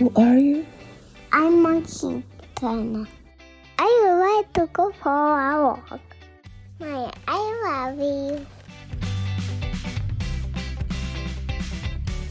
Who 0.00 0.10
are 0.16 0.38
you? 0.38 0.64
I'm 1.30 1.60
Monkey 1.60 2.24
Turner. 2.56 3.06
I 3.78 3.84
would 4.00 4.16
like 4.16 4.50
to 4.54 4.66
go 4.72 4.90
for 4.92 5.12
a 5.12 5.60
walk. 5.60 6.00
Maya, 6.80 7.12
I 7.28 7.36
love 7.64 8.00
you. 8.00 8.46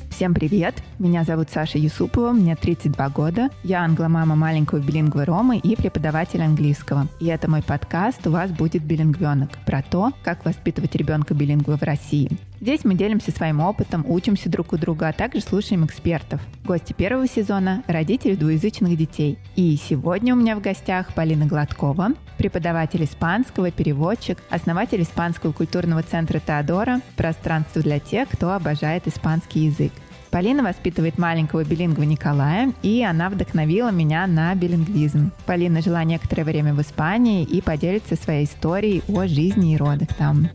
Всем 0.09 0.33
привет! 0.33 0.88
Меня 0.99 1.23
зовут 1.23 1.49
Саша 1.49 1.77
Юсупова, 1.77 2.33
мне 2.33 2.57
32 2.57 3.09
года. 3.11 3.49
Я 3.63 3.85
англомама 3.85 4.35
маленького 4.35 4.79
билингва 4.79 5.23
Ромы 5.23 5.57
и 5.57 5.77
преподаватель 5.77 6.41
английского. 6.41 7.07
И 7.21 7.27
это 7.27 7.49
мой 7.49 7.63
подкаст 7.63 8.27
«У 8.27 8.31
вас 8.31 8.51
будет 8.51 8.83
билингвенок» 8.83 9.49
про 9.65 9.81
то, 9.81 10.11
как 10.23 10.43
воспитывать 10.43 10.95
ребенка 10.95 11.33
билингва 11.33 11.77
в 11.77 11.83
России. 11.83 12.29
Здесь 12.59 12.83
мы 12.83 12.95
делимся 12.95 13.31
своим 13.31 13.61
опытом, 13.61 14.03
учимся 14.05 14.49
друг 14.49 14.73
у 14.73 14.77
друга, 14.77 15.07
а 15.07 15.13
также 15.13 15.39
слушаем 15.39 15.85
экспертов. 15.85 16.41
Гости 16.65 16.91
первого 16.91 17.29
сезона– 17.29 17.81
родители 17.87 18.35
двуязычных 18.35 18.97
детей. 18.97 19.39
И 19.55 19.77
сегодня 19.77 20.33
у 20.33 20.37
меня 20.37 20.57
в 20.57 20.61
гостях 20.61 21.13
Полина 21.13 21.45
Гладкова, 21.45 22.09
преподаватель 22.37 23.05
испанского, 23.05 23.71
переводчик, 23.71 24.37
основатель 24.49 25.01
Испанского 25.01 25.53
культурного 25.53 26.03
центра 26.03 26.41
Теодора 26.45 26.99
«Пространство 27.15 27.81
для 27.81 27.99
тех, 27.99 28.27
кто 28.27 28.51
обожает 28.51 29.07
испанский 29.07 29.67
язык». 29.67 29.93
Полина 30.31 30.63
воспитывает 30.63 31.17
маленького 31.17 31.63
билингва 31.63 32.03
Николая, 32.03 32.73
и 32.83 33.03
она 33.03 33.29
вдохновила 33.29 33.89
меня 33.89 34.27
на 34.27 34.53
билингвизм. 34.53 35.31
Полина 35.45 35.81
жила 35.81 36.03
некоторое 36.03 36.43
время 36.43 36.73
в 36.73 36.81
Испании 36.81 37.43
и 37.43 37.61
поделится 37.61 38.15
своей 38.15 38.45
историей 38.45 39.01
о 39.07 39.25
жизни 39.25 39.73
и 39.73 39.77
родах 39.77 40.09
там. 40.15 40.49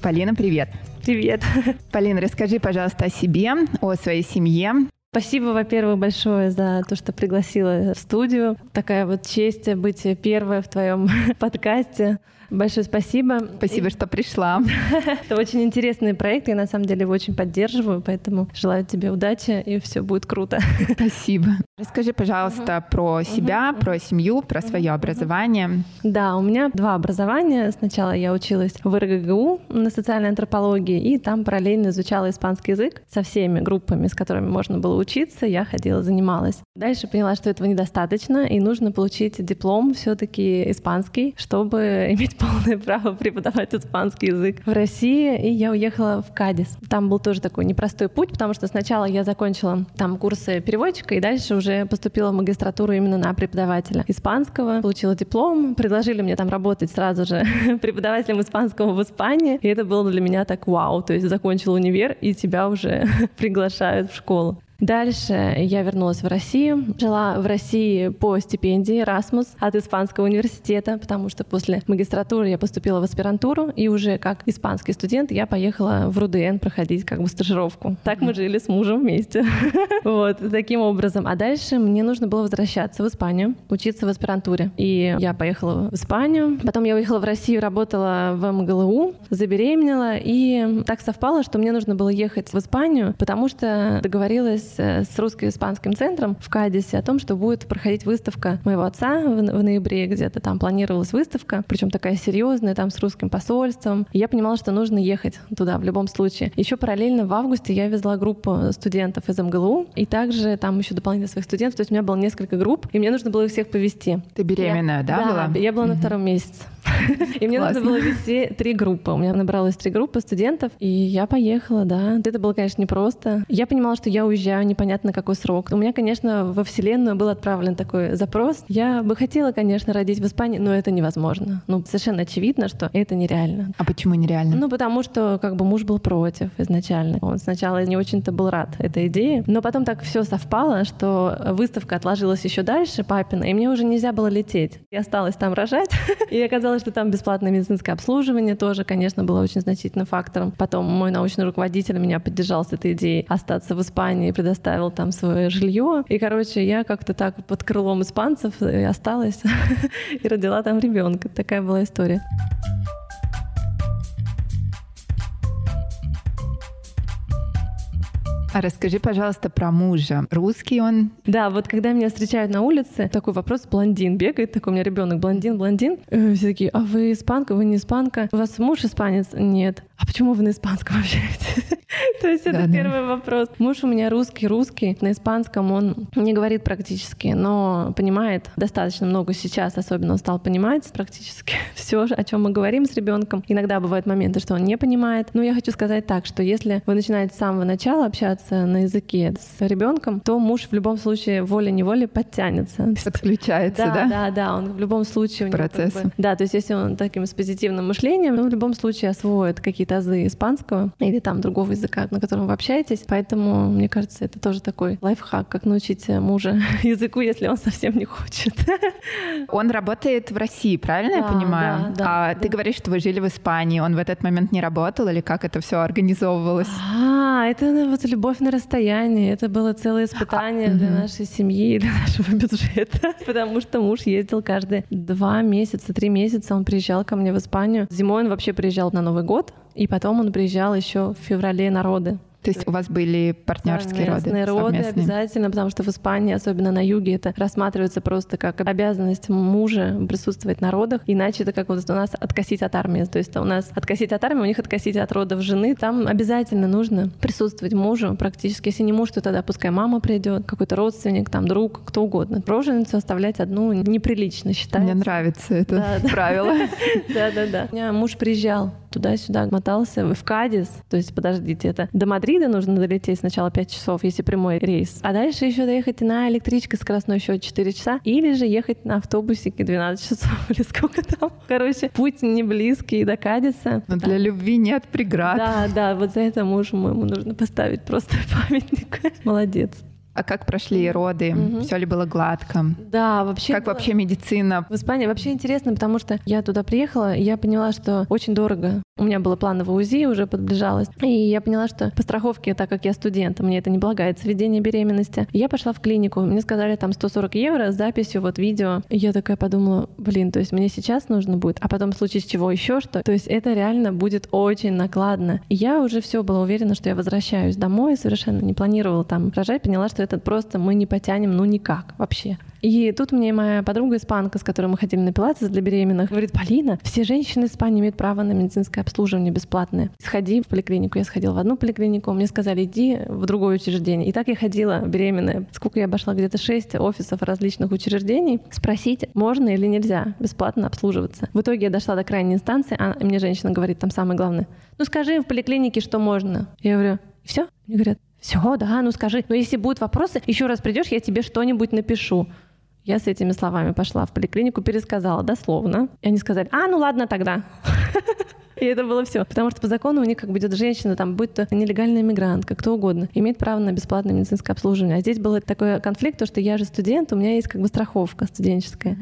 Полина, 0.00 0.34
привет! 0.34 0.70
Привет. 1.02 1.42
Полина, 1.92 2.20
расскажи, 2.20 2.60
пожалуйста, 2.60 3.06
о 3.06 3.08
себе, 3.08 3.52
о 3.80 3.94
своей 3.94 4.22
семье. 4.22 4.74
Спасибо, 5.12 5.46
во-первых, 5.46 5.98
большое 5.98 6.50
за 6.50 6.82
то, 6.88 6.94
что 6.94 7.12
пригласила 7.12 7.94
в 7.94 7.98
студию. 7.98 8.56
Такая 8.72 9.06
вот 9.06 9.26
честь 9.26 9.72
быть 9.74 10.06
первой 10.22 10.60
в 10.62 10.68
твоем 10.68 11.08
подкасте. 11.38 12.18
Большое 12.50 12.84
спасибо. 12.84 13.38
Спасибо, 13.58 13.86
и... 13.86 13.90
что 13.90 14.06
пришла. 14.06 14.62
Это 15.24 15.36
очень 15.36 15.62
интересный 15.62 16.14
проект, 16.14 16.48
я 16.48 16.56
на 16.56 16.66
самом 16.66 16.84
деле 16.84 17.02
его 17.02 17.12
очень 17.12 17.34
поддерживаю, 17.34 18.00
поэтому 18.00 18.48
желаю 18.54 18.84
тебе 18.84 19.10
удачи, 19.10 19.62
и 19.64 19.78
все 19.78 20.02
будет 20.02 20.26
круто. 20.26 20.58
Спасибо. 20.92 21.46
Расскажи, 21.78 22.12
пожалуйста, 22.12 22.76
uh-huh. 22.76 22.90
про 22.90 23.22
себя, 23.22 23.70
uh-huh. 23.70 23.80
про 23.80 23.98
семью, 23.98 24.42
про 24.42 24.60
свое 24.60 24.90
образование. 24.90 25.84
Да, 26.02 26.36
у 26.36 26.42
меня 26.42 26.70
два 26.74 26.94
образования. 26.94 27.70
Сначала 27.70 28.12
я 28.12 28.32
училась 28.32 28.74
в 28.82 28.98
РГГУ 28.98 29.62
на 29.68 29.90
социальной 29.90 30.28
антропологии, 30.28 31.00
и 31.00 31.18
там 31.18 31.44
параллельно 31.44 31.88
изучала 31.88 32.30
испанский 32.30 32.72
язык 32.72 33.02
со 33.08 33.22
всеми 33.22 33.60
группами, 33.60 34.08
с 34.08 34.14
которыми 34.14 34.48
можно 34.48 34.78
было 34.78 34.96
учиться. 34.96 35.46
Я 35.46 35.64
ходила, 35.64 36.02
занималась. 36.02 36.58
Дальше 36.74 37.06
поняла, 37.06 37.34
что 37.36 37.48
этого 37.48 37.66
недостаточно, 37.66 38.44
и 38.46 38.58
нужно 38.58 38.92
получить 38.92 39.44
диплом 39.44 39.94
все-таки 39.94 40.70
испанский, 40.70 41.34
чтобы 41.38 42.08
иметь 42.10 42.36
полное 42.40 42.78
право 42.78 43.12
преподавать 43.12 43.74
испанский 43.74 44.28
язык 44.28 44.62
в 44.64 44.72
России, 44.72 45.38
и 45.38 45.50
я 45.52 45.70
уехала 45.70 46.22
в 46.22 46.32
Кадис. 46.32 46.78
Там 46.88 47.08
был 47.08 47.18
тоже 47.18 47.40
такой 47.40 47.64
непростой 47.64 48.08
путь, 48.08 48.30
потому 48.30 48.54
что 48.54 48.66
сначала 48.66 49.04
я 49.04 49.24
закончила 49.24 49.84
там 49.96 50.16
курсы 50.16 50.60
переводчика, 50.60 51.14
и 51.14 51.20
дальше 51.20 51.54
уже 51.54 51.84
поступила 51.86 52.30
в 52.30 52.34
магистратуру 52.34 52.92
именно 52.92 53.18
на 53.18 53.34
преподавателя 53.34 54.04
испанского, 54.08 54.80
получила 54.80 55.14
диплом, 55.14 55.74
предложили 55.74 56.22
мне 56.22 56.36
там 56.36 56.48
работать 56.48 56.90
сразу 56.90 57.26
же 57.26 57.44
преподавателем 57.82 58.40
испанского 58.40 58.92
в 58.94 59.02
Испании, 59.02 59.58
и 59.60 59.68
это 59.68 59.84
было 59.84 60.10
для 60.10 60.20
меня 60.20 60.44
так 60.44 60.66
вау, 60.66 61.02
то 61.02 61.12
есть 61.12 61.28
закончил 61.28 61.74
универ, 61.74 62.16
и 62.20 62.34
тебя 62.34 62.68
уже 62.68 63.06
приглашают 63.36 64.10
в 64.10 64.16
школу. 64.16 64.62
Дальше 64.80 65.54
я 65.58 65.82
вернулась 65.82 66.22
в 66.22 66.26
Россию, 66.26 66.94
жила 66.98 67.38
в 67.38 67.46
России 67.46 68.08
по 68.08 68.38
стипендии 68.38 69.04
Erasmus 69.04 69.48
от 69.58 69.74
Испанского 69.76 70.24
университета, 70.24 70.96
потому 70.98 71.28
что 71.28 71.44
после 71.44 71.82
магистратуры 71.86 72.48
я 72.48 72.58
поступила 72.58 73.00
в 73.00 73.02
аспирантуру, 73.02 73.68
и 73.68 73.88
уже 73.88 74.16
как 74.16 74.42
испанский 74.46 74.92
студент 74.92 75.30
я 75.30 75.46
поехала 75.46 76.06
в 76.08 76.18
РУДН 76.18 76.56
проходить 76.58 77.04
как 77.04 77.20
бы 77.20 77.28
стажировку. 77.28 77.96
Так 78.04 78.22
мы 78.22 78.32
жили 78.32 78.58
с 78.58 78.68
мужем 78.68 79.00
вместе. 79.00 79.44
Вот, 80.02 80.38
таким 80.50 80.80
образом. 80.80 81.26
А 81.26 81.36
дальше 81.36 81.78
мне 81.78 82.02
нужно 82.02 82.26
было 82.26 82.42
возвращаться 82.42 83.02
в 83.02 83.06
Испанию, 83.06 83.54
учиться 83.68 84.06
в 84.06 84.08
аспирантуре. 84.08 84.70
И 84.78 85.14
я 85.18 85.34
поехала 85.34 85.90
в 85.90 85.94
Испанию, 85.94 86.58
потом 86.64 86.84
я 86.84 86.94
уехала 86.94 87.18
в 87.18 87.24
Россию, 87.24 87.60
работала 87.60 88.32
в 88.34 88.50
МГЛУ, 88.50 89.14
забеременела, 89.28 90.16
и 90.16 90.82
так 90.86 91.02
совпало, 91.02 91.42
что 91.42 91.58
мне 91.58 91.72
нужно 91.72 91.94
было 91.94 92.08
ехать 92.08 92.52
в 92.52 92.58
Испанию, 92.58 93.14
потому 93.18 93.48
что 93.48 94.00
договорилась 94.02 94.69
договорились 94.70 94.74
э, 94.78 95.04
с 95.04 95.18
русско-испанским 95.18 95.94
центром 95.94 96.36
в 96.40 96.48
Кадисе 96.48 96.98
о 96.98 97.02
том, 97.02 97.18
что 97.18 97.36
будет 97.36 97.66
проходить 97.66 98.04
выставка 98.04 98.58
моего 98.64 98.82
отца 98.82 99.20
в, 99.20 99.36
в 99.36 99.62
ноябре, 99.62 100.06
где-то 100.06 100.40
там 100.40 100.58
планировалась 100.58 101.12
выставка, 101.12 101.64
причем 101.66 101.90
такая 101.90 102.16
серьезная, 102.16 102.74
там 102.74 102.90
с 102.90 102.98
русским 102.98 103.30
посольством. 103.30 104.06
И 104.12 104.18
я 104.18 104.28
понимала, 104.28 104.56
что 104.56 104.72
нужно 104.72 104.98
ехать 104.98 105.40
туда 105.56 105.78
в 105.78 105.84
любом 105.84 106.08
случае. 106.08 106.52
Еще 106.56 106.76
параллельно 106.76 107.26
в 107.26 107.32
августе 107.32 107.72
я 107.72 107.88
везла 107.88 108.16
группу 108.16 108.72
студентов 108.72 109.28
из 109.28 109.38
МГЛУ, 109.38 109.88
и 109.94 110.06
также 110.06 110.56
там 110.56 110.78
еще 110.78 110.94
дополнительно 110.94 111.28
своих 111.28 111.44
студентов, 111.44 111.76
то 111.76 111.80
есть 111.82 111.90
у 111.90 111.94
меня 111.94 112.02
было 112.02 112.16
несколько 112.16 112.56
групп, 112.56 112.86
и 112.92 112.98
мне 112.98 113.10
нужно 113.10 113.30
было 113.30 113.44
их 113.44 113.52
всех 113.52 113.70
повести. 113.70 114.20
Ты 114.34 114.42
беременная, 114.42 114.98
я, 114.98 115.02
да, 115.02 115.16
да, 115.16 115.48
была? 115.48 115.58
я 115.58 115.72
была 115.72 115.86
на 115.86 115.94
втором 115.94 116.24
месяце. 116.24 116.64
И 117.40 117.46
мне 117.46 117.60
нужно 117.60 117.80
было 117.80 117.98
вести 117.98 118.46
три 118.56 118.72
группы. 118.74 119.10
У 119.10 119.16
меня 119.16 119.34
набралось 119.34 119.76
три 119.76 119.90
группы 119.90 120.20
студентов, 120.20 120.72
и 120.78 120.86
я 120.86 121.26
поехала, 121.26 121.84
да. 121.84 122.18
Это 122.24 122.38
было, 122.38 122.52
конечно, 122.52 122.80
непросто. 122.82 123.44
Я 123.48 123.66
понимала, 123.66 123.96
что 123.96 124.08
я 124.08 124.26
уезжаю 124.26 124.66
непонятно 124.66 125.12
какой 125.12 125.34
срок. 125.34 125.68
У 125.72 125.76
меня, 125.76 125.92
конечно, 125.92 126.52
во 126.52 126.64
Вселенную 126.64 127.16
был 127.16 127.28
отправлен 127.28 127.74
такой 127.74 128.16
запрос. 128.16 128.64
Я 128.68 129.02
бы 129.02 129.16
хотела, 129.16 129.52
конечно, 129.52 129.92
родить 129.92 130.20
в 130.20 130.26
Испании, 130.26 130.58
но 130.58 130.74
это 130.74 130.90
невозможно. 130.90 131.62
Ну, 131.66 131.84
совершенно 131.84 132.22
очевидно, 132.22 132.68
что 132.68 132.90
это 132.92 133.14
нереально. 133.14 133.72
А 133.78 133.84
почему 133.84 134.14
нереально? 134.14 134.56
Ну, 134.56 134.68
потому 134.68 135.02
что 135.02 135.38
как 135.40 135.56
бы 135.56 135.64
муж 135.64 135.84
был 135.84 135.98
против 135.98 136.50
изначально. 136.58 137.18
Он 137.22 137.38
сначала 137.38 137.84
не 137.84 137.96
очень-то 137.96 138.32
был 138.32 138.50
рад 138.50 138.76
этой 138.78 139.06
идее, 139.08 139.44
но 139.46 139.62
потом 139.62 139.84
так 139.84 140.02
все 140.02 140.22
совпало, 140.22 140.84
что 140.84 141.36
выставка 141.50 141.96
отложилась 141.96 142.44
еще 142.44 142.62
дальше, 142.62 143.04
папина, 143.04 143.44
и 143.44 143.54
мне 143.54 143.68
уже 143.68 143.84
нельзя 143.84 144.12
было 144.12 144.28
лететь. 144.28 144.80
Я 144.90 145.00
осталась 145.00 145.34
там 145.34 145.52
рожать, 145.52 145.90
и 146.30 146.40
оказалось, 146.40 146.69
что 146.78 146.90
там 146.90 147.10
бесплатное 147.10 147.50
медицинское 147.50 147.92
обслуживание 147.92 148.54
тоже, 148.54 148.84
конечно, 148.84 149.24
было 149.24 149.42
очень 149.42 149.60
значительным 149.60 150.06
фактором. 150.06 150.52
Потом 150.52 150.84
мой 150.84 151.10
научный 151.10 151.44
руководитель 151.44 151.98
меня 151.98 152.20
поддержал 152.20 152.64
с 152.64 152.72
этой 152.72 152.92
идеей 152.92 153.26
остаться 153.28 153.74
в 153.74 153.80
Испании, 153.80 154.32
предоставил 154.32 154.90
там 154.90 155.12
свое 155.12 155.50
жилье. 155.50 156.04
И, 156.08 156.18
короче, 156.18 156.66
я 156.66 156.84
как-то 156.84 157.14
так 157.14 157.44
под 157.46 157.64
крылом 157.64 158.02
испанцев 158.02 158.60
и 158.62 158.82
осталась 158.82 159.42
и 160.22 160.28
родила 160.28 160.62
там 160.62 160.78
ребенка. 160.78 161.28
Такая 161.28 161.62
была 161.62 161.82
история. 161.82 162.22
А 168.52 168.60
расскажи, 168.60 168.98
пожалуйста, 168.98 169.48
про 169.48 169.70
мужа. 169.70 170.26
Русский 170.30 170.80
он? 170.80 171.10
Да, 171.24 171.50
вот 171.50 171.68
когда 171.68 171.92
меня 171.92 172.08
встречают 172.08 172.52
на 172.52 172.62
улице, 172.62 173.08
такой 173.08 173.32
вопрос, 173.32 173.66
блондин 173.70 174.16
бегает, 174.16 174.52
такой 174.52 174.72
у 174.72 174.74
меня 174.74 174.82
ребенок, 174.82 175.20
блондин, 175.20 175.56
блондин. 175.56 175.98
Э, 176.08 176.34
все 176.34 176.48
такие, 176.48 176.70
а 176.70 176.80
вы 176.80 177.12
испанка, 177.12 177.54
вы 177.54 177.64
не 177.64 177.76
испанка? 177.76 178.28
У 178.32 178.36
вас 178.36 178.58
муж 178.58 178.84
испанец? 178.84 179.28
Нет. 179.34 179.84
А 179.96 180.06
почему 180.06 180.32
вы 180.32 180.42
на 180.42 180.50
испанском 180.50 180.96
общаетесь? 181.00 181.78
То 182.20 182.28
есть 182.28 182.46
это 182.46 182.66
да, 182.66 182.72
первый 182.72 183.00
да. 183.00 183.06
вопрос. 183.06 183.48
Муж 183.58 183.82
у 183.82 183.86
меня 183.86 184.10
русский, 184.10 184.46
русский. 184.46 184.96
На 185.00 185.12
испанском 185.12 185.72
он 185.72 186.08
не 186.14 186.32
говорит 186.32 186.64
практически, 186.64 187.28
но 187.28 187.92
понимает 187.96 188.50
достаточно 188.56 189.06
много 189.06 189.34
сейчас, 189.34 189.76
особенно 189.76 190.12
он 190.12 190.18
стал 190.18 190.38
понимать 190.38 190.90
практически 190.92 191.54
все, 191.74 192.06
о 192.08 192.24
чем 192.24 192.44
мы 192.44 192.50
говорим 192.50 192.84
с 192.84 192.94
ребенком. 192.94 193.44
Иногда 193.48 193.80
бывают 193.80 194.06
моменты, 194.06 194.40
что 194.40 194.54
он 194.54 194.64
не 194.64 194.76
понимает. 194.76 195.28
Но 195.34 195.42
я 195.42 195.54
хочу 195.54 195.70
сказать 195.72 196.06
так, 196.06 196.26
что 196.26 196.42
если 196.42 196.82
вы 196.86 196.94
начинаете 196.94 197.34
с 197.34 197.38
самого 197.38 197.64
начала 197.64 198.06
общаться 198.06 198.39
на 198.50 198.82
языке 198.82 199.34
с 199.38 199.60
ребенком, 199.60 200.20
то 200.20 200.38
муж 200.38 200.68
в 200.70 200.72
любом 200.72 200.96
случае 200.96 201.42
волей-неволей 201.42 202.06
подтянется. 202.06 202.94
Подключается, 203.04 203.86
да? 203.86 203.94
Да, 203.94 204.08
да, 204.08 204.30
да. 204.30 204.56
Он 204.56 204.72
в 204.72 204.78
любом 204.78 205.04
случае... 205.04 205.50
Процесс. 205.50 205.92
Как 205.92 206.04
бы, 206.04 206.12
да, 206.18 206.36
то 206.36 206.44
есть 206.44 206.54
если 206.54 206.74
он 206.74 206.96
таким 206.96 207.26
с 207.26 207.34
позитивным 207.34 207.88
мышлением, 207.88 208.38
он 208.38 208.48
в 208.48 208.52
любом 208.52 208.74
случае 208.74 209.10
освоит 209.10 209.60
какие-то 209.60 209.98
азы 209.98 210.26
испанского 210.26 210.92
или 210.98 211.18
там 211.18 211.40
другого 211.40 211.72
языка, 211.72 212.08
на 212.10 212.20
котором 212.20 212.46
вы 212.46 212.52
общаетесь. 212.52 213.04
Поэтому, 213.06 213.70
мне 213.70 213.88
кажется, 213.88 214.24
это 214.24 214.38
тоже 214.38 214.60
такой 214.60 214.98
лайфхак, 215.00 215.48
как 215.48 215.64
научить 215.64 216.08
мужа 216.08 216.60
языку, 216.82 217.20
если 217.20 217.46
он 217.46 217.56
совсем 217.56 217.96
не 217.96 218.04
хочет. 218.04 218.54
Он 219.48 219.70
работает 219.70 220.30
в 220.30 220.36
России, 220.36 220.76
правильно 220.76 221.12
да, 221.12 221.18
я 221.18 221.22
понимаю? 221.24 221.94
Да, 221.96 222.04
да, 222.04 222.04
а 222.30 222.34
да. 222.34 222.40
ты 222.40 222.48
говоришь, 222.48 222.76
что 222.76 222.90
вы 222.90 223.00
жили 223.00 223.20
в 223.20 223.26
Испании. 223.26 223.80
Он 223.80 223.94
в 223.94 223.98
этот 223.98 224.22
момент 224.22 224.52
не 224.52 224.60
работал 224.60 225.08
или 225.08 225.20
как 225.20 225.44
это 225.44 225.60
все 225.60 225.80
организовывалось? 225.80 226.68
А, 226.94 227.46
это 227.46 227.66
ну, 227.66 227.90
вот 227.90 228.04
любовь 228.04 228.29
на 228.38 228.52
расстоянии. 228.52 229.32
Это 229.32 229.48
было 229.48 229.72
целое 229.72 230.04
испытание 230.04 230.68
а, 230.68 230.74
для 230.74 230.86
угу. 230.86 230.96
нашей 230.98 231.24
семьи, 231.24 231.78
для 231.78 231.90
нашего 231.92 232.30
бюджета. 232.36 233.14
Потому 233.26 233.60
что 233.60 233.80
муж 233.80 234.02
ездил 234.02 234.42
каждые 234.42 234.84
два 234.90 235.42
месяца, 235.42 235.92
три 235.92 236.08
месяца. 236.08 236.54
Он 236.54 236.64
приезжал 236.64 237.04
ко 237.04 237.16
мне 237.16 237.32
в 237.32 237.38
Испанию. 237.38 237.88
Зимой 237.90 238.22
он 238.22 238.28
вообще 238.28 238.52
приезжал 238.52 238.92
на 238.92 239.02
Новый 239.02 239.24
год, 239.24 239.52
и 239.74 239.88
потом 239.88 240.20
он 240.20 240.32
приезжал 240.32 240.74
еще 240.74 241.14
в 241.14 241.16
феврале 241.18 241.70
народы. 241.70 242.18
То 242.42 242.50
есть 242.50 242.66
у 242.66 242.70
вас 242.70 242.88
были 242.88 243.32
партнерские 243.32 244.06
роды? 244.06 244.44
роды 244.44 244.76
совместные? 244.76 244.90
обязательно, 244.90 245.50
потому 245.50 245.70
что 245.70 245.82
в 245.82 245.88
Испании, 245.88 246.34
особенно 246.34 246.72
на 246.72 246.84
юге, 246.84 247.14
это 247.14 247.34
рассматривается 247.36 248.00
просто 248.00 248.36
как 248.36 248.60
обязанность 248.60 249.28
мужа 249.28 250.00
присутствовать 250.08 250.60
на 250.60 250.70
родах, 250.70 251.02
иначе 251.06 251.42
это 251.42 251.52
как 251.52 251.68
вот 251.68 251.88
у 251.88 251.92
нас 251.92 252.10
откосить 252.18 252.62
от 252.62 252.74
армии. 252.74 253.04
То 253.04 253.18
есть 253.18 253.36
у 253.36 253.44
нас 253.44 253.70
откосить 253.74 254.12
от 254.12 254.24
армии, 254.24 254.42
у 254.42 254.46
них 254.46 254.58
откосить 254.58 254.96
от 254.96 255.12
родов 255.12 255.40
жены. 255.42 255.74
Там 255.74 256.06
обязательно 256.06 256.66
нужно 256.66 257.10
присутствовать 257.20 257.74
мужу 257.74 258.16
практически. 258.16 258.68
Если 258.68 258.82
не 258.82 258.92
муж, 258.92 259.10
то 259.10 259.20
тогда 259.20 259.42
пускай 259.42 259.70
мама 259.70 260.00
придет, 260.00 260.46
какой-то 260.46 260.76
родственник, 260.76 261.28
там 261.28 261.46
друг, 261.46 261.82
кто 261.84 262.02
угодно. 262.02 262.42
Роженицу 262.46 262.96
оставлять 262.96 263.40
одну 263.40 263.72
неприлично 263.72 264.52
считается. 264.52 264.92
Мне 264.92 264.94
нравится 264.94 265.54
это 265.54 266.00
правило. 266.10 266.54
Да-да-да. 267.14 267.68
У 267.70 267.74
меня 267.74 267.92
муж 267.92 268.16
приезжал 268.16 268.72
туда-сюда 268.90 269.48
мотался 269.50 270.04
в 270.12 270.24
Кадис. 270.24 270.68
То 270.88 270.96
есть, 270.96 271.14
подождите, 271.14 271.68
это 271.68 271.88
до 271.92 272.06
Мадрида 272.06 272.48
нужно 272.48 272.76
долететь 272.76 273.20
сначала 273.20 273.50
5 273.50 273.70
часов, 273.70 274.04
если 274.04 274.22
прямой 274.22 274.58
рейс. 274.58 274.98
А 275.02 275.12
дальше 275.12 275.46
еще 275.46 275.66
доехать 275.66 276.00
на 276.00 276.28
электричке 276.28 276.76
скоростной 276.76 277.16
еще 277.16 277.38
4 277.38 277.72
часа. 277.72 278.00
Или 278.04 278.34
же 278.34 278.46
ехать 278.46 278.84
на 278.84 278.96
автобусике 278.96 279.64
12 279.64 280.08
часов 280.08 280.38
или 280.50 280.62
сколько 280.62 281.02
там. 281.02 281.32
Короче, 281.48 281.90
путь 281.90 282.22
не 282.22 282.42
близкий 282.42 283.04
до 283.04 283.16
Кадиса. 283.16 283.82
Но 283.88 283.96
для 283.96 284.18
любви 284.18 284.56
нет 284.56 284.84
преград. 284.90 285.36
Да, 285.38 285.68
да, 285.74 285.94
вот 285.94 286.12
за 286.12 286.20
это 286.20 286.44
мужу 286.44 286.76
моему 286.76 287.04
нужно 287.04 287.34
поставить 287.34 287.82
просто 287.82 288.16
памятник. 288.48 289.00
Молодец. 289.24 289.70
А 290.14 290.22
как 290.22 290.46
прошли 290.46 290.90
роды? 290.90 291.34
Угу. 291.34 291.60
Все 291.62 291.76
ли 291.76 291.86
было 291.86 292.04
гладко? 292.04 292.64
Да, 292.90 293.24
вообще. 293.24 293.54
Как 293.54 293.64
было... 293.64 293.74
вообще 293.74 293.94
медицина? 293.94 294.66
В 294.68 294.74
Испании 294.74 295.06
вообще 295.06 295.30
интересно, 295.30 295.72
потому 295.72 295.98
что 295.98 296.18
я 296.26 296.42
туда 296.42 296.62
приехала, 296.62 297.14
и 297.14 297.22
я 297.22 297.36
поняла, 297.36 297.72
что 297.72 298.06
очень 298.08 298.34
дорого. 298.34 298.82
У 298.98 299.04
меня 299.04 299.18
было 299.18 299.36
плановое 299.36 299.76
УЗИ, 299.76 300.04
уже 300.06 300.26
подближалось. 300.26 300.88
И 301.00 301.08
я 301.08 301.40
поняла, 301.40 301.68
что 301.68 301.90
по 301.96 302.02
страховке, 302.02 302.52
так 302.54 302.68
как 302.68 302.84
я 302.84 302.92
студент, 302.92 303.40
мне 303.40 303.58
это 303.58 303.70
не 303.70 303.78
полагается 303.78 304.26
введение 304.28 304.60
беременности. 304.60 305.26
Я 305.32 305.48
пошла 305.48 305.72
в 305.72 305.80
клинику, 305.80 306.20
мне 306.20 306.42
сказали 306.42 306.76
там 306.76 306.92
140 306.92 307.34
евро 307.36 307.72
с 307.72 307.76
записью 307.76 308.20
вот 308.20 308.38
видео. 308.38 308.82
И 308.90 308.98
я 308.98 309.12
такая 309.12 309.38
подумала, 309.38 309.88
блин, 309.96 310.32
то 310.32 310.38
есть 310.38 310.52
мне 310.52 310.68
сейчас 310.68 311.08
нужно 311.08 311.38
будет, 311.38 311.56
а 311.60 311.68
потом 311.68 311.92
в 311.92 311.96
случае 311.96 312.20
чего 312.20 312.50
еще 312.50 312.80
что. 312.80 313.02
То 313.02 313.12
есть 313.12 313.26
это 313.26 313.54
реально 313.54 313.92
будет 313.92 314.28
очень 314.32 314.72
накладно. 314.72 315.40
И 315.48 315.54
я 315.54 315.80
уже 315.80 316.02
все 316.02 316.22
была 316.22 316.42
уверена, 316.42 316.74
что 316.74 316.90
я 316.90 316.94
возвращаюсь 316.94 317.56
домой, 317.56 317.96
совершенно 317.96 318.40
не 318.40 318.52
планировала 318.52 319.04
там 319.04 319.32
рожать, 319.34 319.62
поняла, 319.62 319.88
что 319.88 319.99
это 320.02 320.18
просто 320.18 320.58
мы 320.58 320.74
не 320.74 320.86
потянем, 320.86 321.36
ну 321.36 321.44
никак 321.44 321.94
вообще. 321.98 322.38
И 322.60 322.92
тут 322.92 323.12
мне 323.12 323.32
моя 323.32 323.62
подруга 323.62 323.96
испанка, 323.96 324.38
с 324.38 324.42
которой 324.42 324.66
мы 324.66 324.76
ходили 324.76 325.00
на 325.00 325.12
пилатес 325.12 325.48
для 325.48 325.62
беременных, 325.62 326.10
говорит, 326.10 326.32
Полина, 326.32 326.78
все 326.82 327.04
женщины 327.04 327.46
Испании 327.46 327.80
имеют 327.80 327.96
право 327.96 328.22
на 328.22 328.32
медицинское 328.32 328.82
обслуживание 328.82 329.32
бесплатное. 329.32 329.90
Сходи 329.98 330.42
в 330.42 330.46
поликлинику. 330.46 330.98
Я 330.98 331.04
сходила 331.04 331.32
в 331.32 331.38
одну 331.38 331.56
поликлинику, 331.56 332.12
мне 332.12 332.26
сказали, 332.26 332.64
иди 332.64 332.98
в 333.06 333.24
другое 333.26 333.56
учреждение. 333.56 334.08
И 334.08 334.12
так 334.12 334.28
я 334.28 334.36
ходила 334.36 334.80
беременная. 334.80 335.46
Сколько 335.52 335.78
я 335.78 335.86
обошла? 335.86 336.14
Где-то 336.14 336.38
шесть 336.38 336.74
офисов 336.74 337.22
различных 337.22 337.72
учреждений. 337.72 338.40
Спросить, 338.50 339.06
можно 339.14 339.48
или 339.48 339.66
нельзя 339.66 340.14
бесплатно 340.20 340.66
обслуживаться. 340.66 341.28
В 341.32 341.40
итоге 341.40 341.64
я 341.64 341.70
дошла 341.70 341.96
до 341.96 342.04
крайней 342.04 342.34
инстанции, 342.34 342.76
а 342.78 342.96
мне 343.02 343.18
женщина 343.18 343.52
говорит, 343.52 343.78
там 343.78 343.90
самое 343.90 344.16
главное, 344.16 344.46
ну 344.78 344.84
скажи 344.84 345.20
в 345.20 345.26
поликлинике, 345.26 345.80
что 345.80 345.98
можно. 345.98 346.48
Я 346.60 346.74
говорю, 346.74 346.98
все? 347.24 347.46
Мне 347.66 347.76
говорят, 347.76 347.98
все, 348.20 348.56
да, 348.56 348.82
ну 348.82 348.92
скажи. 348.92 349.24
Но 349.28 349.34
если 349.34 349.56
будут 349.56 349.80
вопросы, 349.80 350.22
еще 350.26 350.46
раз 350.46 350.60
придешь, 350.60 350.88
я 350.88 351.00
тебе 351.00 351.22
что-нибудь 351.22 351.72
напишу. 351.72 352.28
Я 352.84 352.98
с 352.98 353.06
этими 353.06 353.32
словами 353.32 353.72
пошла 353.72 354.06
в 354.06 354.12
поликлинику, 354.12 354.62
пересказала 354.62 355.22
дословно. 355.22 355.88
И 356.02 356.08
они 356.08 356.18
сказали, 356.18 356.48
а, 356.52 356.66
ну 356.66 356.78
ладно 356.78 357.06
тогда. 357.06 357.42
И 358.60 358.64
это 358.66 358.84
было 358.84 359.04
все. 359.04 359.24
Потому 359.24 359.50
что 359.50 359.60
по 359.60 359.68
закону 359.68 360.02
у 360.02 360.04
них 360.04 360.18
как 360.18 360.30
бы 360.30 360.38
идет 360.38 360.54
женщина, 360.54 360.96
там, 360.96 361.16
будь 361.16 361.34
то 361.34 361.46
нелегальная 361.50 362.02
мигрантка, 362.02 362.54
кто 362.54 362.74
угодно, 362.74 363.08
имеет 363.14 363.38
право 363.38 363.58
на 363.58 363.72
бесплатное 363.72 364.14
медицинское 364.14 364.52
обслуживание. 364.52 364.98
А 364.98 365.00
здесь 365.00 365.18
был 365.18 365.40
такой 365.40 365.80
конфликт, 365.80 366.18
то, 366.18 366.26
что 366.26 366.40
я 366.40 366.58
же 366.58 366.64
студент, 366.64 367.12
у 367.12 367.16
меня 367.16 367.34
есть 367.34 367.48
как 367.48 367.60
бы 367.60 367.68
страховка 367.68 368.26
студенческая. 368.26 368.96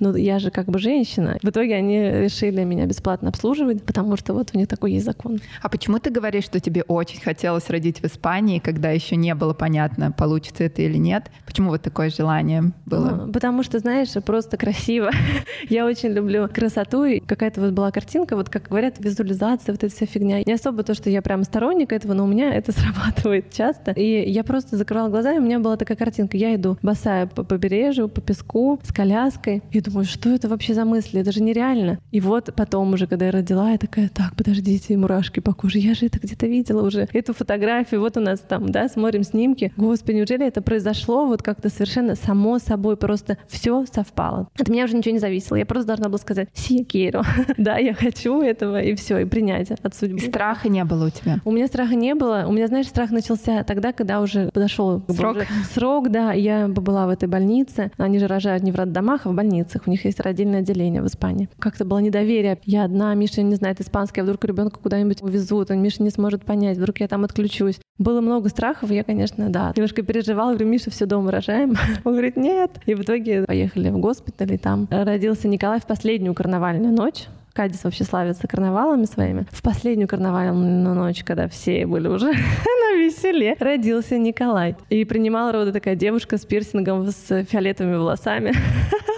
Но 0.00 0.16
я 0.16 0.38
же 0.38 0.50
как 0.50 0.66
бы 0.66 0.78
женщина. 0.78 1.38
В 1.42 1.48
итоге 1.48 1.76
они 1.76 2.00
решили 2.00 2.64
меня 2.64 2.86
бесплатно 2.86 3.28
обслуживать, 3.28 3.82
потому 3.84 4.16
что 4.16 4.34
вот 4.34 4.50
у 4.54 4.58
них 4.58 4.68
такой 4.68 4.92
есть 4.92 5.04
закон. 5.04 5.40
А 5.62 5.68
почему 5.68 5.98
ты 5.98 6.10
говоришь, 6.10 6.44
что 6.44 6.60
тебе 6.60 6.82
очень 6.82 7.20
хотелось 7.20 7.70
родить 7.70 8.00
в 8.00 8.04
Испании, 8.06 8.58
когда 8.58 8.90
еще 8.90 9.16
не 9.16 9.34
было 9.34 9.54
понятно, 9.54 10.10
получится 10.12 10.64
это 10.64 10.82
или 10.82 10.96
нет? 10.96 11.30
Почему 11.46 11.70
вот 11.70 11.82
такое 11.82 12.10
желание 12.10 12.72
было? 12.86 13.10
Ну, 13.26 13.32
потому 13.32 13.62
что, 13.62 13.78
знаешь, 13.78 14.10
просто 14.24 14.56
красиво. 14.56 15.10
я 15.68 15.86
очень 15.86 16.10
люблю 16.10 16.48
красоту. 16.48 17.04
И 17.04 17.20
какая-то 17.20 17.60
вот 17.60 17.72
была 17.72 17.90
картинка, 17.90 18.36
вот 18.36 18.48
как 18.48 18.68
говорят, 18.68 18.98
визуализация, 19.04 19.72
вот 19.72 19.84
эта 19.84 19.94
вся 19.94 20.06
фигня. 20.06 20.42
Не 20.44 20.54
особо 20.54 20.82
то, 20.82 20.94
что 20.94 21.10
я 21.10 21.22
прям 21.22 21.44
сторонник 21.44 21.92
этого, 21.92 22.14
но 22.14 22.24
у 22.24 22.26
меня 22.26 22.54
это 22.54 22.72
срабатывает 22.78 23.52
часто. 23.52 23.92
И 23.92 24.30
я 24.30 24.44
просто 24.44 24.76
закрывала 24.76 25.08
глаза, 25.08 25.34
и 25.34 25.38
у 25.38 25.42
меня 25.42 25.60
была 25.60 25.76
такая 25.76 25.96
картинка. 25.96 26.36
Я 26.36 26.54
иду 26.54 26.78
босая 26.82 27.26
по 27.26 27.44
побережью, 27.44 28.08
по 28.08 28.20
песку, 28.20 28.80
с 28.82 28.92
коляской. 28.92 29.62
И 29.70 29.80
думаю, 29.80 30.04
что 30.04 30.30
это 30.30 30.48
вообще 30.48 30.74
за 30.74 30.84
мысли? 30.84 31.20
Это 31.20 31.32
же 31.32 31.42
нереально. 31.42 31.98
И 32.10 32.20
вот 32.20 32.52
потом 32.56 32.92
уже, 32.94 33.06
когда 33.06 33.26
я 33.26 33.32
родила, 33.32 33.70
я 33.70 33.78
такая, 33.78 34.08
так, 34.08 34.34
подождите, 34.36 34.96
мурашки 34.96 35.40
по 35.40 35.52
коже. 35.52 35.78
Я 35.78 35.94
же 35.94 36.06
это 36.06 36.18
где-то 36.18 36.46
видела 36.46 36.82
уже. 36.86 37.08
Эту 37.12 37.34
фотографию, 37.34 38.00
вот 38.00 38.16
у 38.16 38.20
нас 38.20 38.40
там, 38.40 38.70
да, 38.70 38.88
смотрим 38.88 39.24
снимки. 39.24 39.72
Господи, 39.76 40.16
неужели 40.16 40.46
это 40.46 40.62
произошло 40.62 41.26
вот 41.26 41.42
как-то 41.42 41.68
совершенно 41.68 42.14
само 42.14 42.58
собой, 42.58 42.96
просто 42.96 43.38
все 43.48 43.84
совпало. 43.92 44.48
От 44.58 44.68
меня 44.68 44.84
уже 44.84 44.96
ничего 44.96 45.12
не 45.12 45.18
зависело. 45.18 45.56
Я 45.56 45.66
просто 45.66 45.88
должна 45.88 46.08
была 46.08 46.18
сказать, 46.18 46.48
си, 46.54 46.86
да, 47.58 47.78
я 47.78 47.94
хочу 47.94 48.42
этого, 48.42 48.80
и 48.80 48.93
все, 48.94 49.18
и 49.18 49.24
принять 49.24 49.70
от 49.70 49.94
судьбы. 49.94 50.18
И 50.18 50.20
страха 50.20 50.68
не 50.68 50.84
было 50.84 51.06
у 51.06 51.10
тебя? 51.10 51.38
У 51.44 51.50
меня 51.50 51.66
страха 51.66 51.94
не 51.94 52.14
было. 52.14 52.44
У 52.46 52.52
меня, 52.52 52.66
знаешь, 52.66 52.88
страх 52.88 53.10
начался 53.10 53.64
тогда, 53.64 53.92
когда 53.92 54.20
уже 54.20 54.50
подошел 54.50 55.02
срок. 55.08 55.36
Уже, 55.36 55.46
срок, 55.72 56.10
да. 56.10 56.32
Я 56.32 56.68
была 56.68 57.06
в 57.06 57.10
этой 57.10 57.28
больнице. 57.28 57.90
Они 57.96 58.18
же 58.18 58.26
рожают 58.26 58.62
не 58.62 58.72
в 58.72 58.76
роддомах, 58.76 59.22
а 59.24 59.30
в 59.30 59.34
больницах. 59.34 59.82
У 59.86 59.90
них 59.90 60.04
есть 60.04 60.20
родильное 60.20 60.60
отделение 60.60 61.02
в 61.02 61.06
Испании. 61.06 61.48
Как-то 61.58 61.84
было 61.84 61.98
недоверие. 61.98 62.58
Я 62.64 62.84
одна, 62.84 63.14
Миша 63.14 63.42
не 63.42 63.54
знает 63.54 63.80
испанский, 63.80 64.20
а 64.20 64.24
вдруг 64.24 64.44
ребенка 64.44 64.78
куда-нибудь 64.80 65.22
увезут, 65.22 65.70
он 65.70 65.82
Миша 65.82 66.02
не 66.02 66.10
сможет 66.10 66.44
понять, 66.44 66.78
вдруг 66.78 67.00
я 67.00 67.08
там 67.08 67.24
отключусь. 67.24 67.80
Было 67.98 68.20
много 68.20 68.48
страхов, 68.48 68.90
я, 68.90 69.04
конечно, 69.04 69.50
да, 69.50 69.72
немножко 69.76 70.02
переживала, 70.02 70.50
говорю, 70.50 70.68
Миша, 70.68 70.90
все 70.90 71.06
дома 71.06 71.30
рожаем. 71.30 71.74
Он 72.04 72.12
говорит, 72.12 72.36
нет. 72.36 72.72
И 72.86 72.94
в 72.94 73.02
итоге 73.02 73.44
поехали 73.44 73.90
в 73.90 73.98
госпиталь, 73.98 74.54
и 74.54 74.58
там 74.58 74.88
родился 74.90 75.46
Николай 75.46 75.80
в 75.80 75.86
последнюю 75.86 76.34
карнавальную 76.34 76.92
ночь. 76.92 77.26
Кадис 77.54 77.84
вообще 77.84 78.02
славится 78.02 78.48
карнавалами 78.48 79.04
своими. 79.04 79.46
В 79.52 79.62
последнюю 79.62 80.08
карнавальную 80.08 80.92
ночь, 80.92 81.22
когда 81.22 81.48
все 81.48 81.86
были 81.86 82.08
уже 82.08 82.26
на 82.32 82.96
веселе, 82.96 83.56
родился 83.60 84.18
Николай. 84.18 84.74
И 84.90 85.04
принимала 85.04 85.52
роды 85.52 85.72
такая 85.72 85.94
девушка 85.94 86.36
с 86.36 86.44
пирсингом, 86.44 87.06
с 87.06 87.44
фиолетовыми 87.44 87.94
волосами. 87.94 88.52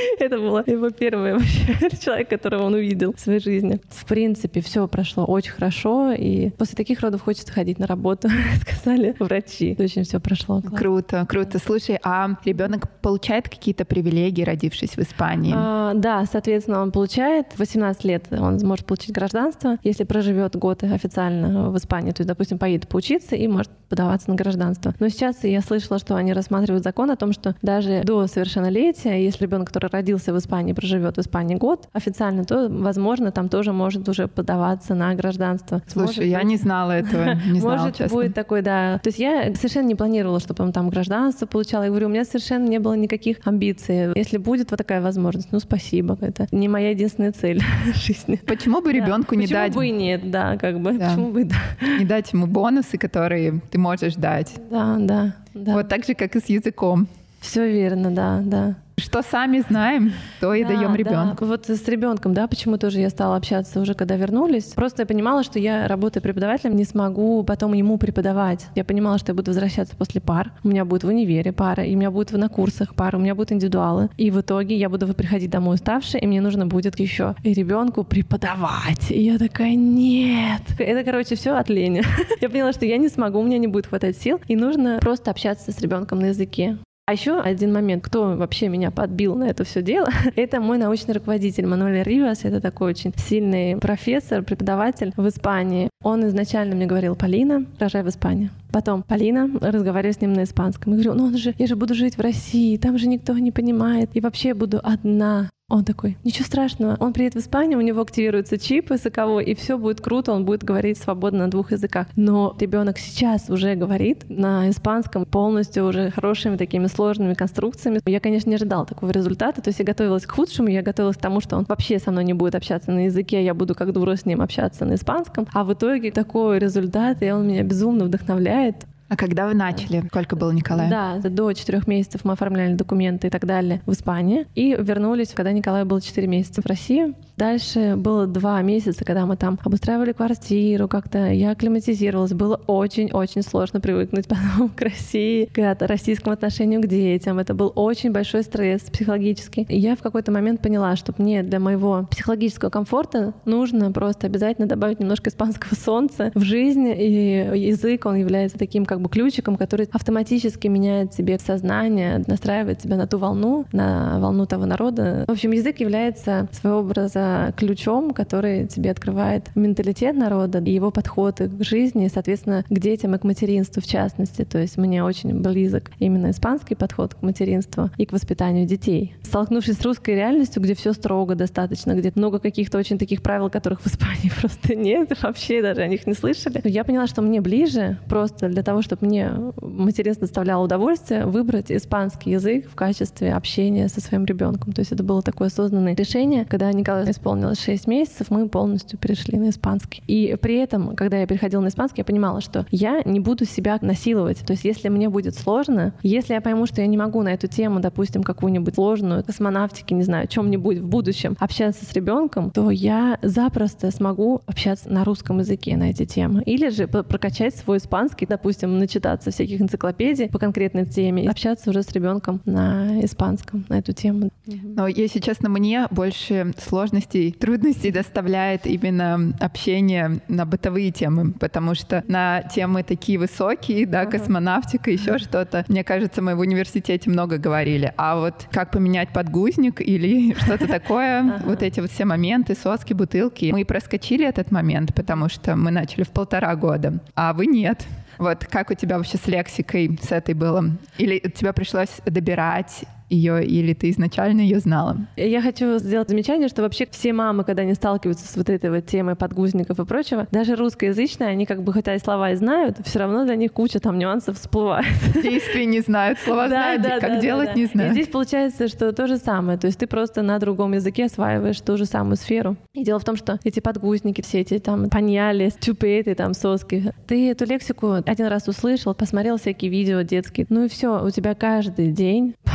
Это 0.18 0.38
было 0.38 0.62
его 0.66 0.90
первый 0.90 1.34
вообще 1.34 1.90
человек, 2.02 2.28
которого 2.28 2.64
он 2.64 2.74
увидел 2.74 3.14
в 3.14 3.20
своей 3.20 3.40
жизни. 3.40 3.80
В 3.88 4.06
принципе, 4.06 4.60
все 4.60 4.86
прошло 4.88 5.24
очень 5.24 5.52
хорошо, 5.52 6.12
и 6.12 6.50
после 6.50 6.76
таких 6.76 7.00
родов 7.00 7.22
хочется 7.22 7.52
ходить 7.52 7.78
на 7.78 7.86
работу, 7.86 8.28
сказали 8.60 9.14
врачи. 9.18 9.76
Очень 9.78 10.04
все 10.04 10.20
прошло. 10.20 10.60
Классно. 10.60 10.78
Круто, 10.78 11.26
круто. 11.28 11.58
Слушай, 11.58 11.98
а 12.02 12.36
ребенок 12.44 12.88
получает 13.00 13.48
какие-то 13.48 13.84
привилегии, 13.84 14.42
родившись 14.42 14.96
в 14.96 14.98
Испании? 14.98 15.54
А, 15.56 15.94
да, 15.94 16.24
соответственно, 16.30 16.82
он 16.82 16.92
получает 16.92 17.46
18 17.58 18.04
лет, 18.04 18.26
он 18.30 18.58
может 18.62 18.86
получить 18.86 19.12
гражданство, 19.12 19.78
если 19.82 20.04
проживет 20.04 20.56
год 20.56 20.82
официально 20.82 21.70
в 21.70 21.76
Испании, 21.76 22.12
то 22.12 22.20
есть, 22.20 22.28
допустим, 22.28 22.58
поедет 22.58 22.88
поучиться 22.88 23.36
и 23.36 23.46
может 23.48 23.70
подаваться 23.88 24.30
на 24.30 24.36
гражданство. 24.36 24.94
Но 25.00 25.08
сейчас 25.08 25.44
я 25.44 25.60
слышала, 25.60 25.98
что 25.98 26.14
они 26.14 26.32
рассматривают 26.32 26.84
закон 26.84 27.10
о 27.10 27.16
том, 27.16 27.32
что 27.32 27.54
даже 27.62 28.02
до 28.04 28.26
совершеннолетия, 28.26 29.22
если 29.22 29.44
ребенок, 29.44 29.68
который 29.68 29.89
родился 29.92 30.32
в 30.32 30.38
Испании, 30.38 30.72
проживет 30.72 31.16
в 31.16 31.20
Испании 31.20 31.56
год 31.56 31.88
официально, 31.92 32.44
то, 32.44 32.68
возможно, 32.68 33.32
там 33.32 33.48
тоже 33.48 33.72
может 33.72 34.08
уже 34.08 34.28
подаваться 34.28 34.94
на 34.94 35.14
гражданство. 35.14 35.82
Слушай, 35.86 36.06
может 36.06 36.24
я 36.24 36.42
не 36.42 36.56
знала 36.56 36.92
этого, 36.92 37.34
не 37.46 37.60
знала, 37.60 37.78
Может 37.78 37.96
честно. 37.96 38.16
будет 38.16 38.34
такой, 38.34 38.62
да. 38.62 38.98
То 38.98 39.08
есть 39.08 39.18
я 39.18 39.54
совершенно 39.54 39.86
не 39.86 39.94
планировала, 39.94 40.40
чтобы 40.40 40.64
он 40.64 40.72
там 40.72 40.90
гражданство 40.90 41.46
получал. 41.46 41.82
Я 41.82 41.88
говорю, 41.88 42.06
у 42.06 42.10
меня 42.10 42.24
совершенно 42.24 42.66
не 42.66 42.78
было 42.78 42.94
никаких 42.94 43.38
амбиций. 43.44 44.12
Если 44.14 44.36
будет 44.36 44.70
вот 44.70 44.78
такая 44.78 45.00
возможность, 45.00 45.52
ну 45.52 45.60
спасибо, 45.60 46.16
это 46.20 46.46
не 46.52 46.68
моя 46.68 46.90
единственная 46.90 47.32
цель 47.32 47.62
жизни. 47.94 48.40
Почему 48.46 48.80
бы 48.80 48.92
ребенку 48.92 49.34
да. 49.34 49.40
не 49.40 49.46
Почему 49.46 49.58
дать? 49.58 49.68
Почему 49.68 49.80
бы 49.80 49.86
и 49.86 49.90
нет, 49.90 50.30
да, 50.30 50.56
как 50.56 50.80
бы. 50.80 50.98
Да. 50.98 51.08
Почему 51.10 51.32
бы 51.32 51.44
да. 51.44 51.56
Не 51.98 52.04
дать 52.04 52.32
ему 52.32 52.46
бонусы, 52.46 52.98
которые 52.98 53.60
ты 53.70 53.78
можешь 53.78 54.14
дать. 54.14 54.54
Да, 54.70 54.96
да. 54.98 55.34
да. 55.54 55.72
Вот 55.72 55.88
так 55.88 56.04
же, 56.04 56.14
как 56.14 56.36
и 56.36 56.40
с 56.40 56.46
языком. 56.46 57.08
Все 57.40 57.70
верно, 57.70 58.10
да, 58.10 58.40
да. 58.44 58.76
Что 59.00 59.22
сами 59.22 59.60
знаем, 59.60 60.12
то 60.40 60.54
и 60.54 60.62
Да, 60.62 60.68
даем 60.68 60.92
да. 60.92 60.96
ребенку. 60.96 61.44
Вот 61.46 61.68
с 61.68 61.88
ребенком, 61.88 62.34
да, 62.34 62.46
почему 62.46 62.76
тоже 62.76 63.00
я 63.00 63.10
стала 63.10 63.36
общаться 63.36 63.80
уже, 63.80 63.94
когда 63.94 64.16
вернулись. 64.16 64.72
Просто 64.74 65.02
я 65.02 65.06
понимала, 65.06 65.42
что 65.42 65.58
я, 65.58 65.88
работая 65.88 66.20
преподавателем, 66.20 66.76
не 66.76 66.84
смогу 66.84 67.42
потом 67.44 67.72
ему 67.72 67.98
преподавать. 67.98 68.66
Я 68.74 68.84
понимала, 68.84 69.18
что 69.18 69.30
я 69.32 69.34
буду 69.34 69.50
возвращаться 69.50 69.96
после 69.96 70.20
пар. 70.20 70.52
У 70.64 70.68
меня 70.68 70.84
будет 70.84 71.04
в 71.04 71.08
универе 71.08 71.52
пара, 71.52 71.84
и 71.84 71.94
у 71.94 71.98
меня 71.98 72.10
будет 72.10 72.32
на 72.32 72.48
курсах 72.48 72.94
пара, 72.94 73.16
у 73.16 73.20
меня 73.20 73.34
будут 73.34 73.52
индивидуалы. 73.52 74.10
И 74.16 74.30
в 74.30 74.40
итоге 74.40 74.76
я 74.76 74.88
буду 74.88 75.06
приходить 75.14 75.50
домой 75.50 75.74
уставшая, 75.76 76.20
и 76.22 76.26
мне 76.26 76.40
нужно 76.40 76.66
будет 76.66 76.98
еще 77.00 77.34
и 77.42 77.52
ребенку 77.54 78.04
преподавать. 78.04 79.10
И 79.10 79.22
я 79.22 79.38
такая, 79.38 79.74
нет. 79.74 80.62
Это, 80.78 81.04
короче, 81.04 81.34
все 81.36 81.52
от 81.52 81.68
лени. 81.68 82.02
Я 82.40 82.48
поняла, 82.48 82.72
что 82.72 82.86
я 82.86 82.96
не 82.96 83.08
смогу, 83.08 83.38
у 83.40 83.42
меня 83.42 83.58
не 83.58 83.66
будет 83.66 83.86
хватать 83.86 84.16
сил, 84.16 84.40
и 84.48 84.56
нужно 84.56 84.98
просто 85.00 85.30
общаться 85.30 85.72
с 85.72 85.80
ребенком 85.80 86.20
на 86.20 86.26
языке. 86.26 86.78
А 87.10 87.12
еще 87.12 87.40
один 87.40 87.72
момент, 87.72 88.04
кто 88.04 88.36
вообще 88.36 88.68
меня 88.68 88.92
подбил 88.92 89.34
на 89.34 89.48
это 89.48 89.64
все 89.64 89.82
дело, 89.82 90.10
это 90.36 90.60
мой 90.60 90.78
научный 90.78 91.12
руководитель 91.12 91.66
Мануэль 91.66 92.04
Ривас. 92.04 92.44
Это 92.44 92.60
такой 92.60 92.90
очень 92.90 93.12
сильный 93.16 93.76
профессор, 93.78 94.44
преподаватель 94.44 95.12
в 95.16 95.26
Испании. 95.26 95.90
Он 96.04 96.24
изначально 96.28 96.76
мне 96.76 96.86
говорил, 96.86 97.16
Полина, 97.16 97.66
рожай 97.80 98.04
в 98.04 98.08
Испании. 98.08 98.50
Потом 98.72 99.02
Полина, 99.02 99.50
разговариваю 99.60 100.14
с 100.14 100.20
ним 100.20 100.32
на 100.32 100.44
испанском. 100.44 100.92
Я 100.92 101.02
говорю, 101.02 101.14
ну 101.14 101.26
он 101.26 101.36
же, 101.36 101.54
я 101.58 101.66
же 101.66 101.76
буду 101.76 101.94
жить 101.94 102.16
в 102.16 102.20
России, 102.20 102.76
там 102.76 102.98
же 102.98 103.08
никто 103.08 103.36
не 103.38 103.52
понимает. 103.52 104.10
И 104.14 104.20
вообще 104.20 104.54
буду 104.54 104.80
одна. 104.82 105.50
Он 105.70 105.84
такой, 105.84 106.18
ничего 106.24 106.44
страшного, 106.44 106.96
он 106.98 107.12
приедет 107.12 107.36
в 107.36 107.38
Испанию, 107.38 107.78
у 107.78 107.82
него 107.82 108.00
активируется 108.00 108.58
чип 108.58 108.90
языковой, 108.90 109.44
и 109.44 109.54
все 109.54 109.78
будет 109.78 110.00
круто, 110.00 110.32
он 110.32 110.44
будет 110.44 110.64
говорить 110.64 110.98
свободно 110.98 111.44
на 111.44 111.50
двух 111.50 111.70
языках. 111.70 112.08
Но 112.16 112.56
ребенок 112.58 112.98
сейчас 112.98 113.48
уже 113.48 113.76
говорит 113.76 114.24
на 114.28 114.68
испанском 114.68 115.24
полностью 115.24 115.86
уже 115.86 116.10
хорошими 116.10 116.56
такими 116.56 116.88
сложными 116.88 117.34
конструкциями. 117.34 118.00
Я, 118.04 118.18
конечно, 118.18 118.50
не 118.50 118.56
ожидала 118.56 118.84
такого 118.84 119.12
результата, 119.12 119.62
то 119.62 119.68
есть 119.68 119.78
я 119.78 119.84
готовилась 119.84 120.26
к 120.26 120.32
худшему, 120.32 120.68
я 120.68 120.82
готовилась 120.82 121.16
к 121.16 121.20
тому, 121.20 121.40
что 121.40 121.56
он 121.56 121.64
вообще 121.68 122.00
со 122.00 122.10
мной 122.10 122.24
не 122.24 122.34
будет 122.34 122.56
общаться 122.56 122.90
на 122.90 123.04
языке, 123.04 123.44
я 123.44 123.54
буду 123.54 123.76
как 123.76 123.92
дура 123.92 124.16
с 124.16 124.26
ним 124.26 124.40
общаться 124.40 124.84
на 124.84 124.94
испанском, 124.94 125.46
а 125.52 125.62
в 125.62 125.72
итоге 125.72 126.10
такой 126.10 126.58
результат, 126.58 127.22
и 127.22 127.30
он 127.30 127.46
меня 127.46 127.62
безумно 127.62 128.06
вдохновляет. 128.06 128.59
الساعات 128.68 128.89
А 129.10 129.16
когда 129.16 129.48
вы 129.48 129.54
начали? 129.54 130.04
Сколько 130.06 130.36
было 130.36 130.52
Николаю? 130.52 130.88
Да, 130.88 131.18
до 131.18 131.52
четырех 131.52 131.88
месяцев 131.88 132.20
мы 132.24 132.34
оформляли 132.34 132.74
документы 132.74 133.26
и 133.26 133.30
так 133.30 133.44
далее 133.44 133.82
в 133.84 133.92
Испании. 133.92 134.46
И 134.54 134.76
вернулись, 134.78 135.32
когда 135.34 135.50
Николаю 135.50 135.84
было 135.84 136.00
четыре 136.00 136.28
месяца 136.28 136.62
в 136.62 136.66
Россию. 136.66 137.16
Дальше 137.36 137.94
было 137.96 138.28
два 138.28 138.62
месяца, 138.62 139.04
когда 139.04 139.26
мы 139.26 139.36
там 139.36 139.58
обустраивали 139.64 140.12
квартиру, 140.12 140.86
как-то 140.86 141.32
я 141.32 141.50
акклиматизировалась. 141.50 142.34
Было 142.34 142.60
очень-очень 142.66 143.42
сложно 143.42 143.80
привыкнуть 143.80 144.28
потом 144.28 144.68
к 144.68 144.80
России, 144.80 145.46
к 145.46 145.76
российскому 145.80 146.32
отношению 146.32 146.80
к 146.80 146.86
детям. 146.86 147.40
Это 147.40 147.52
был 147.52 147.72
очень 147.74 148.12
большой 148.12 148.44
стресс 148.44 148.82
психологический. 148.82 149.62
И 149.68 149.76
я 149.76 149.96
в 149.96 150.02
какой-то 150.02 150.30
момент 150.30 150.60
поняла, 150.60 150.94
что 150.94 151.12
мне 151.18 151.42
для 151.42 151.58
моего 151.58 152.06
психологического 152.10 152.70
комфорта 152.70 153.32
нужно 153.44 153.90
просто 153.90 154.28
обязательно 154.28 154.68
добавить 154.68 155.00
немножко 155.00 155.30
испанского 155.30 155.74
солнца 155.82 156.30
в 156.34 156.42
жизнь. 156.42 156.86
И 156.96 157.68
язык, 157.70 158.06
он 158.06 158.16
является 158.16 158.56
таким 158.56 158.84
как 158.84 158.99
бы 159.00 159.08
ключиком, 159.08 159.56
который 159.56 159.88
автоматически 159.92 160.68
меняет 160.68 161.14
себе 161.14 161.38
сознание, 161.38 162.22
настраивает 162.26 162.78
тебя 162.78 162.96
на 162.96 163.06
ту 163.06 163.18
волну, 163.18 163.66
на 163.72 164.18
волну 164.20 164.46
того 164.46 164.66
народа. 164.66 165.24
В 165.28 165.32
общем, 165.32 165.52
язык 165.52 165.80
является 165.80 166.48
своего 166.52 166.80
образа 166.80 167.52
ключом, 167.56 168.12
который 168.12 168.66
тебе 168.66 168.90
открывает 168.90 169.50
менталитет 169.54 170.16
народа 170.16 170.58
и 170.58 170.72
его 170.72 170.90
подходы 170.90 171.48
к 171.48 171.64
жизни, 171.64 172.10
соответственно, 172.12 172.64
к 172.68 172.78
детям 172.78 173.14
и 173.14 173.18
к 173.18 173.24
материнству 173.24 173.82
в 173.82 173.86
частности. 173.86 174.44
То 174.44 174.58
есть 174.58 174.76
мне 174.76 175.04
очень 175.04 175.40
близок 175.40 175.90
именно 175.98 176.30
испанский 176.30 176.74
подход 176.74 177.14
к 177.14 177.22
материнству 177.22 177.90
и 177.96 178.06
к 178.06 178.12
воспитанию 178.12 178.66
детей. 178.66 179.14
Столкнувшись 179.22 179.78
с 179.78 179.84
русской 179.84 180.14
реальностью, 180.14 180.62
где 180.62 180.74
все 180.74 180.92
строго 180.92 181.34
достаточно, 181.34 181.92
где 181.92 182.12
много 182.14 182.38
каких-то 182.38 182.78
очень 182.78 182.98
таких 182.98 183.22
правил, 183.22 183.50
которых 183.50 183.80
в 183.80 183.86
Испании 183.86 184.30
просто 184.40 184.74
нет, 184.74 185.10
вообще 185.22 185.62
даже 185.62 185.82
о 185.82 185.86
них 185.86 186.06
не 186.06 186.14
слышали, 186.14 186.60
я 186.64 186.84
поняла, 186.84 187.06
что 187.06 187.22
мне 187.22 187.40
ближе 187.40 187.98
просто 188.08 188.48
для 188.48 188.62
того, 188.62 188.82
чтобы 188.82 188.89
мне 189.00 189.32
материнство 189.60 190.26
доставляло 190.26 190.64
удовольствие, 190.64 191.26
выбрать 191.26 191.70
испанский 191.70 192.30
язык 192.30 192.68
в 192.68 192.74
качестве 192.74 193.32
общения 193.32 193.88
со 193.88 194.00
своим 194.00 194.24
ребенком. 194.24 194.72
То 194.72 194.80
есть 194.80 194.92
это 194.92 195.02
было 195.02 195.22
такое 195.22 195.48
осознанное 195.48 195.94
решение. 195.94 196.44
Когда 196.44 196.72
Николаю 196.72 197.10
исполнилось 197.10 197.62
6 197.62 197.86
месяцев, 197.86 198.30
мы 198.30 198.48
полностью 198.48 198.98
перешли 198.98 199.38
на 199.38 199.50
испанский. 199.50 200.02
И 200.06 200.36
при 200.40 200.56
этом, 200.56 200.96
когда 200.96 201.18
я 201.18 201.26
переходила 201.26 201.60
на 201.60 201.68
испанский, 201.68 202.00
я 202.00 202.04
понимала, 202.04 202.40
что 202.40 202.66
я 202.70 203.02
не 203.04 203.20
буду 203.20 203.44
себя 203.44 203.78
насиловать. 203.80 204.38
То 204.46 204.52
есть 204.52 204.64
если 204.64 204.88
мне 204.88 205.08
будет 205.08 205.34
сложно, 205.34 205.92
если 206.02 206.34
я 206.34 206.40
пойму, 206.40 206.66
что 206.66 206.80
я 206.80 206.86
не 206.86 206.96
могу 206.96 207.22
на 207.22 207.28
эту 207.28 207.46
тему, 207.46 207.80
допустим, 207.80 208.22
какую-нибудь 208.22 208.74
сложную 208.74 209.24
космонавтики, 209.24 209.94
не 209.94 210.02
знаю, 210.02 210.26
чем-нибудь 210.28 210.78
в 210.78 210.88
будущем 210.88 211.36
общаться 211.38 211.84
с 211.84 211.92
ребенком, 211.92 212.50
то 212.50 212.70
я 212.70 213.18
запросто 213.22 213.90
смогу 213.90 214.42
общаться 214.46 214.90
на 214.90 215.04
русском 215.04 215.38
языке 215.38 215.76
на 215.76 215.90
эти 215.90 216.04
темы. 216.04 216.42
Или 216.46 216.70
же 216.70 216.88
прокачать 216.88 217.56
свой 217.56 217.78
испанский, 217.78 218.26
допустим, 218.26 218.78
начитаться 218.80 219.30
всяких 219.30 219.60
энциклопедий 219.60 220.28
по 220.28 220.38
конкретной 220.38 220.86
теме 220.86 221.24
и 221.24 221.28
общаться 221.28 221.70
уже 221.70 221.82
с 221.82 221.92
ребенком 221.92 222.40
на 222.44 223.04
испанском 223.04 223.64
на 223.68 223.78
эту 223.78 223.92
тему. 223.92 224.30
Но, 224.46 224.88
если 224.88 225.20
честно, 225.20 225.48
мне 225.48 225.86
больше 225.90 226.52
сложностей, 226.58 227.32
трудностей 227.32 227.90
доставляет 227.92 228.66
именно 228.66 229.32
общение 229.40 230.20
на 230.28 230.44
бытовые 230.46 230.90
темы, 230.90 231.32
потому 231.32 231.74
что 231.74 232.02
на 232.08 232.42
темы 232.42 232.82
такие 232.82 233.18
высокие, 233.18 233.86
да, 233.86 234.00
Ага. 234.02 234.12
космонавтика, 234.18 234.90
еще 234.90 235.18
что-то, 235.18 235.64
мне 235.68 235.84
кажется, 235.84 236.22
мы 236.22 236.34
в 236.34 236.40
университете 236.40 237.10
много 237.10 237.36
говорили. 237.38 237.92
А 237.96 238.18
вот 238.18 238.46
как 238.50 238.70
поменять 238.70 239.10
подгузник 239.12 239.80
или 239.80 240.34
что-то 240.40 240.66
такое, 240.66 241.42
вот 241.44 241.62
эти 241.62 241.80
вот 241.80 241.90
все 241.90 242.04
моменты, 242.04 242.56
соски, 242.60 242.94
бутылки, 242.94 243.50
мы 243.52 243.64
проскочили 243.64 244.26
этот 244.26 244.50
момент, 244.50 244.94
потому 244.94 245.28
что 245.28 245.54
мы 245.56 245.70
начали 245.70 246.02
в 246.04 246.10
полтора 246.10 246.54
года, 246.56 247.00
а 247.14 247.32
вы 247.34 247.46
нет. 247.46 247.86
Вот 248.20 248.44
как 248.44 248.70
у 248.70 248.74
тебя 248.74 248.98
вообще 248.98 249.16
с 249.16 249.26
лексикой, 249.26 249.98
с 250.02 250.12
этой 250.12 250.34
было? 250.34 250.62
Или 250.98 251.18
тебе 251.20 251.54
пришлось 251.54 252.02
добирать 252.04 252.84
ее, 253.10 253.44
или 253.44 253.74
ты 253.74 253.90
изначально 253.90 254.40
ее 254.40 254.60
знала? 254.60 254.96
Я 255.16 255.42
хочу 255.42 255.78
сделать 255.78 256.08
замечание, 256.08 256.48
что 256.48 256.62
вообще 256.62 256.86
все 256.90 257.12
мамы, 257.12 257.44
когда 257.44 257.62
они 257.62 257.74
сталкиваются 257.74 258.26
с 258.26 258.36
вот 258.36 258.48
этой 258.48 258.70
вот 258.70 258.86
темой 258.86 259.16
подгузников 259.16 259.78
и 259.78 259.84
прочего, 259.84 260.26
даже 260.30 260.56
русскоязычные, 260.56 261.28
они 261.30 261.46
как 261.46 261.62
бы 261.62 261.72
хотя 261.72 261.94
и 261.94 261.98
слова 261.98 262.30
и 262.32 262.36
знают, 262.36 262.78
все 262.84 263.00
равно 263.00 263.24
для 263.24 263.36
них 263.36 263.52
куча 263.52 263.80
там 263.80 263.98
нюансов 263.98 264.38
всплывает. 264.38 264.86
Действия 265.22 265.66
не 265.66 265.80
знают, 265.80 266.18
слова 266.20 266.48
знают, 266.48 266.82
как 267.00 267.20
делать 267.20 267.56
не 267.56 267.62
И 267.62 267.66
знают. 267.66 267.92
здесь 267.92 268.08
получается, 268.08 268.68
что 268.68 268.92
то 268.92 269.06
же 269.06 269.16
самое. 269.18 269.58
То 269.58 269.66
есть 269.66 269.78
ты 269.78 269.86
просто 269.86 270.22
на 270.22 270.38
другом 270.38 270.72
языке 270.72 271.06
осваиваешь 271.06 271.60
ту 271.60 271.76
же 271.76 271.84
самую 271.86 272.16
сферу. 272.16 272.56
И 272.72 272.84
дело 272.84 272.98
в 272.98 273.04
том, 273.04 273.16
что 273.16 273.38
эти 273.44 273.60
подгузники, 273.60 274.22
все 274.22 274.40
эти 274.40 274.58
там 274.58 274.88
паньяли, 274.88 275.52
чупеты, 275.60 276.14
там 276.14 276.34
соски, 276.34 276.92
ты 277.06 277.30
эту 277.30 277.44
лексику 277.44 277.92
один 278.04 278.26
раз 278.26 278.48
услышал, 278.48 278.94
посмотрел 278.94 279.36
всякие 279.36 279.70
видео 279.70 280.02
детские, 280.02 280.46
ну 280.48 280.64
и 280.64 280.68
все, 280.68 281.04
у 281.04 281.10
тебя 281.10 281.34
каждый 281.34 281.92
день 281.92 282.34
по 282.44 282.50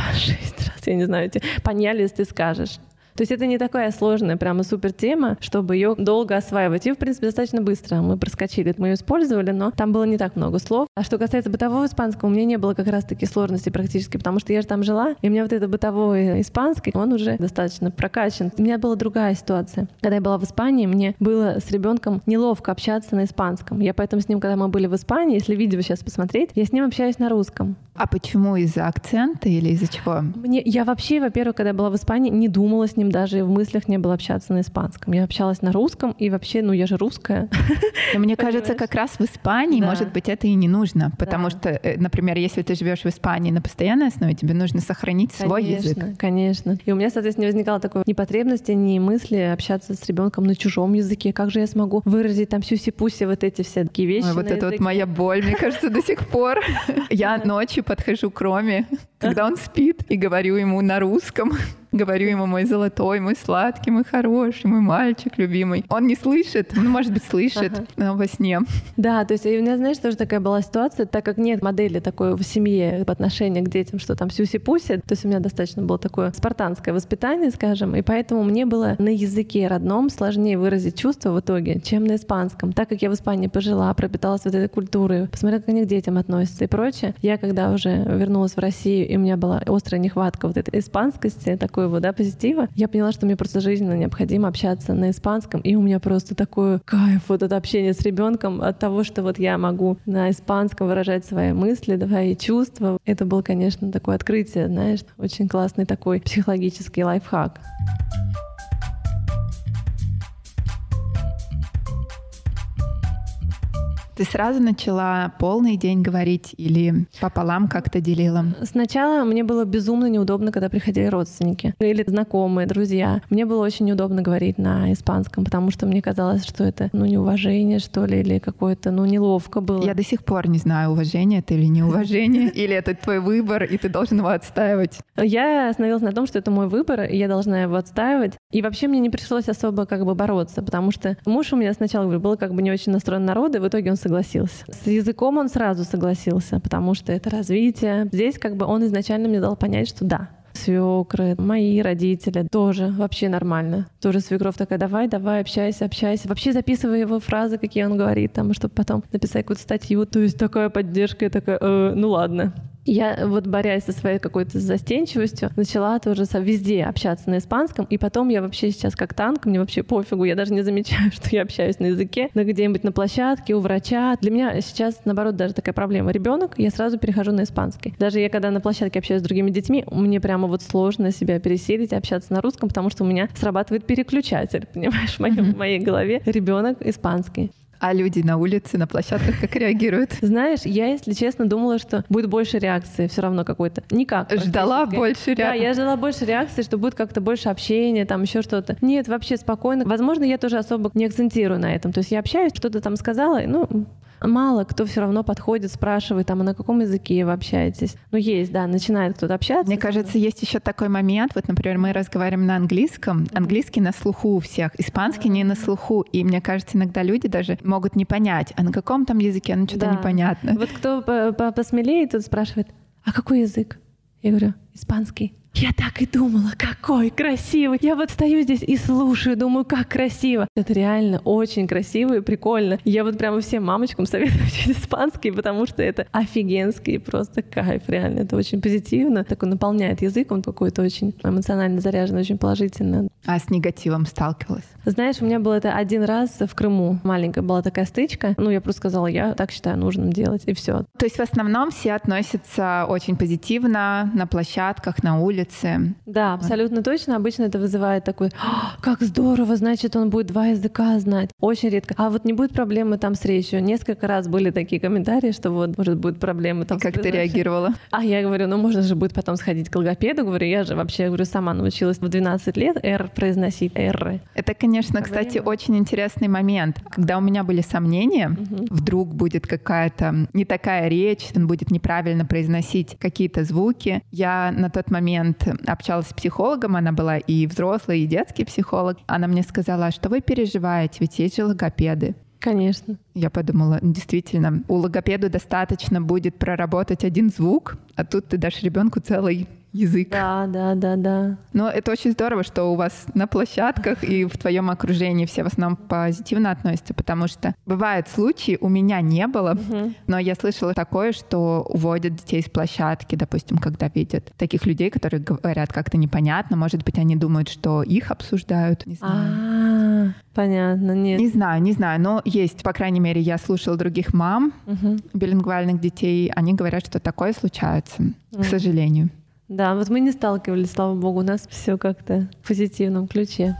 шесть 0.46 0.68
раз, 0.68 0.86
я 0.86 0.94
не 0.94 1.04
знаю, 1.04 1.26
эти 1.26 1.42
паньялис 1.62 2.12
ты 2.12 2.24
скажешь. 2.24 2.78
То 3.16 3.22
есть 3.22 3.32
это 3.32 3.46
не 3.46 3.56
такая 3.56 3.90
сложная 3.92 4.36
прямо 4.36 4.62
супер 4.62 4.92
тема, 4.92 5.38
чтобы 5.40 5.74
ее 5.74 5.94
долго 5.96 6.36
осваивать. 6.36 6.86
И, 6.86 6.92
в 6.92 6.98
принципе, 6.98 7.28
достаточно 7.28 7.62
быстро 7.62 8.02
мы 8.02 8.18
проскочили. 8.18 8.74
Мы 8.76 8.88
ее 8.88 8.94
использовали, 8.94 9.52
но 9.52 9.70
там 9.70 9.92
было 9.92 10.04
не 10.04 10.18
так 10.18 10.36
много 10.36 10.58
слов. 10.58 10.86
А 10.94 11.02
что 11.02 11.16
касается 11.16 11.48
бытового 11.48 11.86
испанского, 11.86 12.28
у 12.28 12.32
меня 12.32 12.44
не 12.44 12.58
было 12.58 12.74
как 12.74 12.88
раз-таки 12.88 13.24
сложностей 13.24 13.72
практически, 13.72 14.18
потому 14.18 14.38
что 14.38 14.52
я 14.52 14.60
же 14.60 14.66
там 14.66 14.82
жила, 14.82 15.14
и 15.22 15.28
у 15.28 15.30
меня 15.30 15.44
вот 15.44 15.52
это 15.54 15.66
бытовой 15.66 16.42
испанский, 16.42 16.92
он 16.94 17.10
уже 17.14 17.38
достаточно 17.38 17.90
прокачан. 17.90 18.52
У 18.58 18.62
меня 18.62 18.76
была 18.76 18.96
другая 18.96 19.34
ситуация. 19.34 19.88
Когда 20.02 20.16
я 20.16 20.20
была 20.20 20.36
в 20.36 20.44
Испании, 20.44 20.86
мне 20.86 21.14
было 21.18 21.58
с 21.58 21.70
ребенком 21.70 22.20
неловко 22.26 22.70
общаться 22.70 23.16
на 23.16 23.24
испанском. 23.24 23.80
Я 23.80 23.94
поэтому 23.94 24.20
с 24.20 24.28
ним, 24.28 24.40
когда 24.40 24.56
мы 24.56 24.68
были 24.68 24.88
в 24.88 24.94
Испании, 24.94 25.36
если 25.36 25.54
видео 25.54 25.80
сейчас 25.80 26.00
посмотреть, 26.00 26.50
я 26.54 26.66
с 26.66 26.72
ним 26.72 26.84
общаюсь 26.84 27.18
на 27.18 27.30
русском. 27.30 27.76
А 27.98 28.06
почему? 28.06 28.56
Из-за 28.56 28.86
акцента 28.86 29.48
или 29.48 29.70
из-за 29.70 29.88
чего? 29.88 30.20
Мне, 30.34 30.62
я 30.64 30.84
вообще, 30.84 31.20
во-первых, 31.20 31.56
когда 31.56 31.72
была 31.72 31.90
в 31.90 31.96
Испании, 31.96 32.30
не 32.30 32.48
думала 32.48 32.86
с 32.86 32.96
ним 32.96 33.10
даже 33.10 33.38
и 33.38 33.42
в 33.42 33.48
мыслях 33.50 33.88
не 33.88 33.98
было 33.98 34.14
общаться 34.14 34.52
на 34.52 34.60
испанском. 34.60 35.12
Я 35.12 35.24
общалась 35.24 35.62
на 35.62 35.72
русском, 35.72 36.12
и 36.18 36.30
вообще, 36.30 36.62
ну 36.62 36.72
я 36.72 36.86
же 36.86 36.96
русская. 36.96 37.48
Но 38.14 38.20
мне 38.20 38.36
кажется, 38.36 38.74
как 38.74 38.94
раз 38.94 39.12
в 39.18 39.20
Испании, 39.22 39.80
Да. 39.80 39.86
может 39.86 40.12
быть, 40.12 40.28
это 40.28 40.46
и 40.46 40.54
не 40.54 40.68
нужно, 40.68 41.12
потому 41.18 41.44
Да. 41.44 41.50
что, 41.50 41.68
э, 41.70 41.96
например, 41.98 42.36
если 42.38 42.62
ты 42.62 42.74
живешь 42.74 43.00
в 43.02 43.06
Испании 43.06 43.50
на 43.50 43.60
постоянной 43.62 44.08
основе, 44.08 44.34
тебе 44.34 44.54
нужно 44.54 44.80
сохранить 44.80 45.32
свой 45.32 45.64
язык. 45.64 45.94
Конечно, 45.96 46.16
конечно. 46.18 46.78
И 46.84 46.92
у 46.92 46.96
меня, 46.96 47.10
соответственно, 47.10 47.46
не 47.46 47.50
возникало 47.52 47.80
такой 47.80 48.02
ни 48.06 48.12
потребности, 48.12 48.72
ни 48.72 48.98
мысли 48.98 49.36
общаться 49.36 49.94
с 49.94 50.04
ребенком 50.06 50.44
на 50.44 50.54
чужом 50.56 50.92
языке. 50.92 51.32
Как 51.32 51.50
же 51.50 51.60
я 51.60 51.66
смогу 51.66 52.02
выразить 52.04 52.48
там 52.50 52.62
сюси-пуси, 52.62 53.24
вот 53.24 53.42
эти 53.44 53.62
все 53.62 53.84
такие 53.84 54.06
вещи 54.08 54.26
Ой, 54.26 54.34
вот 54.34 54.46
это 54.46 54.66
вот 54.66 54.72
языке? 54.72 54.82
моя 54.82 55.06
боль, 55.06 55.42
мне 55.44 55.54
кажется, 55.56 55.90
до 55.90 56.02
сих 56.02 56.26
пор. 56.28 56.60
Я 57.10 57.38
ночью 57.44 57.84
подхожу 57.86 58.30
к 58.30 58.40
Роме 58.40 58.86
когда 59.18 59.46
он 59.46 59.56
спит, 59.56 60.02
и 60.08 60.16
говорю 60.16 60.56
ему 60.56 60.80
на 60.82 61.00
русском, 61.00 61.52
говорю 61.96 62.28
ему 62.28 62.46
мой 62.46 62.64
золотой, 62.64 63.20
мой 63.20 63.34
сладкий, 63.36 63.90
мой 63.90 64.04
хороший, 64.04 64.66
мой 64.66 64.80
мальчик 64.80 65.32
любимый. 65.36 65.84
Он 65.88 66.06
не 66.06 66.16
слышит, 66.16 66.72
ну, 66.74 66.88
может 66.88 67.12
быть, 67.12 67.24
слышит 67.24 67.72
ага. 67.72 67.86
но 67.96 68.14
во 68.14 68.26
сне. 68.26 68.60
Да, 68.96 69.24
то 69.24 69.34
есть 69.34 69.46
у 69.46 69.48
меня, 69.48 69.76
знаешь, 69.76 69.98
тоже 69.98 70.16
такая 70.16 70.40
была 70.40 70.62
ситуация, 70.62 71.06
так 71.06 71.24
как 71.24 71.38
нет 71.38 71.62
модели 71.62 72.00
такой 72.00 72.34
в 72.34 72.42
семье 72.42 73.04
по 73.06 73.12
отношению 73.12 73.64
к 73.64 73.68
детям, 73.68 73.98
что 73.98 74.14
там 74.14 74.30
сюси-пуси, 74.30 74.98
то 74.98 75.12
есть 75.12 75.24
у 75.24 75.28
меня 75.28 75.40
достаточно 75.40 75.82
было 75.82 75.98
такое 75.98 76.32
спартанское 76.32 76.94
воспитание, 76.94 77.50
скажем, 77.50 77.96
и 77.96 78.02
поэтому 78.02 78.42
мне 78.44 78.66
было 78.66 78.96
на 78.98 79.08
языке 79.08 79.66
родном 79.66 80.10
сложнее 80.10 80.58
выразить 80.58 80.98
чувства 80.98 81.32
в 81.32 81.40
итоге, 81.40 81.80
чем 81.80 82.04
на 82.04 82.16
испанском. 82.16 82.72
Так 82.72 82.88
как 82.88 83.02
я 83.02 83.10
в 83.10 83.14
Испании 83.14 83.48
пожила, 83.48 83.92
пропиталась 83.94 84.44
вот 84.44 84.54
этой 84.54 84.68
культурой, 84.68 85.28
посмотрела, 85.28 85.60
как 85.60 85.70
они 85.70 85.84
к 85.84 85.88
детям 85.88 86.18
относятся 86.18 86.64
и 86.64 86.66
прочее, 86.66 87.14
я 87.22 87.38
когда 87.38 87.70
уже 87.70 87.90
вернулась 87.90 88.52
в 88.52 88.58
Россию, 88.58 89.08
и 89.08 89.16
у 89.16 89.20
меня 89.20 89.36
была 89.36 89.62
острая 89.66 90.00
нехватка 90.00 90.46
вот 90.46 90.56
этой 90.56 90.80
испанскости, 90.80 91.56
такой 91.56 91.85
такого, 91.86 92.00
да, 92.00 92.12
позитива, 92.12 92.68
я 92.74 92.88
поняла, 92.88 93.12
что 93.12 93.26
мне 93.26 93.36
просто 93.36 93.60
жизненно 93.60 93.96
необходимо 93.96 94.48
общаться 94.48 94.92
на 94.92 95.10
испанском, 95.10 95.60
и 95.60 95.76
у 95.76 95.82
меня 95.82 96.00
просто 96.00 96.34
такой 96.34 96.80
кайф 96.80 97.22
вот 97.28 97.42
это 97.42 97.56
общение 97.56 97.92
с 97.92 98.00
ребенком 98.00 98.60
от 98.60 98.78
того, 98.78 99.04
что 99.04 99.22
вот 99.22 99.38
я 99.38 99.56
могу 99.56 99.98
на 100.04 100.30
испанском 100.30 100.88
выражать 100.88 101.24
свои 101.24 101.52
мысли, 101.52 101.96
свои 101.96 102.34
чувства. 102.34 102.98
Это 103.04 103.24
было, 103.24 103.42
конечно, 103.42 103.92
такое 103.92 104.16
открытие, 104.16 104.66
знаешь, 104.66 105.00
очень 105.16 105.48
классный 105.48 105.86
такой 105.86 106.20
психологический 106.20 107.04
лайфхак. 107.04 107.60
Ты 114.16 114.24
сразу 114.24 114.62
начала 114.62 115.34
полный 115.38 115.76
день 115.76 116.00
говорить 116.00 116.54
или 116.56 117.06
пополам 117.20 117.68
как-то 117.68 118.00
делила? 118.00 118.46
Сначала 118.62 119.24
мне 119.24 119.44
было 119.44 119.66
безумно 119.66 120.06
неудобно, 120.06 120.52
когда 120.52 120.70
приходили 120.70 121.04
родственники 121.04 121.74
или 121.80 122.02
знакомые, 122.02 122.66
друзья. 122.66 123.20
Мне 123.28 123.44
было 123.44 123.62
очень 123.62 123.84
неудобно 123.84 124.22
говорить 124.22 124.56
на 124.56 124.90
испанском, 124.90 125.44
потому 125.44 125.70
что 125.70 125.84
мне 125.84 126.00
казалось, 126.00 126.46
что 126.46 126.64
это, 126.64 126.88
ну, 126.94 127.04
неуважение, 127.04 127.78
что 127.78 128.06
ли, 128.06 128.20
или 128.20 128.38
какое-то, 128.38 128.90
ну, 128.90 129.04
неловко 129.04 129.60
было. 129.60 129.84
Я 129.84 129.92
до 129.92 130.02
сих 130.02 130.24
пор 130.24 130.48
не 130.48 130.56
знаю, 130.56 130.92
уважение 130.92 131.40
это 131.40 131.52
или 131.52 131.66
неуважение, 131.66 132.48
или 132.54 132.74
это 132.74 132.94
твой 132.94 133.20
выбор, 133.20 133.64
и 133.64 133.76
ты 133.76 133.90
должен 133.90 134.16
его 134.16 134.28
отстаивать. 134.28 134.98
Я 135.18 135.68
остановилась 135.68 136.02
на 136.02 136.12
том, 136.12 136.26
что 136.26 136.38
это 136.38 136.50
мой 136.50 136.68
выбор, 136.68 137.02
и 137.02 137.18
я 137.18 137.28
должна 137.28 137.60
его 137.60 137.76
отстаивать. 137.76 138.38
И 138.50 138.62
вообще 138.62 138.88
мне 138.88 138.98
не 138.98 139.10
пришлось 139.10 139.50
особо 139.50 139.84
как 139.84 140.06
бы 140.06 140.14
бороться, 140.14 140.62
потому 140.62 140.90
что 140.90 141.18
муж 141.26 141.52
у 141.52 141.56
меня 141.56 141.74
сначала 141.74 142.18
был 142.18 142.38
как 142.38 142.54
бы 142.54 142.62
не 142.62 142.70
очень 142.70 142.92
настроен 142.92 143.26
народа, 143.26 143.58
и 143.58 143.60
в 143.60 143.68
итоге 143.68 143.90
он 143.90 143.96
согласился. 144.06 144.64
С 144.68 144.86
языком 144.86 145.38
он 145.38 145.48
сразу 145.48 145.84
согласился, 145.84 146.60
потому 146.60 146.94
что 146.94 147.12
это 147.12 147.28
развитие. 147.30 148.08
Здесь 148.12 148.38
как 148.38 148.56
бы 148.56 148.64
он 148.64 148.84
изначально 148.84 149.28
мне 149.28 149.40
дал 149.40 149.56
понять, 149.56 149.88
что 149.88 150.04
да, 150.04 150.30
свекры, 150.54 151.34
мои 151.38 151.80
родители 151.80 152.46
тоже 152.50 152.94
вообще 152.96 153.28
нормально. 153.28 153.88
Тоже 154.00 154.20
свекровь 154.20 154.56
такая, 154.56 154.78
давай, 154.78 155.08
давай, 155.08 155.40
общайся, 155.40 155.84
общайся. 155.84 156.28
Вообще 156.28 156.52
записывай 156.52 157.00
его 157.00 157.18
фразы, 157.18 157.58
какие 157.58 157.84
он 157.84 157.96
говорит, 157.96 158.32
там, 158.32 158.54
чтобы 158.54 158.74
потом 158.74 159.02
написать 159.12 159.42
какую-то 159.42 159.62
статью. 159.62 160.06
То 160.06 160.20
есть 160.20 160.38
такая 160.38 160.70
поддержка, 160.70 161.24
я 161.24 161.30
такая, 161.30 161.58
э, 161.60 161.92
ну 161.94 162.10
ладно. 162.10 162.54
Я 162.86 163.26
вот 163.26 163.48
борясь 163.48 163.84
со 163.84 163.92
своей 163.92 164.20
какой-то 164.20 164.60
застенчивостью, 164.60 165.50
начала 165.56 165.98
тоже 165.98 166.24
везде 166.40 166.84
общаться 166.84 167.28
на 167.28 167.38
испанском, 167.38 167.84
и 167.90 167.98
потом 167.98 168.28
я 168.28 168.40
вообще 168.40 168.70
сейчас 168.70 168.94
как 168.94 169.12
танк, 169.12 169.44
мне 169.44 169.58
вообще 169.58 169.82
пофигу, 169.82 170.22
я 170.22 170.36
даже 170.36 170.54
не 170.54 170.62
замечаю, 170.62 171.10
что 171.12 171.28
я 171.30 171.42
общаюсь 171.42 171.80
на 171.80 171.86
языке, 171.86 172.30
на 172.34 172.44
где-нибудь 172.44 172.84
на 172.84 172.92
площадке, 172.92 173.54
у 173.54 173.60
врача. 173.60 174.16
Для 174.20 174.30
меня 174.30 174.60
сейчас, 174.60 175.00
наоборот, 175.04 175.34
даже 175.34 175.54
такая 175.54 175.74
проблема. 175.74 176.12
Ребенок, 176.12 176.54
я 176.58 176.70
сразу 176.70 176.98
перехожу 176.98 177.32
на 177.32 177.42
испанский. 177.42 177.94
Даже 177.98 178.20
я, 178.20 178.30
когда 178.30 178.52
на 178.52 178.60
площадке 178.60 179.00
общаюсь 179.00 179.20
с 179.20 179.24
другими 179.24 179.50
детьми, 179.50 179.84
мне 179.90 180.20
прямо 180.20 180.46
вот 180.46 180.62
сложно 180.62 181.10
себя 181.10 181.40
пересилить 181.40 181.90
и 181.90 181.96
общаться 181.96 182.32
на 182.32 182.40
русском, 182.40 182.68
потому 182.68 182.90
что 182.90 183.02
у 183.02 183.06
меня 183.06 183.28
срабатывает 183.34 183.84
переключатель, 183.84 184.66
понимаешь, 184.72 185.16
в, 185.16 185.20
моем, 185.20 185.52
в 185.52 185.56
моей 185.56 185.80
голове 185.80 186.22
ребенок 186.24 186.78
испанский. 186.86 187.50
А 187.78 187.92
люди 187.92 188.20
на 188.20 188.36
улице, 188.36 188.78
на 188.78 188.86
площадках 188.86 189.40
как 189.40 189.54
реагируют? 189.56 190.12
Знаешь, 190.20 190.60
я, 190.64 190.86
если 190.86 191.12
честно, 191.12 191.46
думала, 191.46 191.78
что 191.78 192.04
будет 192.08 192.28
больше 192.28 192.58
реакции 192.58 193.06
все 193.06 193.22
равно 193.22 193.44
какой-то. 193.44 193.82
Никак. 193.90 194.32
Ждала 194.32 194.86
больше 194.86 195.34
реакции? 195.34 195.34
Да, 195.34 195.52
я 195.52 195.72
ждала 195.74 195.96
больше 195.96 196.24
реакции, 196.24 196.62
что 196.62 196.78
будет 196.78 196.94
как-то 196.94 197.20
больше 197.20 197.48
общения, 197.48 198.04
там 198.04 198.22
еще 198.22 198.42
что-то. 198.42 198.76
Нет, 198.80 199.08
вообще 199.08 199.36
спокойно. 199.36 199.84
Возможно, 199.84 200.24
я 200.24 200.38
тоже 200.38 200.58
особо 200.58 200.90
не 200.94 201.06
акцентирую 201.06 201.60
на 201.60 201.74
этом. 201.74 201.92
То 201.92 201.98
есть 201.98 202.10
я 202.10 202.20
общаюсь, 202.20 202.52
что-то 202.54 202.80
там 202.80 202.96
сказала, 202.96 203.40
ну, 203.46 203.86
мало 204.20 204.64
кто 204.64 204.84
все 204.86 205.00
равно 205.00 205.22
подходит, 205.22 205.70
спрашивает, 205.70 206.26
там, 206.26 206.40
а 206.40 206.44
на 206.44 206.54
каком 206.54 206.80
языке 206.80 207.24
вы 207.24 207.32
общаетесь. 207.32 207.96
Ну, 208.10 208.18
есть, 208.18 208.52
да, 208.52 208.66
начинает 208.66 209.16
кто-то 209.16 209.34
общаться. 209.34 209.66
Мне 209.66 209.78
кажется, 209.78 210.18
есть 210.18 210.42
еще 210.42 210.60
такой 210.60 210.88
момент, 210.88 211.32
вот, 211.34 211.48
например, 211.48 211.78
мы 211.78 211.92
разговариваем 211.92 212.46
на 212.46 212.56
английском, 212.56 213.26
английский 213.34 213.80
на 213.80 213.92
слуху 213.92 214.36
у 214.36 214.40
всех, 214.40 214.78
испанский 214.78 215.28
не 215.28 215.44
на 215.44 215.54
слуху, 215.54 216.02
и 216.02 216.24
мне 216.24 216.40
кажется, 216.40 216.76
иногда 216.76 217.02
люди 217.02 217.28
даже 217.28 217.58
могут 217.62 217.96
не 217.96 218.04
понять, 218.04 218.52
а 218.56 218.62
на 218.62 218.72
каком 218.72 219.06
там 219.06 219.18
языке, 219.18 219.56
ну, 219.56 219.66
что-то 219.66 219.86
да. 219.86 219.92
непонятно. 219.92 220.54
Вот 220.54 220.70
кто 220.70 221.02
посмелее, 221.54 222.06
тут 222.06 222.22
спрашивает, 222.22 222.68
а 223.04 223.12
какой 223.12 223.40
язык? 223.40 223.78
Я 224.22 224.30
говорю, 224.30 224.54
испанский. 224.74 225.34
Я 225.58 225.70
так 225.72 226.02
и 226.02 226.06
думала, 226.06 226.52
какой 226.58 227.08
красивый. 227.08 227.78
Я 227.80 227.96
вот 227.96 228.10
стою 228.10 228.42
здесь 228.42 228.62
и 228.62 228.76
слушаю, 228.76 229.38
думаю, 229.38 229.64
как 229.64 229.88
красиво. 229.88 230.48
Это 230.54 230.74
реально 230.74 231.22
очень 231.24 231.66
красиво 231.66 232.18
и 232.18 232.20
прикольно. 232.20 232.78
Я 232.84 233.04
вот 233.04 233.16
прямо 233.16 233.40
всем 233.40 233.64
мамочкам 233.64 234.04
советую 234.04 234.44
учить 234.46 234.76
испанский, 234.76 235.30
потому 235.30 235.64
что 235.66 235.82
это 235.82 236.06
офигенский 236.12 236.98
просто 237.00 237.40
кайф, 237.40 237.84
реально. 237.88 238.20
Это 238.20 238.36
очень 238.36 238.60
позитивно. 238.60 239.24
Такой 239.24 239.48
наполняет 239.48 240.02
язык, 240.02 240.30
он 240.30 240.42
какой-то 240.42 240.82
очень 240.82 241.14
эмоционально 241.24 241.80
заряжен, 241.80 242.18
очень 242.18 242.36
положительно. 242.36 243.08
А 243.24 243.38
с 243.38 243.48
негативом 243.48 244.04
сталкивалась? 244.04 244.66
Знаешь, 244.84 245.16
у 245.22 245.24
меня 245.24 245.40
было 245.40 245.54
это 245.54 245.72
один 245.74 246.04
раз 246.04 246.36
в 246.38 246.54
Крыму. 246.54 247.00
Маленькая 247.02 247.40
была 247.40 247.62
такая 247.62 247.86
стычка. 247.86 248.34
Ну, 248.36 248.50
я 248.50 248.60
просто 248.60 248.80
сказала, 248.80 249.06
я 249.06 249.32
так 249.32 249.50
считаю 249.52 249.78
нужным 249.78 250.12
делать, 250.12 250.42
и 250.44 250.52
все. 250.52 250.84
То 250.98 251.06
есть 251.06 251.16
в 251.16 251.20
основном 251.20 251.70
все 251.70 251.94
относятся 251.94 252.84
очень 252.86 253.16
позитивно 253.16 254.12
на 254.14 254.26
площадках, 254.26 255.02
на 255.02 255.18
улице, 255.18 255.45
улице. 255.46 255.94
Да, 256.06 256.34
абсолютно 256.34 256.82
точно. 256.82 257.16
Обычно 257.16 257.44
это 257.44 257.58
вызывает 257.58 258.04
такой, 258.04 258.30
как 258.80 259.00
здорово, 259.00 259.56
значит, 259.56 259.96
он 259.96 260.10
будет 260.10 260.26
два 260.26 260.46
языка 260.46 260.98
знать. 260.98 261.30
Очень 261.40 261.70
редко. 261.70 261.94
А 261.96 262.10
вот 262.10 262.24
не 262.24 262.32
будет 262.32 262.52
проблемы 262.52 262.98
там 262.98 263.14
с 263.14 263.24
речью. 263.24 263.62
Несколько 263.62 264.06
раз 264.06 264.28
были 264.28 264.50
такие 264.50 264.80
комментарии, 264.80 265.32
что 265.32 265.50
вот, 265.50 265.76
может, 265.76 265.98
будет 265.98 266.18
проблемы 266.18 266.64
там. 266.64 266.78
И 266.78 266.80
как 266.80 267.00
ты 267.00 267.10
реагировала? 267.10 267.74
А 267.90 268.04
я 268.04 268.22
говорю, 268.22 268.46
ну, 268.46 268.56
можно 268.56 268.82
же 268.82 268.94
будет 268.94 269.14
потом 269.14 269.36
сходить 269.36 269.68
к 269.68 269.76
логопеду. 269.76 270.24
Говорю, 270.24 270.46
я 270.46 270.64
же 270.64 270.74
вообще, 270.74 271.06
говорю, 271.06 271.24
сама 271.24 271.54
научилась 271.54 271.98
в 271.98 272.08
12 272.08 272.56
лет 272.56 272.76
«р» 272.82 273.10
произносить, 273.14 273.72
«р». 273.74 274.20
Это, 274.34 274.54
конечно, 274.54 275.02
кстати, 275.02 275.38
очень 275.38 275.76
интересный 275.76 276.28
момент. 276.28 276.80
Когда 276.90 277.18
у 277.18 277.20
меня 277.20 277.44
были 277.44 277.60
сомнения, 277.60 278.28
угу. 278.28 278.66
вдруг 278.70 279.14
будет 279.14 279.46
какая-то 279.46 280.26
не 280.32 280.44
такая 280.44 280.88
речь, 280.88 281.28
он 281.34 281.46
будет 281.46 281.70
неправильно 281.70 282.24
произносить 282.24 282.96
какие-то 282.98 283.44
звуки. 283.44 284.02
Я 284.10 284.52
на 284.56 284.70
тот 284.70 284.90
момент 284.90 285.35
момент 285.44 285.68
общалась 285.68 286.08
с 286.08 286.14
психологом, 286.14 286.76
она 286.76 286.92
была 286.92 287.18
и 287.18 287.46
взрослый, 287.46 288.00
и 288.00 288.06
детский 288.06 288.44
психолог. 288.44 288.98
Она 289.06 289.26
мне 289.26 289.42
сказала, 289.42 289.86
«А 289.86 289.90
что 289.90 290.08
вы 290.08 290.20
переживаете, 290.20 290.98
ведь 291.00 291.18
есть 291.18 291.36
же 291.36 291.44
логопеды. 291.44 292.14
Конечно. 292.38 292.96
Я 293.14 293.30
подумала, 293.30 293.78
действительно, 293.82 294.62
у 294.68 294.76
логопеда 294.76 295.28
достаточно 295.28 296.00
будет 296.00 296.38
проработать 296.38 297.02
один 297.02 297.30
звук, 297.30 297.76
а 297.96 298.04
тут 298.04 298.28
ты 298.28 298.36
дашь 298.36 298.62
ребенку 298.62 299.00
целый 299.00 299.48
язык. 299.76 300.08
Да, 300.10 300.46
да, 300.46 300.74
да, 300.74 300.96
да. 300.96 301.36
Но 301.52 301.68
это 301.68 301.92
очень 301.92 302.12
здорово, 302.12 302.42
что 302.42 302.64
у 302.64 302.74
вас 302.74 303.06
на 303.14 303.26
площадках 303.26 304.02
и 304.02 304.24
в 304.24 304.36
твоем 304.38 304.70
окружении 304.70 305.26
все 305.26 305.42
в 305.42 305.46
основном 305.46 305.76
позитивно 305.76 306.50
относятся, 306.50 306.94
потому 306.94 307.28
что 307.28 307.54
бывают 307.66 308.08
случаи, 308.08 308.58
у 308.60 308.68
меня 308.68 309.00
не 309.00 309.26
было, 309.26 309.52
угу. 309.52 309.92
но 310.06 310.18
я 310.18 310.34
слышала 310.34 310.74
такое, 310.74 311.12
что 311.12 311.66
уводят 311.68 312.16
детей 312.16 312.42
с 312.42 312.48
площадки, 312.48 313.16
допустим, 313.16 313.58
когда 313.58 313.88
видят 313.88 314.32
таких 314.36 314.66
людей, 314.66 314.90
которые 314.90 315.20
говорят 315.20 315.72
как-то 315.72 315.96
непонятно, 315.96 316.56
может 316.56 316.84
быть, 316.84 316.98
они 316.98 317.16
думают, 317.16 317.48
что 317.48 317.82
их 317.82 318.10
обсуждают, 318.10 318.86
не 318.86 318.94
знаю. 318.94 320.12
А, 320.12 320.12
понятно, 320.34 320.92
нет. 320.92 321.20
Не 321.20 321.28
знаю, 321.28 321.62
не 321.62 321.72
знаю, 321.72 322.00
но 322.00 322.22
есть, 322.24 322.62
по 322.62 322.72
крайней 322.72 323.00
мере, 323.00 323.20
я 323.20 323.38
слушала 323.38 323.76
других 323.76 324.14
мам 324.14 324.52
угу. 324.66 324.96
билингвальных 325.12 325.80
детей, 325.80 326.30
они 326.34 326.54
говорят, 326.54 326.86
что 326.86 327.00
такое 327.00 327.32
случается, 327.32 328.02
к 328.32 328.44
сожалению. 328.44 329.10
Да, 329.48 329.76
вот 329.76 329.88
мы 329.90 330.00
не 330.00 330.10
сталкивались, 330.10 330.72
слава 330.72 330.96
богу, 330.96 331.20
у 331.20 331.22
нас 331.22 331.46
все 331.48 331.78
как-то 331.78 332.28
в 332.42 332.48
позитивном 332.48 333.06
ключе. 333.06 333.56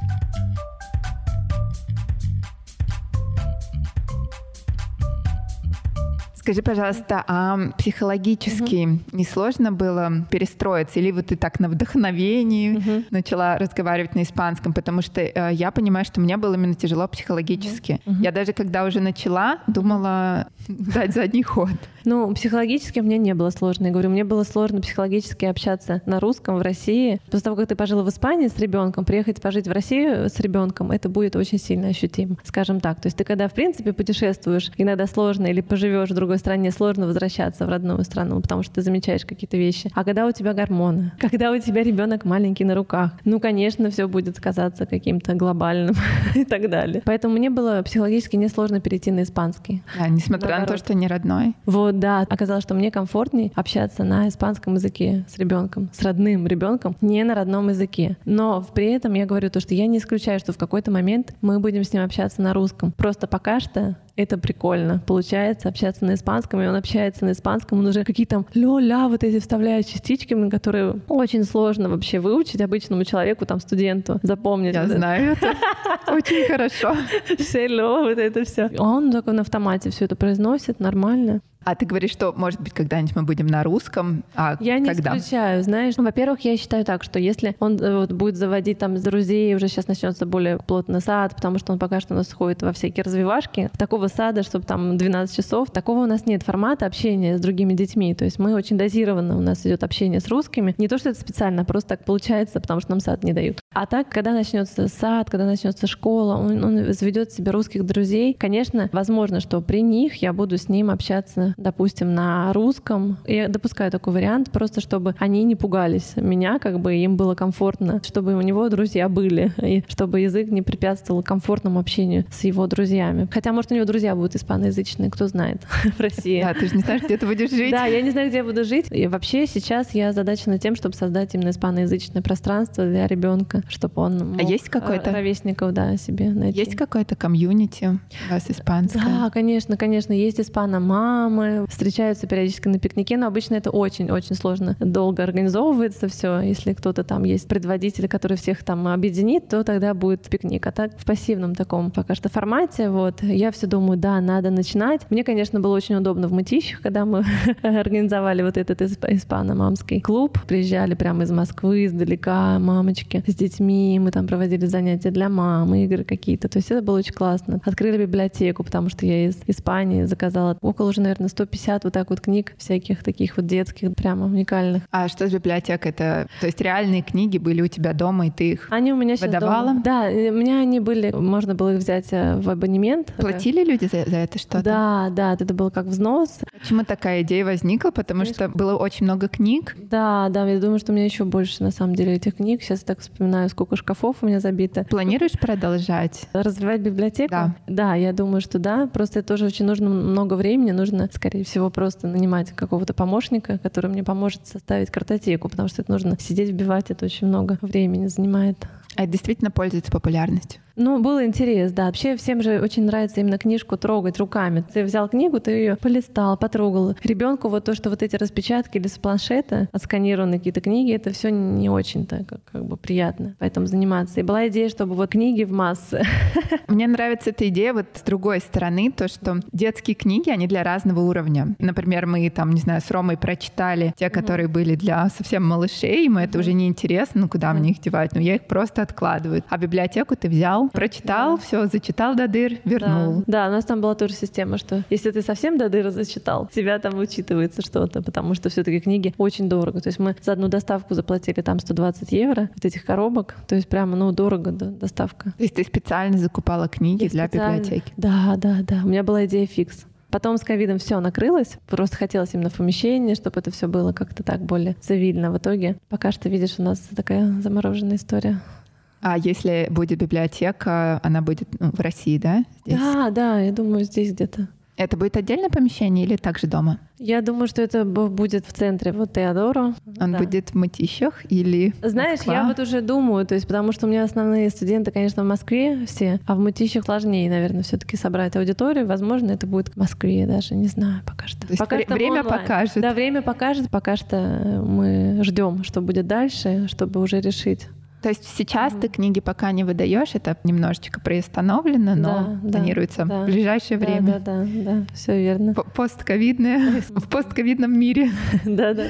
Скажи, 6.35 6.63
пожалуйста, 6.63 7.25
а 7.27 7.59
психологически 7.79 8.87
угу. 8.87 9.01
не 9.13 9.25
сложно 9.25 9.73
было 9.73 10.25
перестроиться? 10.31 11.01
Или 11.01 11.11
вот 11.11 11.27
ты 11.27 11.37
так 11.37 11.59
на 11.59 11.69
вдохновении 11.69 12.77
угу. 12.77 13.05
начала 13.11 13.59
разговаривать 13.59 14.15
на 14.15 14.23
испанском? 14.23 14.73
Потому 14.73 15.03
что 15.03 15.21
э, 15.21 15.51
я 15.53 15.73
понимаю, 15.73 16.05
что 16.05 16.21
мне 16.21 16.37
было 16.37 16.55
именно 16.55 16.75
тяжело 16.75 17.07
психологически. 17.09 18.01
Угу. 18.07 18.23
Я 18.23 18.31
даже 18.31 18.53
когда 18.53 18.85
уже 18.85 19.01
начала, 19.01 19.59
думала 19.67 20.47
дать 20.69 21.15
задний 21.15 21.43
ход. 21.43 21.71
Ну, 22.07 22.33
психологически 22.35 23.01
мне 23.01 23.19
не 23.19 23.35
было 23.35 23.51
сложно. 23.51 23.87
Я 23.87 23.91
говорю, 23.91 24.11
мне 24.11 24.23
было 24.23 24.45
сложно 24.45 24.81
психологически 24.81 25.45
общаться 25.45 26.03
на 26.07 26.21
русском 26.21 26.57
в 26.57 26.63
России. 26.63 27.21
После 27.33 27.41
того, 27.45 27.57
как 27.57 27.69
ты 27.69 27.75
пожила 27.75 28.05
в 28.05 28.09
Испании 28.09 28.47
с 28.47 28.57
ребенком, 28.59 29.05
приехать 29.05 29.43
пожить 29.43 29.67
в 29.67 29.73
Россию 29.73 30.31
с 30.31 30.39
ребенком, 30.39 30.93
это 30.93 31.09
будет 31.09 31.35
очень 31.35 31.59
сильно 31.59 31.89
ощутимо, 31.89 32.37
скажем 32.45 32.79
так. 32.79 33.01
То 33.01 33.09
есть 33.09 33.17
ты 33.17 33.25
когда, 33.25 33.49
в 33.49 33.55
принципе, 33.55 33.93
путешествуешь, 33.93 34.71
иногда 34.77 35.09
сложно 35.09 35.47
или 35.47 35.61
поживешь 35.61 36.11
в 36.11 36.15
другой 36.15 36.39
стране, 36.39 36.71
сложно 36.71 37.07
возвращаться 37.07 37.67
в 37.67 37.71
родную 37.71 38.05
страну, 38.05 38.41
потому 38.41 38.63
что 38.63 38.77
ты 38.77 38.83
замечаешь 38.83 39.27
какие-то 39.27 39.57
вещи. 39.57 39.91
А 39.93 40.05
когда 40.05 40.29
у 40.29 40.31
тебя 40.31 40.53
гормоны, 40.53 41.11
когда 41.19 41.51
у 41.51 41.59
тебя 41.59 41.83
ребенок 41.83 42.25
маленький 42.25 42.65
на 42.65 42.77
руках, 42.77 43.15
ну, 43.25 43.41
конечно, 43.41 43.91
все 43.91 44.07
будет 44.07 44.39
казаться 44.41 44.87
каким-то 44.87 45.35
глобальным 45.35 45.97
и 46.37 46.45
так 46.45 46.71
далее. 46.71 47.03
Поэтому 47.05 47.35
мне 47.35 47.51
было 47.51 47.83
психологически 47.83 48.37
несложно 48.37 48.81
перейти 48.81 49.11
на 49.11 49.25
испанский. 49.25 49.83
Да, 49.99 50.07
несмотря 50.07 50.61
на 50.61 50.67
то, 50.67 50.77
что 50.77 50.95
не 50.95 51.09
родной. 51.09 51.55
Вот, 51.65 51.96
да. 52.01 52.27
Оказалось, 52.29 52.65
что 52.65 52.75
мне 52.75 52.91
комфортнее 52.91 53.53
общаться 53.55 54.05
на 54.05 54.29
испанском 54.29 54.75
языке 54.75 55.25
с 55.29 55.39
ребенком, 55.39 55.91
с 55.93 56.03
родным 56.03 56.47
ребенком, 56.47 56.97
не 57.01 57.23
на 57.25 57.35
родном 57.35 57.69
языке. 57.69 58.17
Но 58.25 58.65
при 58.75 58.93
этом 58.93 59.15
я 59.15 59.27
говорю 59.27 59.51
то, 59.51 59.61
что 59.61 59.75
я 59.75 59.87
не 59.87 59.99
исключаю, 59.99 60.39
что 60.41 60.53
в 60.53 60.59
какой-то 60.59 60.91
момент 60.91 61.35
мы 61.41 61.61
будем 61.61 61.85
с 61.85 61.93
ним 61.93 62.05
общаться 62.05 62.43
на 62.43 62.55
русском. 62.55 62.93
Просто 62.93 63.27
пока 63.27 63.61
что 63.61 63.97
это 64.17 64.39
прикольно. 64.39 65.03
Получается 65.07 65.69
общаться 65.69 66.07
на 66.07 66.15
испанском, 66.15 66.63
и 66.63 66.67
он 66.67 66.75
общается 66.75 67.27
на 67.27 67.33
испанском, 67.33 67.81
он 67.81 67.87
уже 67.87 68.03
какие 68.03 68.25
то 68.25 68.47
ля-ля 68.55 69.09
вот 69.09 69.23
эти 69.23 69.39
вставляет 69.41 69.87
частички, 69.87 70.35
которые 70.49 71.01
очень 71.09 71.45
сложно 71.45 71.91
вообще 71.91 72.19
выучить 72.19 72.63
обычному 72.63 73.05
человеку, 73.05 73.45
там, 73.45 73.61
студенту, 73.61 74.19
запомнить. 74.23 74.75
Я 74.75 74.87
знаю 74.87 75.33
это. 75.33 75.53
Очень 76.11 76.47
хорошо. 76.47 76.97
Все 77.39 77.67
вот 77.69 78.19
это 78.19 78.45
все. 78.45 78.71
Он 78.79 79.11
только 79.11 79.33
на 79.33 79.43
автомате 79.43 79.91
все 79.91 80.05
это 80.05 80.17
произносит 80.17 80.81
нормально. 80.81 81.41
А 81.67 81.75
ты 81.75 81.85
говоришь, 81.85 82.13
что, 82.13 82.33
может 82.33 82.61
быть, 82.61 82.73
когда-нибудь 82.73 83.17
мы 83.17 83.25
будем 83.25 83.49
на 83.49 83.65
русском, 83.65 84.23
а 84.37 84.57
Я 84.61 84.79
не 84.79 84.87
когда? 84.89 85.19
исключаю, 85.19 85.65
знаешь. 85.65 85.95
Во-первых, 85.97 86.39
я 86.45 86.57
считаю 86.57 86.85
так, 86.85 87.03
что 87.03 87.19
если 87.19 87.57
он 87.59 87.77
э, 87.83 87.97
вот, 87.97 88.13
будет 88.13 88.37
заводить 88.37 88.79
там 88.79 88.97
с 88.97 89.03
друзей, 89.03 89.53
уже 89.57 89.67
сейчас 89.67 89.89
начнется 89.89 90.27
более 90.27 90.59
плотный 90.59 91.01
сад, 91.01 91.35
потому 91.35 91.59
что 91.59 91.73
он 91.73 91.81
пока 91.81 91.99
что 91.99 92.15
у 92.15 92.17
нас 92.17 92.33
ходит 92.33 92.63
во 92.63 92.73
всякие 92.73 93.03
развивашки, 93.03 93.69
такого 93.77 94.07
сада, 94.07 94.45
чтобы 94.45 94.65
там 94.65 94.97
12 94.97 95.37
часов, 95.37 95.73
такого 95.73 96.05
у 96.05 96.07
нас 96.07 96.25
нет 96.25 96.45
формата 96.45 96.87
общения 96.87 97.37
с 97.37 97.41
другими 97.41 97.73
детьми. 97.73 98.15
То 98.15 98.25
есть 98.25 98.39
мы 98.39 98.55
очень 98.55 98.79
дозированно, 98.79 99.37
у 99.37 99.41
нас 99.41 99.67
идет 99.67 99.83
общение 99.83 100.21
с 100.21 100.29
русскими. 100.29 100.73
Не 100.79 100.87
то, 100.87 100.99
что 100.99 101.09
это 101.11 101.19
специально, 101.19 101.63
а 101.63 101.65
просто 101.65 101.89
так 101.89 102.05
получается, 102.05 102.61
потому 102.61 102.79
что 102.79 102.91
нам 102.91 103.01
сад 103.01 103.25
не 103.25 103.33
дают. 103.33 103.59
А 103.75 103.87
так, 103.87 104.09
когда 104.09 104.33
начнется 104.33 104.87
сад, 104.87 105.31
когда 105.31 105.47
начнется 105.47 105.89
школа, 105.89 106.37
он, 106.37 106.63
он 106.63 106.93
заведет 106.93 107.33
себе 107.33 107.51
русских 107.51 107.85
друзей, 107.85 108.35
конечно, 108.35 108.89
возможно, 108.93 109.41
что 109.41 109.61
при 109.61 109.83
них 109.83 110.23
я 110.23 110.33
буду 110.33 110.59
с 110.59 110.69
ним 110.69 110.91
общаться 110.91 111.55
допустим, 111.57 112.15
на 112.15 112.53
русском. 112.53 113.19
Я 113.27 113.49
допускаю 113.49 113.91
такой 113.91 114.13
вариант, 114.13 114.51
просто 114.51 114.81
чтобы 114.81 115.15
они 115.19 115.45
не 115.45 115.57
пугались 115.57 116.13
меня, 116.17 116.59
как 116.59 116.81
бы 116.81 116.95
им 116.97 117.17
было 117.17 117.35
комфортно, 117.35 118.01
чтобы 118.05 118.35
у 118.35 118.41
него 118.41 118.69
друзья 118.69 119.09
были, 119.09 119.53
и 119.63 119.83
чтобы 119.89 120.21
язык 120.21 120.51
не 120.51 120.63
препятствовал 120.63 121.23
комфортному 121.23 121.79
общению 121.79 122.25
с 122.31 122.45
его 122.45 122.67
друзьями. 122.67 123.29
Хотя, 123.31 123.53
может, 123.53 123.73
у 123.73 123.75
него 123.75 123.85
друзья 123.85 124.15
будут 124.15 124.37
испаноязычные, 124.37 125.11
кто 125.11 125.29
знает, 125.29 125.63
в 125.97 126.01
России. 126.01 126.43
Да, 126.43 126.55
ты 126.55 126.69
же 126.69 126.77
не 126.77 126.83
знаешь, 126.83 127.03
где 127.03 127.17
ты 127.17 127.27
будешь 127.27 127.51
жить. 127.51 127.71
Да, 127.71 127.87
я 127.87 128.03
не 128.03 128.11
знаю, 128.11 128.29
где 128.29 128.39
я 128.39 128.45
буду 128.45 128.65
жить. 128.65 128.87
И 128.91 129.07
вообще 129.07 129.47
сейчас 129.47 129.95
я 129.95 130.13
задачена 130.13 130.59
тем, 130.59 130.77
чтобы 130.77 130.95
создать 130.95 131.35
именно 131.35 131.51
испаноязычное 131.51 132.23
пространство 132.23 132.85
для 132.85 133.07
ребенка, 133.07 133.63
чтобы 133.69 134.03
он 134.03 134.37
а 134.39 134.43
есть 134.43 134.69
какой-то 134.69 135.13
ровесников, 135.13 135.73
да, 135.73 135.97
себе 135.97 136.31
найти. 136.31 136.59
Есть 136.59 136.77
какое-то 136.77 137.17
комьюнити 137.17 137.99
у 138.29 138.33
вас 138.33 138.45
испанское? 138.49 139.03
Да, 139.03 139.31
конечно, 139.31 139.77
конечно, 139.77 140.13
есть 140.13 140.41
испано-мамы, 140.41 141.46
встречаются 141.69 142.27
периодически 142.27 142.69
на 142.69 142.79
пикнике, 142.79 143.17
но 143.17 143.27
обычно 143.27 143.55
это 143.55 143.71
очень-очень 143.71 144.35
сложно. 144.35 144.77
Долго 144.81 145.23
организовывается 145.23 146.09
все. 146.09 146.41
Если 146.41 146.73
кто-то 146.73 147.05
там 147.05 147.25
есть 147.25 147.49
предводитель, 147.49 148.09
который 148.09 148.37
всех 148.37 148.65
там 148.65 148.89
объединит, 148.89 149.49
то 149.49 149.65
тогда 149.65 149.95
будет 149.95 150.23
пикник. 150.23 150.67
А 150.67 150.73
так 150.73 150.99
в 150.99 151.05
пассивном 151.05 151.55
таком 151.55 151.91
пока 151.91 152.15
что 152.15 152.29
формате, 152.29 152.91
вот, 152.91 153.23
я 153.23 153.51
все 153.51 153.67
думаю, 153.67 153.99
да, 153.99 154.21
надо 154.21 154.51
начинать. 154.51 155.03
Мне, 155.11 155.25
конечно, 155.25 155.61
было 155.61 155.75
очень 155.75 155.97
удобно 155.97 156.29
в 156.29 156.33
Мытищах, 156.33 156.81
когда 156.81 157.05
мы 157.05 157.25
организовали 157.63 158.43
вот 158.43 158.57
этот 158.57 158.83
испано-мамский 158.83 160.01
клуб. 160.01 160.39
Приезжали 160.47 160.95
прямо 160.95 161.25
из 161.25 161.31
Москвы, 161.31 161.87
издалека, 161.87 162.59
мамочки 162.59 163.23
с 163.27 163.35
детьми, 163.35 163.99
мы 163.99 164.11
там 164.11 164.27
проводили 164.27 164.67
занятия 164.67 165.11
для 165.11 165.29
мам, 165.29 165.75
игры 165.75 166.05
какие-то. 166.05 166.49
То 166.49 166.59
есть 166.59 166.71
это 166.71 166.83
было 166.83 166.99
очень 166.99 167.15
классно. 167.15 167.61
Открыли 167.65 167.99
библиотеку, 167.99 168.65
потому 168.65 168.89
что 168.89 169.07
я 169.07 169.27
из 169.27 169.39
Испании 169.47 170.05
заказала 170.05 170.57
около 170.61 170.89
уже, 170.89 171.01
наверное, 171.01 171.26
150 171.29 171.85
вот 171.85 171.93
так 171.93 172.11
вот 172.11 172.21
книг 172.21 172.55
всяких 172.59 173.03
таких 173.03 173.37
вот 173.37 173.47
детских, 173.47 173.95
прямо 173.95 174.27
уникальных. 174.27 174.83
А 174.91 175.09
что 175.09 175.29
с 175.29 175.33
библиотекой? 175.33 175.91
Это, 175.91 176.29
то 176.41 176.47
есть 176.47 176.61
реальные 176.61 177.03
книги 177.03 177.39
были 177.39 177.63
у 177.63 177.69
тебя 177.69 177.93
дома, 177.93 178.27
и 178.27 178.31
ты 178.31 178.53
их 178.53 178.69
они 178.71 178.93
у 178.93 178.97
меня 178.97 179.17
выдавала? 179.21 179.69
Дома. 179.69 179.83
Да, 179.83 180.03
у 180.09 180.33
меня 180.33 180.61
они 180.61 180.81
были, 180.81 181.11
можно 181.11 181.55
было 181.55 181.75
их 181.75 181.79
взять 181.79 182.07
э, 182.11 182.37
в 182.37 182.51
абонемент. 182.51 183.15
Платили 183.17 183.65
люди 183.65 183.89
за, 183.91 184.09
за 184.09 184.17
это 184.17 184.39
что-то? 184.39 184.63
Да, 184.63 185.09
да, 185.11 185.35
это 185.35 185.53
был 185.55 185.71
как 185.71 185.87
взнос. 185.87 186.41
Почему 186.61 186.85
такая 186.85 187.23
идея 187.23 187.45
возникла? 187.45 187.91
Потому 187.91 188.25
что 188.25 188.49
было 188.49 188.77
очень 188.77 189.05
много 189.05 189.29
книг. 189.29 189.75
Да, 189.79 190.29
да, 190.31 190.49
я 190.49 190.59
думаю, 190.61 190.79
что 190.79 190.93
у 190.93 190.95
меня 190.95 191.05
еще 191.05 191.25
больше 191.25 191.63
на 191.63 191.71
самом 191.71 191.95
деле 191.95 192.15
этих 192.15 192.37
книг. 192.37 192.63
Сейчас 192.63 192.81
я 192.81 192.87
так 192.87 193.01
вспоминаю, 193.01 193.49
сколько 193.49 193.77
шкафов 193.77 194.17
у 194.23 194.27
меня 194.27 194.41
забито. 194.41 194.85
Планируешь 194.85 195.33
продолжать? 195.33 196.29
Развивать 196.33 196.81
библиотеку? 196.81 197.31
Да. 197.31 197.57
Да, 197.67 197.95
я 197.95 198.13
думаю, 198.13 198.41
что 198.41 198.59
да. 198.59 198.87
Просто 198.93 199.21
это 199.21 199.29
тоже 199.29 199.47
очень 199.47 199.67
нужно 199.67 199.89
много 199.89 200.35
времени, 200.35 200.71
нужно, 200.73 201.09
скорее 201.17 201.45
всего, 201.45 201.71
просто 201.71 202.07
нанимать 202.07 202.53
какого-то 202.53 202.95
помощника, 202.95 203.59
который 203.59 203.91
мне 203.91 204.05
поможет 204.05 204.47
составить 204.47 204.91
картотеку, 204.91 205.49
потому 205.49 205.69
что 205.69 205.83
это 205.83 205.91
нужно 205.91 206.17
сидеть, 206.21 206.51
вбивать, 206.51 206.91
это 206.91 207.05
очень 207.07 207.27
много 207.27 207.59
времени 207.61 208.07
занимает. 208.07 208.57
А 208.97 209.03
это 209.03 209.13
действительно 209.13 209.51
пользуется 209.51 209.91
популярностью? 209.91 210.61
Ну, 210.77 211.01
был 211.01 211.21
интерес, 211.23 211.73
да. 211.73 211.87
Вообще 211.87 212.17
всем 212.17 212.43
же 212.43 212.61
очень 212.61 212.85
нравится 212.85 213.21
именно 213.21 213.39
книжку 213.39 213.77
трогать 213.77 214.19
руками. 214.19 214.65
Ты 214.73 214.85
взял 214.85 215.09
книгу, 215.09 215.41
ты 215.41 215.51
ее 215.51 215.77
полистал, 215.77 216.37
потрогал. 216.37 216.95
Ребенку 217.03 217.49
вот 217.49 217.65
то, 217.65 217.75
что 217.75 217.91
вот 217.91 218.03
эти 218.03 218.17
распечатки 218.17 218.77
или 218.77 218.87
с 218.87 218.99
планшета, 218.99 219.69
отсканированные 219.73 220.39
какие-то 220.39 220.61
книги, 220.61 220.93
это 220.93 221.13
все 221.13 221.31
не 221.31 221.71
очень-то 221.71 222.25
как, 222.25 222.41
как 222.45 222.65
бы 222.65 222.77
приятно. 222.77 223.35
Поэтому 223.39 223.67
заниматься. 223.67 224.21
И 224.21 224.23
была 224.23 224.49
идея, 224.49 224.69
чтобы 224.69 224.95
вот 224.95 225.11
книги 225.11 225.45
в 225.45 225.53
массы. 225.53 226.03
Мне 226.69 226.87
нравится 226.87 227.31
эта 227.31 227.49
идея 227.49 227.73
вот 227.73 227.87
с 227.95 228.03
другой 228.03 228.41
стороны, 228.41 228.93
то, 228.93 229.09
что 229.09 229.41
детские 229.53 229.95
книги, 229.95 230.29
они 230.31 230.47
для 230.47 230.63
разного 230.63 231.01
уровня. 231.01 231.55
Например, 231.59 232.07
мы 232.07 232.29
там, 232.31 232.51
не 232.51 232.61
знаю, 232.61 232.83
с 232.83 232.91
Ромой 232.91 233.17
прочитали 233.17 233.95
те, 233.97 234.11
которые 234.11 234.49
были 234.49 234.75
для 234.75 235.09
совсем 235.09 235.45
малышей, 235.47 236.05
ему 236.05 236.19
это 236.19 236.39
уже 236.39 236.53
не 236.53 236.69
интересно, 236.69 237.23
ну 237.23 237.29
куда 237.29 237.53
мне 237.55 237.71
их 237.71 237.81
девать, 237.81 238.13
ну 238.15 238.21
я 238.21 238.35
их 238.35 238.47
просто 238.47 238.83
откладываю. 238.83 239.43
А 239.49 239.57
библиотеку 239.57 240.17
ты 240.17 240.29
взял, 240.29 240.66
прочитал, 240.69 241.37
все, 241.39 241.67
зачитал 241.67 242.15
до 242.15 242.29
дыр, 242.29 242.59
вернул. 242.65 243.23
Да. 243.27 243.45
да, 243.45 243.49
у 243.49 243.51
нас 243.53 243.65
там 243.65 243.81
была 243.81 243.95
тоже 243.95 244.15
система, 244.15 244.59
что 244.59 244.83
если 244.91 245.11
ты 245.11 245.23
совсем 245.23 245.59
до 245.59 245.69
дыр 245.69 245.91
зачитал, 245.91 246.49
тебя 246.53 246.79
там 246.79 246.99
учитывается 246.99 247.63
что-то, 247.63 248.03
потому 248.03 248.35
что 248.35 248.49
все-таки 248.49 248.81
книги 248.81 249.15
очень 249.19 249.49
дорого. 249.49 249.81
То 249.81 249.89
есть 249.89 249.99
мы 249.99 250.17
за 250.21 250.33
одну 250.33 250.49
доставку 250.49 250.95
заплатили 250.95 251.41
там 251.41 251.59
120 251.59 252.13
евро 252.13 252.51
вот 252.55 252.65
этих 252.65 252.85
коробок, 252.85 253.35
то 253.47 253.55
есть 253.55 253.69
прямо, 253.69 253.97
ну, 253.97 254.13
дорого 254.13 254.51
да, 254.53 254.67
доставка. 254.67 255.33
То 255.37 255.43
есть 255.43 255.55
ты 255.55 255.65
специально 255.65 256.19
закупала 256.19 256.69
книги 256.69 257.05
Я 257.05 257.11
для 257.11 257.29
специально... 257.29 257.59
библиотеки? 257.59 257.93
Да, 257.97 258.35
да, 258.37 258.59
да. 258.63 258.81
У 258.85 258.89
меня 258.89 259.03
была 259.03 259.25
идея 259.27 259.47
фикс. 259.47 259.87
Потом 260.11 260.39
с 260.39 260.43
ковидом 260.43 260.79
все 260.79 261.01
накрылось, 261.01 261.59
просто 261.67 261.97
хотелось 261.97 262.33
именно 262.33 262.49
в 262.49 262.55
помещении, 262.55 263.15
чтобы 263.15 263.41
это 263.41 263.51
все 263.51 263.67
было 263.67 263.93
как-то 263.93 264.23
так 264.23 264.41
более 264.41 264.75
цивильно. 264.81 265.31
В 265.31 265.39
итоге 265.39 265.77
пока 265.89 266.13
что, 266.13 266.29
видишь, 266.29 266.55
у 266.59 266.63
нас 266.63 266.79
такая 266.95 267.31
замороженная 267.43 267.97
история. 267.97 268.41
А 269.09 269.17
если 269.17 269.69
будет 269.71 270.01
библиотека, 270.01 270.99
она 271.05 271.23
будет 271.23 271.47
ну, 271.61 271.71
в 271.71 271.79
России, 271.79 272.19
да? 272.19 272.45
Здесь? 272.67 272.81
Да, 272.81 273.11
да, 273.11 273.39
я 273.39 273.53
думаю, 273.53 273.85
здесь 273.85 274.11
где-то. 274.11 274.49
Это 274.77 274.97
будет 274.97 275.17
отдельное 275.17 275.49
помещение 275.49 276.05
или 276.05 276.17
также 276.17 276.49
дома? 276.49 276.81
Я 276.99 277.23
думаю, 277.23 277.47
что 277.47 277.63
это 277.63 277.85
будет 277.85 278.45
в 278.45 278.53
центре 278.53 278.91
вот 278.91 279.13
Теодоро. 279.13 279.75
Он 280.01 280.13
да. 280.13 280.19
будет 280.19 280.51
в 280.51 280.55
Мытищах 280.57 281.23
или 281.31 281.73
Знаешь, 281.83 282.19
Москва? 282.19 282.35
я 282.35 282.49
вот 282.49 282.59
уже 282.59 282.81
думаю, 282.81 283.25
то 283.25 283.37
есть 283.37 283.47
потому 283.47 283.71
что 283.71 283.87
у 283.87 283.89
меня 283.89 284.03
основные 284.03 284.51
студенты, 284.51 284.91
конечно, 284.91 285.23
в 285.23 285.27
Москве 285.27 285.87
все, 285.87 286.19
а 286.27 286.35
в 286.35 286.41
Мытищах 286.41 286.85
сложнее, 286.85 287.31
наверное, 287.31 287.63
все 287.63 287.77
таки 287.77 287.97
собрать 287.97 288.35
аудиторию. 288.35 288.89
Возможно, 288.89 289.31
это 289.31 289.47
будет 289.47 289.69
в 289.69 289.77
Москве 289.77 290.27
даже, 290.27 290.57
не 290.57 290.67
знаю 290.67 291.03
пока 291.07 291.29
что. 291.29 291.43
То 291.43 291.47
есть 291.51 291.61
пока 291.61 291.77
вре- 291.77 291.87
время 291.87 292.23
онлайн. 292.23 292.41
покажет. 292.41 292.83
Да, 292.83 292.93
время 292.93 293.23
покажет. 293.23 293.71
Пока 293.71 293.95
что 293.95 294.63
мы 294.67 295.21
ждем, 295.23 295.63
что 295.63 295.81
будет 295.81 296.09
дальше, 296.09 296.67
чтобы 296.69 297.01
уже 297.01 297.21
решить. 297.21 297.69
То 298.07 298.11
есть 298.11 298.37
сейчас 298.39 298.73
mm-hmm. 298.73 298.81
ты 298.83 298.89
книги 298.89 299.19
пока 299.19 299.51
не 299.51 299.65
выдаешь, 299.65 300.11
это 300.15 300.37
немножечко 300.45 301.01
приостановлено, 301.01 301.97
но 301.97 302.39
да, 302.41 302.51
планируется 302.53 303.05
да, 303.05 303.23
в 303.23 303.27
ближайшее 303.27 303.79
да, 303.79 303.85
время. 303.85 304.21
Да, 304.21 304.45
да, 304.45 304.47
да, 304.47 304.87
все 304.95 305.21
верно. 305.21 305.55
Постковидное, 305.55 306.83
в 306.89 307.09
постковидном 307.09 307.77
мире. 307.77 308.13
Да, 308.45 308.75
да. 308.75 308.85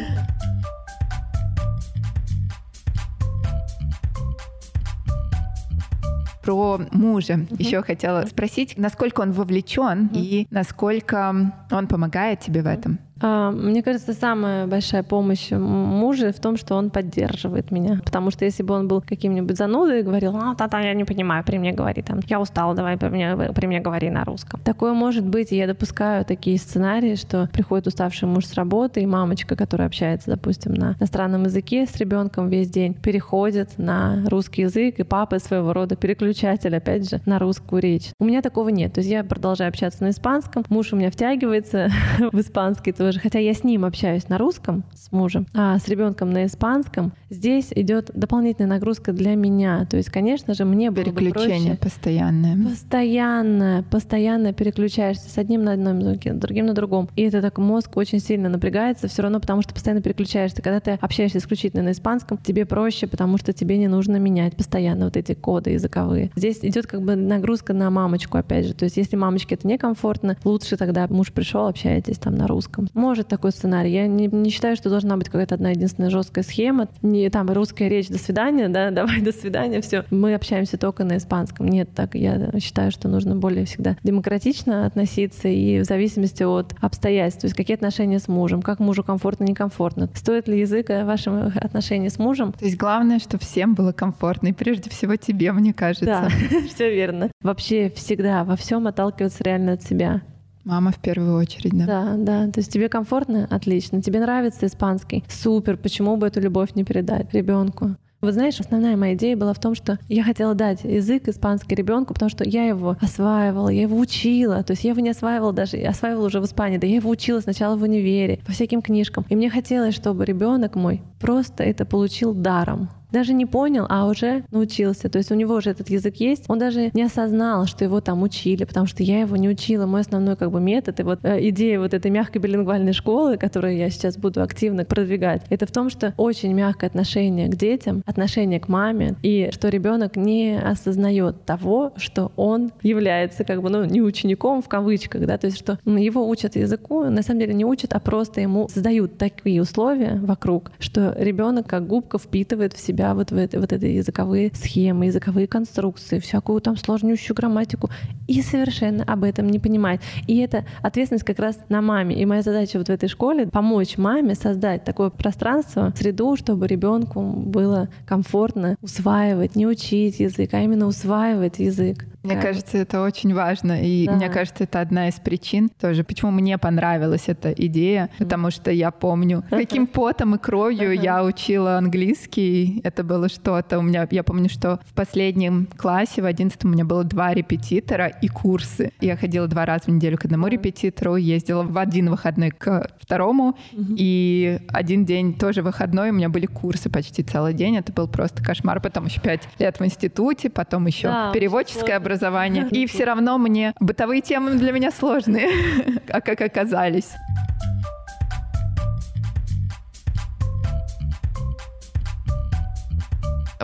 про 6.42 6.78
мужа. 6.92 7.32
Mm-hmm. 7.32 7.56
Еще 7.58 7.82
хотела 7.82 8.26
спросить, 8.26 8.74
насколько 8.76 9.22
он 9.22 9.32
вовлечен 9.32 10.10
mm-hmm. 10.12 10.20
и 10.20 10.46
насколько 10.50 11.52
он 11.70 11.86
помогает 11.88 12.40
тебе 12.40 12.60
в 12.60 12.66
этом. 12.66 12.98
А, 13.20 13.50
мне 13.50 13.82
кажется, 13.82 14.12
самая 14.12 14.66
большая 14.66 15.02
помощь 15.02 15.50
мужа 15.50 16.32
в 16.32 16.40
том, 16.40 16.56
что 16.56 16.74
он 16.74 16.90
поддерживает 16.90 17.70
меня. 17.70 18.00
Потому 18.04 18.30
что 18.30 18.44
если 18.44 18.62
бы 18.62 18.74
он 18.74 18.88
был 18.88 19.00
каким-нибудь 19.00 19.56
занудой 19.56 20.00
и 20.00 20.02
говорил, 20.02 20.36
а, 20.36 20.54
та-та, 20.54 20.80
я 20.80 20.94
не 20.94 21.04
понимаю, 21.04 21.44
при 21.44 21.58
мне 21.58 21.72
говори 21.72 22.02
там, 22.02 22.20
я 22.26 22.40
устала, 22.40 22.74
давай 22.74 22.96
при 22.96 23.08
мне, 23.08 23.36
при 23.54 23.66
мне 23.66 23.80
говори 23.80 24.10
на 24.10 24.24
русском. 24.24 24.60
Такое 24.60 24.92
может 24.92 25.26
быть, 25.26 25.52
и 25.52 25.56
я 25.56 25.66
допускаю 25.66 26.24
такие 26.24 26.58
сценарии, 26.58 27.14
что 27.14 27.48
приходит 27.52 27.86
уставший 27.86 28.28
муж 28.28 28.46
с 28.46 28.54
работы, 28.54 29.00
и 29.00 29.06
мамочка, 29.06 29.56
которая 29.56 29.88
общается, 29.88 30.30
допустим, 30.30 30.74
на 30.74 30.96
иностранном 30.98 31.44
языке 31.44 31.86
с 31.86 31.96
ребенком 31.96 32.48
весь 32.48 32.68
день, 32.68 32.94
переходит 32.94 33.78
на 33.78 34.24
русский 34.28 34.62
язык, 34.62 34.98
и 34.98 35.04
папа 35.04 35.38
своего 35.38 35.72
рода 35.72 35.96
переключатель, 35.96 36.74
опять 36.76 37.08
же, 37.08 37.20
на 37.26 37.38
русскую 37.38 37.80
речь. 37.80 38.10
У 38.18 38.24
меня 38.24 38.42
такого 38.42 38.68
нет. 38.68 38.92
То 38.94 39.00
есть 39.00 39.10
я 39.10 39.24
продолжаю 39.24 39.68
общаться 39.68 40.02
на 40.02 40.10
испанском, 40.10 40.64
муж 40.68 40.92
у 40.92 40.96
меня 40.96 41.10
втягивается 41.10 41.88
в 42.32 42.40
испанский, 42.40 42.92
то 42.92 43.05
тоже, 43.06 43.20
хотя 43.20 43.38
я 43.38 43.54
с 43.54 43.62
ним 43.62 43.84
общаюсь 43.84 44.28
на 44.28 44.36
русском, 44.36 44.82
с 44.92 45.12
мужем, 45.12 45.46
а 45.54 45.78
с 45.78 45.86
ребенком 45.86 46.30
на 46.32 46.46
испанском, 46.46 47.12
здесь 47.30 47.68
идет 47.70 48.10
дополнительная 48.14 48.68
нагрузка 48.68 49.12
для 49.12 49.36
меня. 49.36 49.86
То 49.88 49.96
есть, 49.96 50.10
конечно 50.10 50.54
же, 50.54 50.64
мне 50.64 50.90
было 50.90 51.04
Переключение 51.04 51.74
бы 51.74 51.78
проще. 51.78 51.94
постоянное. 51.94 52.56
Постоянно, 52.68 53.84
постоянно 53.88 54.52
переключаешься 54.52 55.30
с 55.30 55.38
одним 55.38 55.62
на 55.62 55.74
одном 55.74 56.00
языке, 56.00 56.32
другим 56.32 56.66
на 56.66 56.74
другом. 56.74 57.08
И 57.14 57.22
это 57.22 57.40
так 57.42 57.58
мозг 57.58 57.96
очень 57.96 58.18
сильно 58.18 58.48
напрягается 58.48 59.06
все 59.06 59.22
равно, 59.22 59.38
потому 59.38 59.62
что 59.62 59.72
постоянно 59.72 60.02
переключаешься. 60.02 60.60
Когда 60.60 60.80
ты 60.80 60.98
общаешься 61.00 61.38
исключительно 61.38 61.84
на 61.84 61.92
испанском, 61.92 62.38
тебе 62.38 62.66
проще, 62.66 63.06
потому 63.06 63.38
что 63.38 63.52
тебе 63.52 63.78
не 63.78 63.86
нужно 63.86 64.16
менять 64.16 64.56
постоянно 64.56 65.04
вот 65.04 65.16
эти 65.16 65.34
коды 65.34 65.70
языковые. 65.70 66.32
Здесь 66.34 66.58
идет 66.62 66.88
как 66.88 67.02
бы 67.02 67.14
нагрузка 67.14 67.72
на 67.72 67.88
мамочку, 67.90 68.36
опять 68.36 68.66
же. 68.66 68.74
То 68.74 68.84
есть, 68.84 68.96
если 68.96 69.14
мамочке 69.14 69.54
это 69.54 69.68
некомфортно, 69.68 70.36
лучше 70.42 70.76
тогда 70.76 71.06
муж 71.08 71.32
пришел, 71.32 71.68
общаетесь 71.68 72.18
там 72.18 72.34
на 72.34 72.48
русском. 72.48 72.88
Может 72.96 73.28
такой 73.28 73.52
сценарий. 73.52 73.92
Я 73.92 74.06
не, 74.06 74.26
не 74.26 74.48
считаю, 74.48 74.74
что 74.74 74.88
должна 74.88 75.18
быть 75.18 75.28
какая-то 75.28 75.54
одна 75.54 75.68
единственная 75.68 76.08
жесткая 76.08 76.42
схема. 76.42 76.88
Не 77.02 77.28
там 77.28 77.50
русская 77.50 77.88
речь, 77.88 78.08
до 78.08 78.18
свидания, 78.18 78.70
да, 78.70 78.90
давай, 78.90 79.20
до 79.20 79.32
свидания, 79.32 79.82
все. 79.82 80.04
Мы 80.10 80.34
общаемся 80.34 80.78
только 80.78 81.04
на 81.04 81.18
испанском. 81.18 81.68
Нет, 81.68 81.90
так 81.94 82.14
я 82.14 82.50
считаю, 82.58 82.90
что 82.90 83.08
нужно 83.08 83.36
более 83.36 83.66
всегда 83.66 83.98
демократично 84.02 84.86
относиться 84.86 85.46
и 85.46 85.80
в 85.80 85.84
зависимости 85.84 86.42
от 86.42 86.74
обстоятельств. 86.80 87.42
То 87.42 87.46
есть 87.48 87.56
какие 87.56 87.74
отношения 87.74 88.18
с 88.18 88.28
мужем, 88.28 88.62
как 88.62 88.80
мужу 88.80 89.04
комфортно, 89.04 89.44
некомфортно. 89.44 90.08
Стоит 90.14 90.48
ли 90.48 90.58
язык 90.58 90.88
вашим 90.88 91.52
отношениям 91.54 92.10
с 92.10 92.18
мужем? 92.18 92.54
То 92.54 92.64
есть 92.64 92.78
главное, 92.78 93.18
чтобы 93.18 93.44
всем 93.44 93.74
было 93.74 93.92
комфортно, 93.92 94.48
и 94.48 94.52
прежде 94.52 94.88
всего 94.88 95.16
тебе, 95.16 95.52
мне 95.52 95.74
кажется. 95.74 96.06
Да, 96.06 96.28
все 96.74 96.94
верно. 96.94 97.30
Вообще 97.42 97.92
всегда 97.94 98.42
во 98.44 98.56
всем 98.56 98.86
отталкиваться 98.86 99.44
реально 99.44 99.72
от 99.72 99.82
себя. 99.82 100.22
Мама 100.66 100.90
в 100.90 100.98
первую 100.98 101.36
очередь, 101.36 101.72
да. 101.72 101.86
Да, 101.86 102.14
да. 102.18 102.50
То 102.50 102.58
есть 102.58 102.72
тебе 102.72 102.88
комфортно? 102.88 103.46
Отлично. 103.48 104.02
Тебе 104.02 104.18
нравится 104.18 104.66
испанский? 104.66 105.22
Супер. 105.28 105.76
Почему 105.76 106.16
бы 106.16 106.26
эту 106.26 106.40
любовь 106.40 106.74
не 106.74 106.82
передать 106.82 107.32
ребенку? 107.32 107.94
Вы 108.20 108.32
знаешь, 108.32 108.58
основная 108.58 108.96
моя 108.96 109.14
идея 109.14 109.36
была 109.36 109.52
в 109.52 109.60
том, 109.60 109.76
что 109.76 109.98
я 110.08 110.24
хотела 110.24 110.54
дать 110.54 110.82
язык 110.82 111.28
испанский 111.28 111.76
ребенку, 111.76 112.14
потому 112.14 112.30
что 112.30 112.42
я 112.42 112.64
его 112.64 112.96
осваивала, 113.00 113.68
я 113.68 113.82
его 113.82 113.96
учила. 113.96 114.64
То 114.64 114.72
есть 114.72 114.82
я 114.82 114.90
его 114.90 115.00
не 115.00 115.10
осваивала 115.10 115.52
даже, 115.52 115.76
осваивала 115.76 116.26
уже 116.26 116.40
в 116.40 116.44
Испании, 116.44 116.78
да 116.78 116.86
я 116.88 116.96
его 116.96 117.10
учила 117.10 117.40
сначала 117.40 117.76
в 117.76 117.82
универе, 117.82 118.40
по 118.44 118.50
всяким 118.50 118.82
книжкам. 118.82 119.24
И 119.28 119.36
мне 119.36 119.50
хотелось, 119.50 119.94
чтобы 119.94 120.24
ребенок 120.24 120.74
мой 120.74 121.02
просто 121.18 121.62
это 121.62 121.84
получил 121.84 122.34
даром 122.34 122.90
даже 123.16 123.32
не 123.32 123.46
понял, 123.46 123.86
а 123.88 124.06
уже 124.06 124.44
научился. 124.50 125.08
То 125.08 125.18
есть 125.18 125.30
у 125.30 125.34
него 125.34 125.54
уже 125.54 125.70
этот 125.70 125.88
язык 125.88 126.16
есть. 126.16 126.44
Он 126.48 126.58
даже 126.58 126.90
не 126.92 127.02
осознал, 127.02 127.66
что 127.66 127.84
его 127.84 128.00
там 128.00 128.22
учили, 128.22 128.64
потому 128.64 128.86
что 128.86 129.02
я 129.02 129.20
его 129.20 129.36
не 129.36 129.48
учила. 129.48 129.86
Мой 129.86 130.00
основной 130.00 130.36
как 130.36 130.50
бы 130.50 130.60
метод 130.60 131.00
и 131.00 131.02
вот 131.02 131.20
э, 131.22 131.48
идея 131.48 131.80
вот 131.80 131.94
этой 131.94 132.10
мягкой 132.10 132.42
билингвальной 132.42 132.92
школы, 132.92 133.38
которую 133.38 133.76
я 133.76 133.90
сейчас 133.90 134.16
буду 134.16 134.42
активно 134.42 134.84
продвигать, 134.84 135.42
это 135.48 135.66
в 135.66 135.70
том, 135.70 135.88
что 135.88 136.12
очень 136.16 136.52
мягкое 136.52 136.88
отношение 136.88 137.48
к 137.48 137.56
детям, 137.56 138.02
отношение 138.06 138.60
к 138.60 138.68
маме, 138.68 139.16
и 139.22 139.50
что 139.52 139.68
ребенок 139.68 140.16
не 140.16 140.58
осознает 140.58 141.44
того, 141.44 141.92
что 141.96 142.32
он 142.36 142.72
является 142.82 143.44
как 143.44 143.62
бы 143.62 143.70
ну, 143.70 143.84
не 143.84 144.02
учеником 144.02 144.62
в 144.62 144.68
кавычках, 144.68 145.26
да, 145.26 145.38
то 145.38 145.46
есть 145.46 145.58
что 145.58 145.78
его 145.86 146.28
учат 146.28 146.56
языку, 146.56 147.04
на 147.04 147.22
самом 147.22 147.40
деле 147.40 147.54
не 147.54 147.64
учат, 147.64 147.92
а 147.94 148.00
просто 148.00 148.40
ему 148.40 148.68
создают 148.68 149.16
такие 149.16 149.62
условия 149.62 150.20
вокруг, 150.22 150.70
что 150.78 151.05
ребенок 151.16 151.66
как 151.66 151.86
губка 151.86 152.18
впитывает 152.18 152.72
в 152.72 152.80
себя 152.80 153.14
вот 153.14 153.30
в 153.30 153.36
это, 153.36 153.60
вот 153.60 153.72
эти 153.72 153.86
языковые 153.86 154.50
схемы, 154.54 155.06
языковые 155.06 155.46
конструкции, 155.46 156.18
всякую 156.18 156.60
там 156.60 156.76
сложнющую 156.76 157.34
грамматику 157.34 157.90
и 158.26 158.42
совершенно 158.42 159.04
об 159.04 159.24
этом 159.24 159.48
не 159.48 159.58
понимает. 159.58 160.00
И 160.26 160.38
это 160.38 160.64
ответственность 160.82 161.24
как 161.24 161.38
раз 161.38 161.58
на 161.68 161.80
маме. 161.80 162.20
И 162.20 162.24
моя 162.26 162.42
задача 162.42 162.78
вот 162.78 162.88
в 162.88 162.90
этой 162.90 163.08
школе 163.08 163.46
помочь 163.46 163.98
маме 163.98 164.34
создать 164.34 164.84
такое 164.84 165.10
пространство, 165.10 165.92
среду, 165.96 166.36
чтобы 166.36 166.66
ребенку 166.66 167.22
было 167.22 167.88
комфортно 168.06 168.76
усваивать, 168.82 169.56
не 169.56 169.66
учить 169.66 170.20
язык, 170.20 170.54
а 170.54 170.60
именно 170.60 170.86
усваивать 170.86 171.58
язык. 171.58 172.04
Мне 172.26 172.36
кажется, 172.36 172.78
это 172.78 173.02
очень 173.02 173.34
важно. 173.34 173.80
И 173.80 174.06
да. 174.06 174.12
мне 174.12 174.28
кажется, 174.28 174.64
это 174.64 174.80
одна 174.80 175.08
из 175.08 175.14
причин 175.14 175.68
тоже, 175.68 176.04
почему 176.04 176.30
мне 176.32 176.58
понравилась 176.58 177.24
эта 177.26 177.52
идея. 177.52 178.10
Потому 178.18 178.50
что 178.50 178.70
я 178.70 178.90
помню, 178.90 179.44
каким 179.48 179.86
потом 179.86 180.34
и 180.34 180.38
кровью 180.38 180.95
я 180.96 181.24
учила 181.24 181.78
английский. 181.78 182.80
Это 182.84 183.04
было 183.04 183.28
что-то. 183.28 183.78
У 183.78 183.82
меня, 183.82 184.06
я 184.10 184.22
помню, 184.22 184.48
что 184.48 184.80
в 184.84 184.94
последнем 184.94 185.68
классе, 185.76 186.22
в 186.22 186.24
одиннадцатом, 186.24 186.70
у 186.70 186.72
меня 186.74 186.84
было 186.84 187.04
два 187.04 187.34
репетитора 187.34 188.06
и 188.06 188.28
курсы. 188.28 188.92
Я 189.00 189.16
ходила 189.16 189.46
два 189.46 189.66
раза 189.66 189.84
в 189.84 189.88
неделю 189.88 190.18
к 190.18 190.24
одному 190.24 190.48
репетитору, 190.48 191.16
ездила 191.16 191.62
в 191.62 191.78
один 191.78 192.10
выходной 192.10 192.50
к 192.50 192.90
второму, 193.00 193.56
и 193.72 194.60
один 194.68 195.04
день 195.04 195.34
тоже 195.34 195.62
выходной, 195.62 196.10
у 196.10 196.12
меня 196.12 196.28
были 196.28 196.46
курсы 196.46 196.90
почти 196.90 197.22
целый 197.22 197.54
день. 197.54 197.76
Это 197.76 197.92
был 197.92 198.08
просто 198.08 198.42
кошмар. 198.42 198.80
Потом 198.80 199.06
еще 199.06 199.20
пять 199.20 199.48
лет 199.58 199.78
в 199.78 199.84
институте, 199.84 200.50
потом 200.50 200.86
еще 200.86 201.08
да, 201.08 201.30
переводческое 201.32 201.96
образование 201.96 202.16
образование. 202.16 202.68
И 202.70 202.86
все 202.86 203.04
равно 203.04 203.38
мне 203.38 203.74
бытовые 203.80 204.20
темы 204.20 204.54
для 204.54 204.72
меня 204.72 204.90
сложные, 204.90 205.48
а 206.08 206.20
как 206.20 206.40
оказались. 206.40 207.10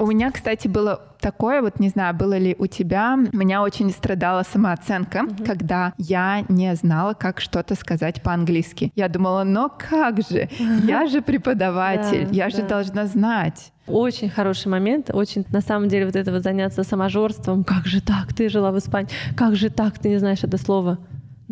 У 0.00 0.06
меня, 0.06 0.30
кстати, 0.30 0.68
было 0.68 1.02
такое, 1.20 1.60
вот 1.60 1.78
не 1.78 1.88
знаю, 1.88 2.14
было 2.14 2.38
ли 2.38 2.56
у 2.58 2.66
тебя, 2.66 3.16
меня 3.32 3.62
очень 3.62 3.90
страдала 3.90 4.42
самооценка, 4.42 5.24
угу. 5.24 5.44
когда 5.44 5.92
я 5.98 6.44
не 6.48 6.74
знала, 6.74 7.14
как 7.14 7.40
что-то 7.40 7.74
сказать 7.74 8.22
по-английски. 8.22 8.92
Я 8.96 9.08
думала, 9.08 9.44
но 9.44 9.70
как 9.70 10.20
же, 10.22 10.48
я 10.84 11.06
же 11.06 11.20
преподаватель, 11.20 12.28
я 12.32 12.48
же 12.48 12.62
должна 12.62 13.06
знать. 13.06 13.72
Очень 13.86 14.30
хороший 14.30 14.68
момент, 14.68 15.10
очень, 15.12 15.44
на 15.50 15.60
самом 15.60 15.88
деле, 15.88 16.06
вот 16.06 16.16
это 16.16 16.32
вот 16.32 16.42
заняться 16.42 16.84
саможорством. 16.84 17.64
Как 17.64 17.86
же 17.86 18.00
так, 18.00 18.32
ты 18.32 18.48
жила 18.48 18.70
в 18.70 18.78
Испании, 18.78 19.10
как 19.36 19.56
же 19.56 19.70
так, 19.70 19.98
ты 19.98 20.08
не 20.08 20.18
знаешь 20.18 20.42
это 20.42 20.56
слово? 20.56 20.98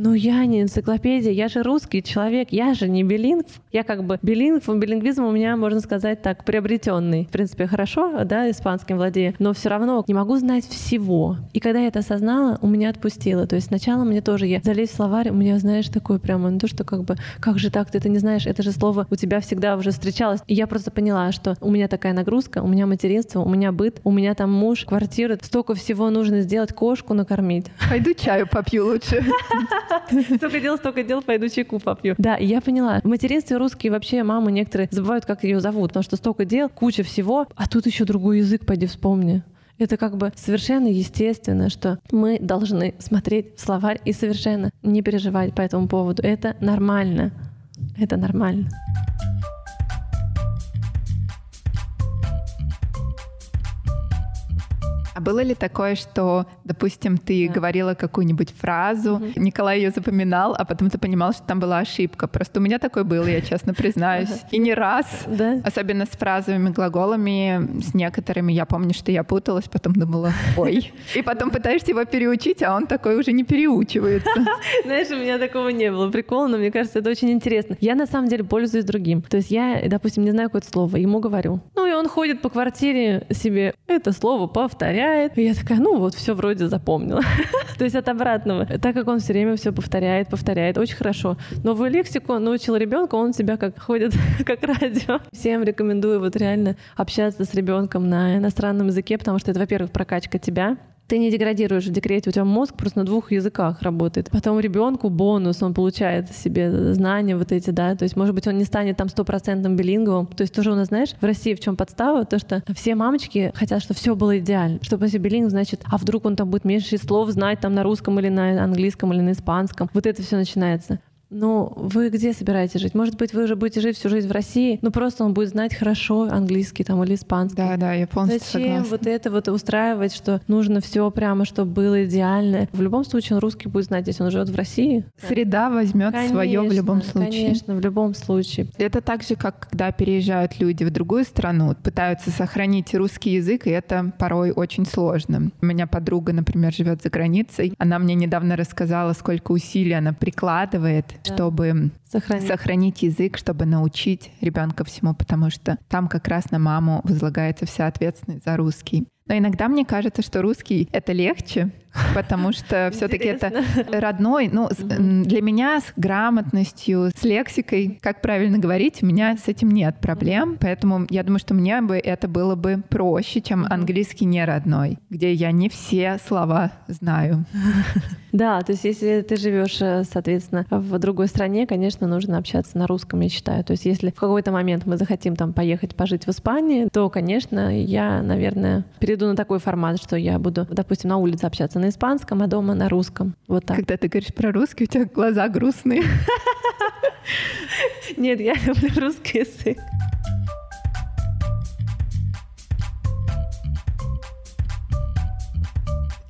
Ну, 0.02 0.14
я 0.14 0.46
не 0.46 0.62
энциклопедия, 0.62 1.30
я 1.30 1.48
же 1.48 1.62
русский 1.62 2.02
человек, 2.02 2.48
я 2.52 2.72
же 2.72 2.88
не 2.88 3.02
билингв. 3.02 3.60
Я 3.70 3.82
как 3.82 4.02
бы 4.04 4.18
билингв, 4.22 4.66
билингвизм 4.66 5.24
у 5.24 5.30
меня, 5.30 5.58
можно 5.58 5.80
сказать 5.80 6.22
так, 6.22 6.42
приобретенный. 6.46 7.26
В 7.26 7.28
принципе, 7.28 7.66
хорошо, 7.66 8.24
да, 8.24 8.50
испанским 8.50 8.96
владею, 8.96 9.34
но 9.38 9.52
все 9.52 9.68
равно 9.68 10.02
не 10.08 10.14
могу 10.14 10.38
знать 10.38 10.66
всего. 10.66 11.36
И 11.52 11.60
когда 11.60 11.80
я 11.80 11.88
это 11.88 11.98
осознала, 11.98 12.58
у 12.62 12.66
меня 12.66 12.88
отпустило. 12.88 13.46
То 13.46 13.56
есть 13.56 13.68
сначала 13.68 14.04
мне 14.04 14.22
тоже, 14.22 14.46
я 14.46 14.62
залезть 14.64 14.94
в 14.94 14.96
словарь, 14.96 15.28
у 15.28 15.34
меня, 15.34 15.58
знаешь, 15.58 15.88
такое 15.88 16.18
прямо, 16.18 16.48
ну 16.48 16.58
то, 16.58 16.66
что 16.66 16.82
как 16.82 17.04
бы, 17.04 17.16
как 17.38 17.58
же 17.58 17.70
так, 17.70 17.90
ты 17.90 17.98
это 17.98 18.08
не 18.08 18.20
знаешь, 18.20 18.46
это 18.46 18.62
же 18.62 18.72
слово 18.72 19.06
у 19.10 19.16
тебя 19.16 19.40
всегда 19.40 19.76
уже 19.76 19.90
встречалось. 19.90 20.40
И 20.46 20.54
я 20.54 20.66
просто 20.66 20.90
поняла, 20.90 21.30
что 21.30 21.58
у 21.60 21.70
меня 21.70 21.88
такая 21.88 22.14
нагрузка, 22.14 22.62
у 22.62 22.66
меня 22.66 22.86
материнство, 22.86 23.42
у 23.42 23.48
меня 23.50 23.70
быт, 23.70 24.00
у 24.04 24.10
меня 24.12 24.34
там 24.34 24.50
муж, 24.50 24.86
квартира, 24.86 25.38
столько 25.42 25.74
всего 25.74 26.08
нужно 26.08 26.40
сделать, 26.40 26.72
кошку 26.72 27.12
накормить. 27.12 27.66
Пойду 27.90 28.14
чаю 28.14 28.48
попью 28.48 28.86
лучше. 28.86 29.22
Столько 30.36 30.60
дел, 30.60 30.76
столько 30.76 31.02
дел, 31.02 31.22
пойду 31.22 31.48
чайку 31.48 31.78
попью. 31.78 32.14
Да, 32.18 32.36
я 32.36 32.60
поняла. 32.60 33.00
В 33.00 33.06
материнстве 33.06 33.56
русские 33.56 33.92
вообще 33.92 34.22
мамы 34.22 34.52
некоторые 34.52 34.88
забывают, 34.90 35.24
как 35.26 35.44
ее 35.44 35.60
зовут, 35.60 35.90
потому 35.90 36.02
что 36.02 36.16
столько 36.16 36.44
дел, 36.44 36.68
куча 36.68 37.02
всего, 37.02 37.46
а 37.56 37.68
тут 37.68 37.86
еще 37.86 38.04
другой 38.04 38.38
язык, 38.38 38.66
пойди 38.66 38.86
вспомни. 38.86 39.42
Это 39.78 39.96
как 39.96 40.16
бы 40.18 40.30
совершенно 40.36 40.88
естественно, 40.88 41.70
что 41.70 41.98
мы 42.12 42.38
должны 42.38 42.94
смотреть 42.98 43.56
в 43.56 43.60
словарь 43.60 44.00
и 44.04 44.12
совершенно 44.12 44.70
не 44.82 45.00
переживать 45.00 45.54
по 45.54 45.62
этому 45.62 45.88
поводу. 45.88 46.22
Это 46.22 46.54
нормально. 46.60 47.32
Это 47.98 48.18
нормально. 48.18 48.68
А 55.14 55.20
было 55.20 55.42
ли 55.42 55.54
такое, 55.54 55.94
что, 55.94 56.46
допустим, 56.64 57.18
ты 57.18 57.48
да. 57.48 57.54
говорила 57.54 57.94
какую-нибудь 57.94 58.50
фразу, 58.50 59.14
угу. 59.16 59.26
Николай 59.36 59.78
ее 59.78 59.90
запоминал, 59.90 60.54
а 60.56 60.64
потом 60.64 60.90
ты 60.90 60.98
понимал, 60.98 61.32
что 61.32 61.42
там 61.42 61.60
была 61.60 61.78
ошибка? 61.78 62.28
Просто 62.28 62.60
у 62.60 62.62
меня 62.62 62.78
такое 62.78 63.04
было, 63.04 63.26
я 63.26 63.40
честно 63.40 63.74
признаюсь. 63.74 64.30
И 64.50 64.58
не 64.58 64.74
раз. 64.74 65.24
Да. 65.26 65.60
Особенно 65.64 66.06
с 66.06 66.10
фразовыми 66.10 66.70
глаголами, 66.70 67.80
с 67.80 67.94
некоторыми. 67.94 68.52
Я 68.52 68.66
помню, 68.66 68.94
что 68.94 69.10
я 69.10 69.24
путалась, 69.24 69.68
потом 69.68 69.94
думала, 69.94 70.32
ой. 70.56 70.92
И 71.14 71.22
потом 71.22 71.50
пытаешься 71.50 71.90
его 71.90 72.04
переучить, 72.04 72.62
а 72.62 72.74
он 72.74 72.86
такой 72.86 73.16
уже 73.16 73.32
не 73.32 73.44
переучивается. 73.44 74.30
Знаешь, 74.84 75.10
у 75.10 75.16
меня 75.16 75.38
такого 75.38 75.68
не 75.70 75.90
было. 75.90 76.10
Прикол, 76.10 76.48
но 76.48 76.58
мне 76.58 76.70
кажется, 76.70 77.00
это 77.00 77.10
очень 77.10 77.30
интересно. 77.30 77.76
Я 77.80 77.94
на 77.94 78.06
самом 78.06 78.28
деле 78.28 78.44
пользуюсь 78.44 78.84
другим. 78.84 79.22
То 79.22 79.38
есть 79.38 79.50
я, 79.50 79.82
допустим, 79.86 80.24
не 80.24 80.30
знаю 80.30 80.48
какое-то 80.48 80.68
слово, 80.68 80.96
ему 80.96 81.18
говорю. 81.20 81.60
Ну 81.74 81.86
и 81.86 81.92
он 81.92 82.08
ходит 82.08 82.42
по 82.42 82.48
квартире 82.48 83.26
себе, 83.30 83.74
это 83.86 84.12
слово 84.12 84.46
повторяет. 84.46 84.99
И 85.36 85.42
я 85.42 85.54
такая, 85.54 85.78
ну 85.78 85.98
вот, 85.98 86.14
все 86.14 86.34
вроде 86.34 86.68
запомнила. 86.68 87.22
То 87.78 87.84
есть 87.84 87.96
от 87.96 88.08
обратного. 88.08 88.66
Так 88.66 88.94
как 88.94 89.08
он 89.08 89.20
все 89.20 89.32
время 89.32 89.56
все 89.56 89.72
повторяет, 89.72 90.28
повторяет, 90.28 90.78
очень 90.78 90.96
хорошо. 90.96 91.36
Новую 91.64 91.90
лексику 91.90 92.38
научил 92.38 92.76
ребенка, 92.76 93.14
он 93.14 93.32
себя 93.32 93.56
как 93.56 93.78
ходит 93.78 94.14
как 94.46 94.62
радио. 94.62 95.20
Всем 95.32 95.62
рекомендую 95.62 96.20
вот 96.20 96.36
реально 96.36 96.76
общаться 96.96 97.44
с 97.44 97.54
ребенком 97.54 98.08
на 98.08 98.36
иностранном 98.38 98.88
языке, 98.88 99.18
потому 99.18 99.38
что 99.38 99.50
это, 99.50 99.60
во-первых, 99.60 99.90
прокачка 99.90 100.38
тебя, 100.38 100.76
ты 101.10 101.18
не 101.18 101.28
деградируешь 101.28 101.86
в 101.86 101.90
декрете, 101.90 102.30
у 102.30 102.32
тебя 102.32 102.44
мозг 102.44 102.76
просто 102.76 103.00
на 103.00 103.04
двух 103.04 103.32
языках 103.32 103.82
работает. 103.82 104.30
Потом 104.30 104.60
ребенку 104.60 105.10
бонус, 105.10 105.60
он 105.60 105.74
получает 105.74 106.30
себе 106.30 106.94
знания 106.94 107.36
вот 107.36 107.50
эти, 107.50 107.70
да, 107.70 107.96
то 107.96 108.04
есть, 108.04 108.14
может 108.14 108.32
быть, 108.32 108.46
он 108.46 108.58
не 108.58 108.64
станет 108.64 108.96
там 108.96 109.08
стопроцентным 109.08 109.74
билинговым. 109.74 110.28
То 110.28 110.42
есть 110.42 110.54
тоже 110.54 110.70
у 110.70 110.76
нас, 110.76 110.86
знаешь, 110.86 111.16
в 111.20 111.24
России 111.24 111.54
в 111.54 111.60
чем 111.60 111.74
подстава? 111.74 112.24
То, 112.24 112.38
что 112.38 112.62
все 112.76 112.94
мамочки 112.94 113.50
хотят, 113.56 113.82
чтобы 113.82 113.98
все 113.98 114.14
было 114.14 114.38
идеально. 114.38 114.78
Чтобы 114.82 115.06
если 115.06 115.18
билинг, 115.18 115.50
значит, 115.50 115.80
а 115.90 115.98
вдруг 115.98 116.26
он 116.26 116.36
там 116.36 116.48
будет 116.48 116.64
меньше 116.64 116.96
слов 116.96 117.28
знать 117.30 117.58
там 117.58 117.74
на 117.74 117.82
русском 117.82 118.20
или 118.20 118.28
на 118.28 118.62
английском 118.62 119.12
или 119.12 119.20
на 119.20 119.32
испанском. 119.32 119.90
Вот 119.92 120.06
это 120.06 120.22
все 120.22 120.36
начинается. 120.36 121.00
Ну, 121.30 121.72
вы 121.76 122.08
где 122.10 122.32
собираетесь 122.32 122.80
жить? 122.80 122.94
Может 122.94 123.16
быть, 123.16 123.32
вы 123.32 123.44
уже 123.44 123.54
будете 123.54 123.80
жить 123.80 123.96
всю 123.96 124.08
жизнь 124.08 124.28
в 124.28 124.32
России, 124.32 124.78
но 124.82 124.90
просто 124.90 125.24
он 125.24 125.32
будет 125.32 125.50
знать 125.50 125.74
хорошо 125.74 126.22
английский 126.22 126.82
там 126.82 127.02
или 127.04 127.14
испанский. 127.14 127.56
Да, 127.56 127.76
да, 127.76 127.94
я 127.94 128.06
полностью 128.08 128.40
Зачем 128.40 128.84
согласна. 128.84 128.90
вот 128.90 129.06
это 129.06 129.30
вот 129.30 129.48
устраивать, 129.48 130.12
что 130.12 130.40
нужно 130.48 130.80
все 130.80 131.08
прямо, 131.10 131.44
чтобы 131.44 131.70
было 131.70 132.04
идеально? 132.04 132.68
В 132.72 132.82
любом 132.82 133.04
случае 133.04 133.36
он 133.36 133.42
русский 133.42 133.68
будет 133.68 133.84
знать, 133.86 134.08
если 134.08 134.24
он 134.24 134.30
живет 134.30 134.48
в 134.48 134.56
России. 134.56 135.04
Среда 135.28 135.70
возьмет 135.70 136.14
свое 136.28 136.60
в 136.62 136.72
любом 136.72 137.02
случае. 137.02 137.44
Конечно, 137.44 137.74
в 137.76 137.80
любом 137.80 138.14
случае. 138.14 138.66
Это 138.76 139.00
так 139.00 139.22
же, 139.22 139.36
как 139.36 139.68
когда 139.70 139.92
переезжают 139.92 140.58
люди 140.58 140.82
в 140.82 140.90
другую 140.90 141.24
страну, 141.24 141.76
пытаются 141.80 142.30
сохранить 142.30 142.92
русский 142.94 143.34
язык, 143.34 143.66
и 143.68 143.70
это 143.70 144.12
порой 144.18 144.50
очень 144.50 144.84
сложно. 144.84 145.52
У 145.60 145.66
меня 145.66 145.86
подруга, 145.86 146.32
например, 146.32 146.72
живет 146.72 147.02
за 147.02 147.10
границей. 147.10 147.74
Она 147.78 148.00
мне 148.00 148.14
недавно 148.14 148.56
рассказала, 148.56 149.12
сколько 149.12 149.52
усилий 149.52 149.92
она 149.92 150.12
прикладывает 150.12 151.19
да. 151.24 151.34
чтобы 151.34 151.90
сохранить. 152.04 152.48
сохранить 152.48 153.02
язык, 153.02 153.38
чтобы 153.38 153.66
научить 153.66 154.30
ребенка 154.40 154.84
всему, 154.84 155.14
потому 155.14 155.50
что 155.50 155.78
там 155.88 156.08
как 156.08 156.28
раз 156.28 156.50
на 156.50 156.58
маму 156.58 157.00
возлагается 157.04 157.66
вся 157.66 157.86
ответственность 157.86 158.44
за 158.44 158.56
русский. 158.56 159.06
Но 159.26 159.36
иногда 159.36 159.68
мне 159.68 159.84
кажется, 159.84 160.22
что 160.22 160.42
русский 160.42 160.88
это 160.92 161.12
легче, 161.12 161.70
потому 162.14 162.52
что 162.52 162.90
все-таки 162.92 163.24
это 163.24 163.64
родной. 163.92 164.48
Ну, 164.52 164.68
для 164.78 165.42
меня 165.42 165.80
с 165.80 165.92
грамотностью, 165.96 167.10
с 167.16 167.22
лексикой, 167.24 167.98
как 168.00 168.20
правильно 168.20 168.58
говорить, 168.58 169.02
у 169.02 169.06
меня 169.06 169.36
с 169.36 169.48
этим 169.48 169.70
нет 169.70 169.96
проблем. 170.00 170.56
Поэтому 170.60 171.06
я 171.10 171.22
думаю, 171.22 171.38
что 171.40 171.54
мне 171.54 171.80
бы 171.80 171.96
это 171.96 172.28
было 172.28 172.54
бы 172.54 172.82
проще, 172.88 173.40
чем 173.40 173.66
английский 173.68 174.24
не 174.24 174.44
родной, 174.44 174.98
где 175.10 175.32
я 175.32 175.52
не 175.52 175.68
все 175.68 176.18
слова 176.26 176.72
знаю. 176.88 177.44
Да, 178.32 178.60
то 178.60 178.72
есть 178.72 178.84
если 178.84 179.22
ты 179.22 179.36
живешь, 179.36 179.78
э, 179.80 180.04
соответственно, 180.04 180.64
в 180.70 180.98
другой 181.00 181.26
стране, 181.26 181.66
конечно, 181.66 182.06
нужно 182.06 182.38
общаться 182.38 182.78
на 182.78 182.86
русском, 182.86 183.20
я 183.20 183.28
считаю. 183.28 183.64
То 183.64 183.72
есть 183.72 183.84
если 183.86 184.10
в 184.10 184.14
какой-то 184.14 184.52
момент 184.52 184.86
мы 184.86 184.96
захотим 184.96 185.34
там 185.34 185.52
поехать 185.52 185.96
пожить 185.96 186.26
в 186.26 186.30
Испании, 186.30 186.86
то, 186.92 187.10
конечно, 187.10 187.76
я, 187.76 188.22
наверное, 188.22 188.84
перейду 189.00 189.26
на 189.26 189.34
такой 189.34 189.58
формат, 189.58 190.00
что 190.00 190.16
я 190.16 190.38
буду, 190.38 190.64
допустим, 190.70 191.10
на 191.10 191.16
улице 191.16 191.44
общаться 191.44 191.79
на 191.80 191.88
испанском, 191.88 192.42
а 192.42 192.46
дома 192.46 192.74
на 192.74 192.88
русском. 192.88 193.34
Вот 193.48 193.66
так. 193.66 193.76
Когда 193.76 193.96
ты 193.96 194.08
говоришь 194.08 194.32
про 194.32 194.52
русский, 194.52 194.84
у 194.84 194.86
тебя 194.86 195.06
глаза 195.06 195.48
грустные. 195.48 196.04
Нет, 198.16 198.40
я 198.40 198.54
люблю 198.54 198.88
русский 199.00 199.38
язык. 199.38 199.78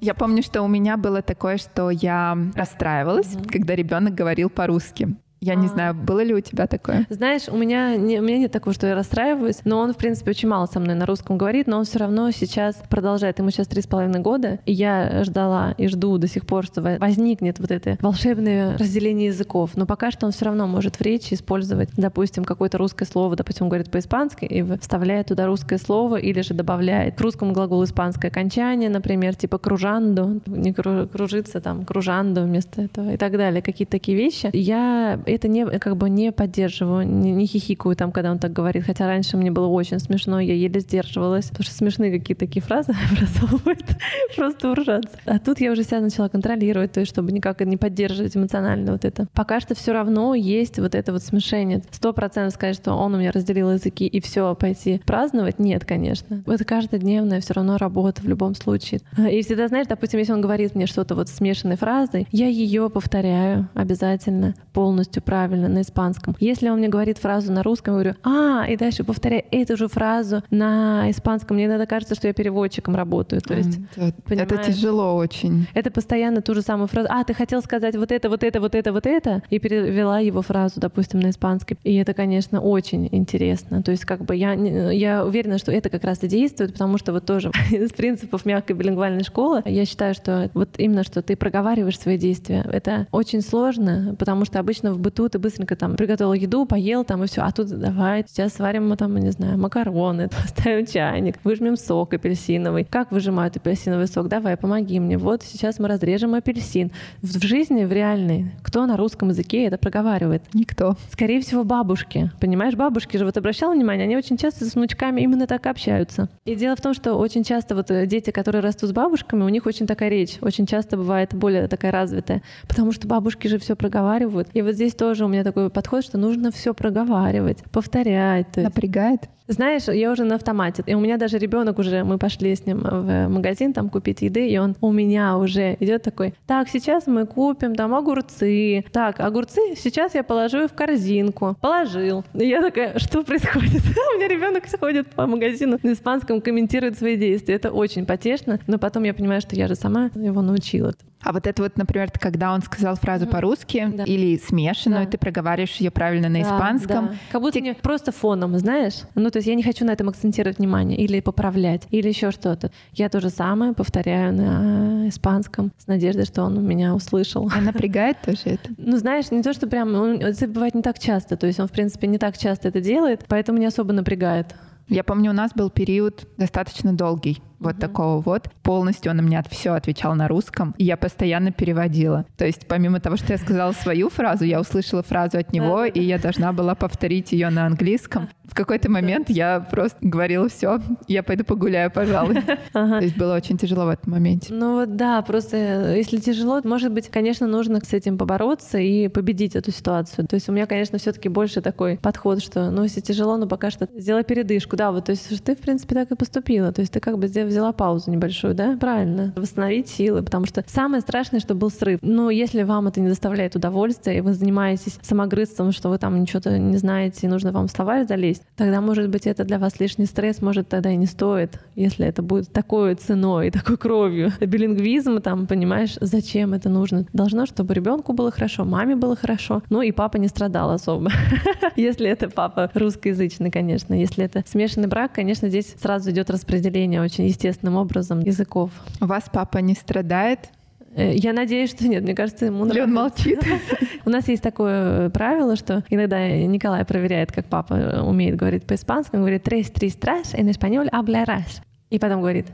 Я 0.00 0.14
помню, 0.14 0.42
что 0.42 0.62
у 0.62 0.68
меня 0.68 0.96
было 0.96 1.20
такое, 1.20 1.58
что 1.58 1.90
я 1.90 2.38
расстраивалась, 2.54 3.34
mm-hmm. 3.34 3.52
когда 3.52 3.74
ребенок 3.74 4.14
говорил 4.14 4.48
по-русски. 4.48 5.14
Я 5.40 5.54
не 5.54 5.66
а. 5.66 5.70
знаю, 5.70 5.94
было 5.94 6.22
ли 6.22 6.34
у 6.34 6.40
тебя 6.40 6.66
такое? 6.66 7.06
Знаешь, 7.08 7.48
у 7.48 7.56
меня, 7.56 7.96
не, 7.96 8.20
у 8.20 8.22
меня 8.22 8.38
нет 8.38 8.52
такого, 8.52 8.74
что 8.74 8.86
я 8.86 8.94
расстраиваюсь, 8.94 9.60
но 9.64 9.78
он, 9.78 9.94
в 9.94 9.96
принципе, 9.96 10.30
очень 10.32 10.48
мало 10.48 10.66
со 10.66 10.80
мной 10.80 10.94
на 10.94 11.06
русском 11.06 11.38
говорит, 11.38 11.66
но 11.66 11.78
он 11.78 11.84
все 11.84 11.98
равно 11.98 12.30
сейчас 12.30 12.82
продолжает. 12.90 13.38
Ему 13.38 13.50
сейчас 13.50 13.66
три 13.66 13.80
с 13.80 13.86
половиной 13.86 14.20
года, 14.20 14.58
и 14.66 14.72
я 14.72 15.24
ждала 15.24 15.74
и 15.78 15.88
жду 15.88 16.18
до 16.18 16.28
сих 16.28 16.46
пор, 16.46 16.66
что 16.66 16.82
возникнет 16.82 17.58
вот 17.58 17.70
это 17.70 17.96
волшебное 18.00 18.76
разделение 18.76 19.28
языков. 19.28 19.70
Но 19.76 19.86
пока 19.86 20.10
что 20.10 20.26
он 20.26 20.32
все 20.32 20.44
равно 20.44 20.66
может 20.66 20.96
в 20.96 21.00
речи 21.00 21.32
использовать, 21.32 21.88
допустим, 21.96 22.44
какое-то 22.44 22.76
русское 22.76 23.06
слово, 23.06 23.34
допустим, 23.34 23.64
он 23.64 23.70
говорит 23.70 23.90
по-испански, 23.90 24.44
и 24.44 24.62
вставляет 24.78 25.28
туда 25.28 25.46
русское 25.46 25.78
слово, 25.78 26.16
или 26.16 26.42
же 26.42 26.52
добавляет 26.52 27.16
к 27.16 27.20
русскому 27.20 27.52
глаголу 27.52 27.84
испанское 27.84 28.30
окончание, 28.30 28.90
например, 28.90 29.34
типа 29.36 29.56
кружанду, 29.56 30.42
не 30.46 30.74
кружится 30.74 31.62
там, 31.62 31.86
кружанду 31.86 32.42
вместо 32.42 32.82
этого 32.82 33.14
и 33.14 33.16
так 33.16 33.32
далее, 33.32 33.62
какие-то 33.62 33.92
такие 33.92 34.18
вещи. 34.18 34.50
Я 34.52 35.18
это 35.32 35.48
не, 35.48 35.66
как 35.78 35.96
бы 35.96 36.10
не 36.10 36.32
поддерживаю, 36.32 37.06
не, 37.06 37.32
не 37.32 37.46
хихикаю 37.46 37.96
там, 37.96 38.12
когда 38.12 38.30
он 38.30 38.38
так 38.38 38.52
говорит. 38.52 38.84
Хотя 38.84 39.06
раньше 39.06 39.36
мне 39.36 39.50
было 39.50 39.66
очень 39.66 39.98
смешно, 39.98 40.40
я 40.40 40.54
еле 40.54 40.80
сдерживалась, 40.80 41.46
потому 41.48 41.64
что 41.64 41.74
смешные 41.74 42.18
какие-то 42.18 42.46
такие 42.46 42.62
фразы 42.62 42.92
образовывают, 43.12 43.84
просто 44.36 44.70
уржаться. 44.70 45.18
А 45.24 45.38
тут 45.38 45.60
я 45.60 45.72
уже 45.72 45.84
себя 45.84 46.00
начала 46.00 46.28
контролировать, 46.28 46.92
то 46.92 47.00
есть 47.00 47.12
чтобы 47.12 47.32
никак 47.32 47.60
не 47.60 47.76
поддерживать 47.76 48.36
эмоционально 48.36 48.92
вот 48.92 49.04
это. 49.04 49.26
Пока 49.34 49.60
что 49.60 49.74
все 49.74 49.92
равно 49.92 50.34
есть 50.34 50.78
вот 50.78 50.94
это 50.94 51.12
вот 51.12 51.22
смешение. 51.22 51.82
Сто 51.90 52.12
процентов 52.12 52.54
сказать, 52.54 52.76
что 52.76 52.94
он 52.94 53.14
у 53.14 53.18
меня 53.18 53.32
разделил 53.32 53.72
языки 53.72 54.06
и 54.06 54.20
все 54.20 54.54
пойти 54.54 55.00
праздновать, 55.04 55.58
нет, 55.58 55.84
конечно. 55.84 56.42
Это 56.46 56.64
каждодневная 56.64 57.40
все 57.40 57.54
равно 57.54 57.76
работа 57.76 58.22
в 58.22 58.28
любом 58.28 58.54
случае. 58.54 59.00
И 59.16 59.42
всегда, 59.42 59.68
знаешь, 59.68 59.86
допустим, 59.86 60.18
если 60.18 60.32
он 60.32 60.40
говорит 60.40 60.74
мне 60.74 60.86
что-то 60.86 61.14
вот 61.14 61.28
смешанной 61.28 61.76
фразой, 61.76 62.26
я 62.32 62.46
ее 62.48 62.88
повторяю 62.90 63.68
обязательно 63.74 64.54
полностью 64.72 65.19
правильно 65.20 65.68
на 65.68 65.82
испанском. 65.82 66.36
Если 66.40 66.68
он 66.68 66.78
мне 66.78 66.88
говорит 66.88 67.18
фразу 67.18 67.52
на 67.52 67.62
русском, 67.62 67.94
я 67.94 68.00
говорю, 68.00 68.16
а, 68.22 68.66
и 68.68 68.76
дальше 68.76 69.04
повторяю 69.04 69.44
эту 69.50 69.76
же 69.76 69.88
фразу 69.88 70.42
на 70.50 71.10
испанском. 71.10 71.56
Мне 71.56 71.66
иногда 71.66 71.86
кажется, 71.86 72.14
что 72.14 72.28
я 72.28 72.34
переводчиком 72.34 72.94
работаю. 72.94 73.42
То 73.42 73.54
есть, 73.54 73.78
это, 73.96 74.34
это 74.34 74.56
тяжело 74.58 75.16
очень. 75.16 75.66
Это 75.74 75.90
постоянно 75.90 76.42
ту 76.42 76.54
же 76.54 76.62
самую 76.62 76.88
фразу. 76.88 77.08
А, 77.10 77.24
ты 77.24 77.34
хотел 77.34 77.62
сказать 77.62 77.96
вот 77.96 78.12
это, 78.12 78.28
вот 78.28 78.42
это, 78.42 78.60
вот 78.60 78.74
это, 78.74 78.92
вот 78.92 79.06
это, 79.06 79.42
и 79.50 79.58
перевела 79.58 80.20
его 80.20 80.42
фразу, 80.42 80.80
допустим, 80.80 81.20
на 81.20 81.30
испанский. 81.30 81.76
И 81.84 81.94
это, 81.96 82.14
конечно, 82.14 82.60
очень 82.60 83.08
интересно. 83.12 83.82
То 83.82 83.90
есть, 83.90 84.04
как 84.04 84.24
бы 84.24 84.36
я, 84.36 84.52
я 84.54 85.24
уверена, 85.24 85.58
что 85.58 85.72
это 85.72 85.90
как 85.90 86.04
раз 86.04 86.22
и 86.22 86.28
действует, 86.28 86.72
потому 86.72 86.98
что 86.98 87.12
вот 87.12 87.26
тоже 87.26 87.50
из 87.70 87.92
принципов 87.92 88.44
мягкой 88.44 88.76
билингвальной 88.76 89.24
школы 89.24 89.62
я 89.66 89.84
считаю, 89.84 90.14
что 90.14 90.50
вот 90.54 90.70
именно, 90.78 91.04
что 91.04 91.22
ты 91.22 91.36
проговариваешь 91.36 91.98
свои 91.98 92.18
действия, 92.18 92.66
это 92.70 93.06
очень 93.12 93.42
сложно, 93.42 94.14
потому 94.18 94.44
что 94.44 94.58
обычно 94.58 94.92
в 94.92 94.98
быту 95.10 95.28
ты 95.28 95.38
быстренько 95.38 95.76
там 95.76 95.96
приготовил 95.96 96.32
еду, 96.32 96.64
поел 96.66 97.04
там 97.04 97.24
и 97.24 97.26
все. 97.26 97.42
А 97.42 97.50
тут 97.50 97.68
давай, 97.68 98.24
сейчас 98.28 98.54
сварим 98.54 98.88
мы 98.88 98.96
там, 98.96 99.16
не 99.16 99.30
знаю, 99.30 99.58
макароны, 99.58 100.28
поставим 100.44 100.86
чайник, 100.86 101.36
выжмем 101.44 101.76
сок 101.76 102.14
апельсиновый. 102.14 102.84
Как 102.84 103.10
выжимают 103.10 103.56
апельсиновый 103.56 104.06
сок? 104.06 104.28
Давай, 104.28 104.56
помоги 104.56 105.00
мне. 105.00 105.18
Вот 105.18 105.42
сейчас 105.42 105.78
мы 105.78 105.88
разрежем 105.88 106.34
апельсин. 106.34 106.92
В 107.22 107.44
жизни, 107.44 107.84
в 107.84 107.92
реальной, 107.92 108.52
кто 108.62 108.86
на 108.86 108.96
русском 108.96 109.30
языке 109.30 109.64
это 109.64 109.78
проговаривает? 109.78 110.42
Никто. 110.54 110.96
Скорее 111.10 111.40
всего, 111.40 111.64
бабушки. 111.64 112.30
Понимаешь, 112.40 112.74
бабушки 112.74 113.16
же, 113.16 113.24
вот 113.24 113.36
обращал 113.36 113.72
внимание, 113.72 114.04
они 114.04 114.16
очень 114.16 114.36
часто 114.36 114.64
с 114.64 114.74
внучками 114.74 115.20
именно 115.20 115.46
так 115.46 115.66
общаются. 115.66 116.28
И 116.44 116.54
дело 116.54 116.76
в 116.76 116.80
том, 116.80 116.94
что 116.94 117.14
очень 117.14 117.42
часто 117.42 117.74
вот 117.74 117.90
э, 117.90 118.06
дети, 118.06 118.30
которые 118.30 118.62
растут 118.62 118.90
с 118.90 118.92
бабушками, 118.92 119.42
у 119.42 119.48
них 119.48 119.66
очень 119.66 119.86
такая 119.86 120.08
речь, 120.08 120.38
очень 120.40 120.66
часто 120.66 120.96
бывает 120.96 121.34
более 121.34 121.66
такая 121.68 121.90
развитая, 121.90 122.42
потому 122.68 122.92
что 122.92 123.08
бабушки 123.08 123.48
же 123.48 123.58
все 123.58 123.74
проговаривают. 123.74 124.48
И 124.54 124.62
вот 124.62 124.74
здесь 124.74 124.94
тоже 125.00 125.24
у 125.24 125.28
меня 125.28 125.44
такой 125.44 125.70
подход, 125.70 126.04
что 126.04 126.18
нужно 126.18 126.50
все 126.52 126.74
проговаривать, 126.74 127.64
повторять. 127.72 128.54
Напрягает? 128.54 129.30
Знаешь, 129.50 129.88
я 129.88 130.12
уже 130.12 130.24
на 130.24 130.36
автомате. 130.36 130.84
И 130.86 130.94
у 130.94 131.00
меня 131.00 131.16
даже 131.16 131.38
ребенок 131.38 131.78
уже, 131.78 132.04
мы 132.04 132.18
пошли 132.18 132.54
с 132.54 132.66
ним 132.66 132.78
в 132.82 133.28
магазин 133.28 133.72
там 133.72 133.90
купить 133.90 134.22
еды, 134.22 134.48
и 134.48 134.58
он 134.58 134.76
у 134.80 134.92
меня 134.92 135.36
уже 135.36 135.76
идет 135.80 136.02
такой, 136.02 136.34
так, 136.46 136.68
сейчас 136.68 137.08
мы 137.08 137.26
купим 137.26 137.74
там 137.74 137.94
огурцы. 137.94 138.84
Так, 138.92 139.18
огурцы 139.18 139.74
сейчас 139.76 140.14
я 140.14 140.22
положу 140.22 140.68
в 140.68 140.72
корзинку. 140.72 141.56
Положил. 141.60 142.24
И 142.34 142.46
я 142.46 142.62
такая, 142.62 142.98
что 143.00 143.24
происходит? 143.24 143.82
у 144.14 144.16
меня 144.18 144.28
ребенок 144.28 144.64
ходит 144.78 145.08
по 145.08 145.26
магазину 145.26 145.78
на 145.82 145.92
испанском, 145.92 146.40
комментирует 146.40 146.96
свои 146.96 147.16
действия. 147.16 147.56
Это 147.56 147.72
очень 147.72 148.06
потешно, 148.06 148.60
но 148.68 148.78
потом 148.78 149.02
я 149.02 149.14
понимаю, 149.14 149.40
что 149.40 149.56
я 149.56 149.66
же 149.66 149.74
сама 149.74 150.10
его 150.14 150.42
научила. 150.42 150.94
А 151.22 151.32
вот 151.32 151.46
это 151.46 151.62
вот, 151.62 151.76
например, 151.76 152.10
когда 152.10 152.52
он 152.52 152.62
сказал 152.62 152.96
фразу 152.96 153.26
mm 153.26 153.30
по-русски 153.30 153.88
да. 153.94 154.04
или 154.04 154.38
смешанную, 154.38 155.04
да. 155.04 155.10
ты 155.12 155.18
проговариваешь 155.18 155.76
ее 155.76 155.90
правильно 155.90 156.28
на 156.28 156.40
да, 156.40 156.42
испанском. 156.42 157.06
Да. 157.08 157.14
Как 157.30 157.42
будто 157.42 157.60
ты... 157.60 157.74
просто 157.74 158.10
фоном, 158.10 158.58
знаешь? 158.58 159.02
Ну, 159.14 159.30
то 159.30 159.39
есть 159.40 159.48
я 159.48 159.54
не 159.54 159.62
хочу 159.62 159.84
на 159.84 159.90
этом 159.90 160.08
акцентировать 160.08 160.58
внимание 160.58 160.98
или 160.98 161.20
поправлять, 161.20 161.82
или 161.90 162.08
еще 162.08 162.30
что-то. 162.30 162.70
Я 162.92 163.08
то 163.08 163.20
же 163.20 163.30
самое 163.30 163.72
повторяю 163.72 164.34
на 164.34 165.08
испанском 165.08 165.72
с 165.78 165.86
надеждой, 165.86 166.24
что 166.24 166.42
он 166.42 166.64
меня 166.64 166.94
услышал. 166.94 167.50
А 167.54 167.60
напрягает 167.60 168.18
тоже 168.24 168.40
это? 168.44 168.70
Ну, 168.76 168.96
знаешь, 168.96 169.30
не 169.30 169.42
то, 169.42 169.52
что 169.52 169.66
прям... 169.66 169.94
Это 169.94 170.46
бывает 170.46 170.74
не 170.74 170.82
так 170.82 170.98
часто. 170.98 171.36
То 171.36 171.46
есть 171.46 171.60
он, 171.60 171.68
в 171.68 171.72
принципе, 171.72 172.06
не 172.06 172.18
так 172.18 172.38
часто 172.38 172.68
это 172.68 172.80
делает, 172.80 173.24
поэтому 173.28 173.58
не 173.58 173.66
особо 173.66 173.92
напрягает. 173.92 174.54
Я 174.88 175.04
помню, 175.04 175.30
у 175.30 175.34
нас 175.34 175.52
был 175.54 175.70
период 175.70 176.26
достаточно 176.36 176.92
долгий, 176.92 177.40
вот 177.60 177.74
угу. 177.74 177.80
такого 177.80 178.20
вот. 178.20 178.48
Полностью 178.62 179.10
он 179.10 179.18
на 179.18 179.22
меня 179.22 179.44
все 179.48 179.72
отвечал 179.72 180.14
на 180.14 180.28
русском, 180.28 180.74
и 180.78 180.84
я 180.84 180.96
постоянно 180.96 181.52
переводила. 181.52 182.24
То 182.36 182.46
есть 182.46 182.66
помимо 182.66 183.00
того, 183.00 183.16
что 183.16 183.32
я 183.32 183.38
сказала 183.38 183.72
свою 183.72 184.08
фразу, 184.08 184.44
я 184.44 184.60
услышала 184.60 185.02
фразу 185.02 185.38
от 185.38 185.52
него, 185.52 185.84
и 185.84 186.00
я 186.00 186.18
должна 186.18 186.52
была 186.52 186.74
повторить 186.74 187.32
ее 187.32 187.50
на 187.50 187.66
английском. 187.66 188.28
В 188.44 188.54
какой-то 188.54 188.90
момент 188.90 189.30
я 189.30 189.60
просто 189.60 189.98
говорила, 190.00 190.48
все, 190.48 190.80
я 191.06 191.22
пойду 191.22 191.44
погуляю, 191.44 191.90
пожалуй. 191.90 192.42
То 192.72 193.00
есть 193.00 193.16
было 193.16 193.36
очень 193.36 193.58
тяжело 193.58 193.86
в 193.86 193.90
этом 193.90 194.12
моменте. 194.12 194.52
Ну 194.52 194.74
вот 194.80 194.96
да, 194.96 195.22
просто 195.22 195.56
э, 195.56 195.96
если 195.98 196.16
тяжело, 196.18 196.60
может 196.64 196.92
быть, 196.92 197.08
конечно, 197.08 197.46
нужно 197.46 197.80
с 197.84 197.92
этим 197.92 198.18
побороться 198.18 198.78
и 198.78 199.08
победить 199.08 199.54
эту 199.54 199.70
ситуацию. 199.70 200.26
То 200.26 200.34
есть 200.34 200.48
у 200.48 200.52
меня, 200.52 200.66
конечно, 200.66 200.98
все-таки 200.98 201.28
больше 201.28 201.60
такой 201.60 201.98
подход, 201.98 202.42
что, 202.42 202.70
ну, 202.70 202.82
если 202.82 203.00
тяжело, 203.00 203.36
ну, 203.36 203.46
пока 203.46 203.70
что 203.70 203.88
сделай 203.94 204.24
передышку. 204.24 204.76
Да, 204.76 204.90
вот, 204.90 205.04
то 205.04 205.12
есть 205.12 205.44
ты, 205.44 205.54
в 205.54 205.58
принципе, 205.58 205.94
так 205.94 206.10
и 206.10 206.16
поступила. 206.16 206.72
То 206.72 206.80
есть 206.80 206.92
ты 206.92 207.00
как 207.00 207.18
бы 207.18 207.28
сделала 207.28 207.49
взяла 207.50 207.72
паузу 207.72 208.10
небольшую, 208.10 208.54
да? 208.54 208.76
Правильно. 208.80 209.32
Восстановить 209.36 209.88
силы, 209.88 210.22
потому 210.22 210.46
что 210.46 210.64
самое 210.66 211.02
страшное, 211.02 211.40
что 211.40 211.54
был 211.54 211.70
срыв. 211.70 212.00
Но 212.02 212.30
если 212.30 212.62
вам 212.62 212.88
это 212.88 213.00
не 213.00 213.08
доставляет 213.08 213.56
удовольствия, 213.56 214.18
и 214.18 214.20
вы 214.20 214.32
занимаетесь 214.32 214.98
самогрызством, 215.02 215.72
что 215.72 215.88
вы 215.88 215.98
там 215.98 216.20
ничего-то 216.20 216.58
не 216.58 216.76
знаете, 216.76 217.26
и 217.26 217.30
нужно 217.30 217.52
вам 217.52 217.68
в 217.68 217.70
словарь 217.70 218.06
залезть, 218.06 218.42
тогда, 218.56 218.80
может 218.80 219.08
быть, 219.10 219.26
это 219.26 219.44
для 219.44 219.58
вас 219.58 219.80
лишний 219.80 220.06
стресс, 220.06 220.40
может, 220.40 220.68
тогда 220.68 220.90
и 220.90 220.96
не 220.96 221.06
стоит, 221.06 221.60
если 221.74 222.06
это 222.06 222.22
будет 222.22 222.52
такой 222.52 222.94
ценой, 222.94 223.50
такой 223.52 223.76
кровью. 223.76 224.32
Билингвизм, 224.40 225.20
там, 225.20 225.46
понимаешь, 225.46 225.96
зачем 226.00 226.54
это 226.54 226.68
нужно? 226.68 227.06
Должно, 227.12 227.46
чтобы 227.46 227.74
ребенку 227.74 228.12
было 228.12 228.30
хорошо, 228.30 228.64
маме 228.64 228.96
было 228.96 229.16
хорошо, 229.16 229.62
ну 229.70 229.82
и 229.82 229.92
папа 229.92 230.16
не 230.16 230.28
страдал 230.28 230.70
особо. 230.70 231.10
Если 231.76 232.08
это 232.08 232.28
папа 232.28 232.70
русскоязычный, 232.74 233.50
конечно. 233.50 233.94
Если 233.94 234.24
это 234.24 234.44
смешанный 234.46 234.88
брак, 234.88 235.12
конечно, 235.12 235.48
здесь 235.48 235.74
сразу 235.80 236.10
идет 236.10 236.30
распределение 236.30 237.02
очень 237.02 237.26
естественным 237.40 237.76
образом 237.76 238.20
языков. 238.20 238.70
У 239.00 239.06
вас 239.06 239.24
папа 239.32 239.58
не 239.58 239.74
страдает? 239.74 240.50
Э, 240.94 241.14
я 241.14 241.32
надеюсь, 241.32 241.70
что 241.70 241.88
нет. 241.88 242.02
Мне 242.02 242.14
кажется, 242.14 242.46
ему 242.46 242.64
нравится. 242.64 242.84
он 242.84 242.94
молчит. 242.94 243.42
У 244.04 244.10
нас 244.10 244.28
есть 244.28 244.42
такое 244.42 245.08
правило, 245.10 245.56
что 245.56 245.84
иногда 245.88 246.28
Николай 246.28 246.84
проверяет, 246.84 247.32
как 247.32 247.46
папа 247.46 248.02
умеет 248.04 248.36
говорить 248.36 248.64
по-испански. 248.64 249.16
Он 249.16 249.22
говорит 249.22 249.42
«tres, 249.42 249.70
tres, 249.70 249.96
tras, 249.98 250.34
en 250.34 250.48
español 250.48 250.88
hablarás». 250.90 251.62
И 251.90 251.98
потом 251.98 252.20
говорит 252.20 252.46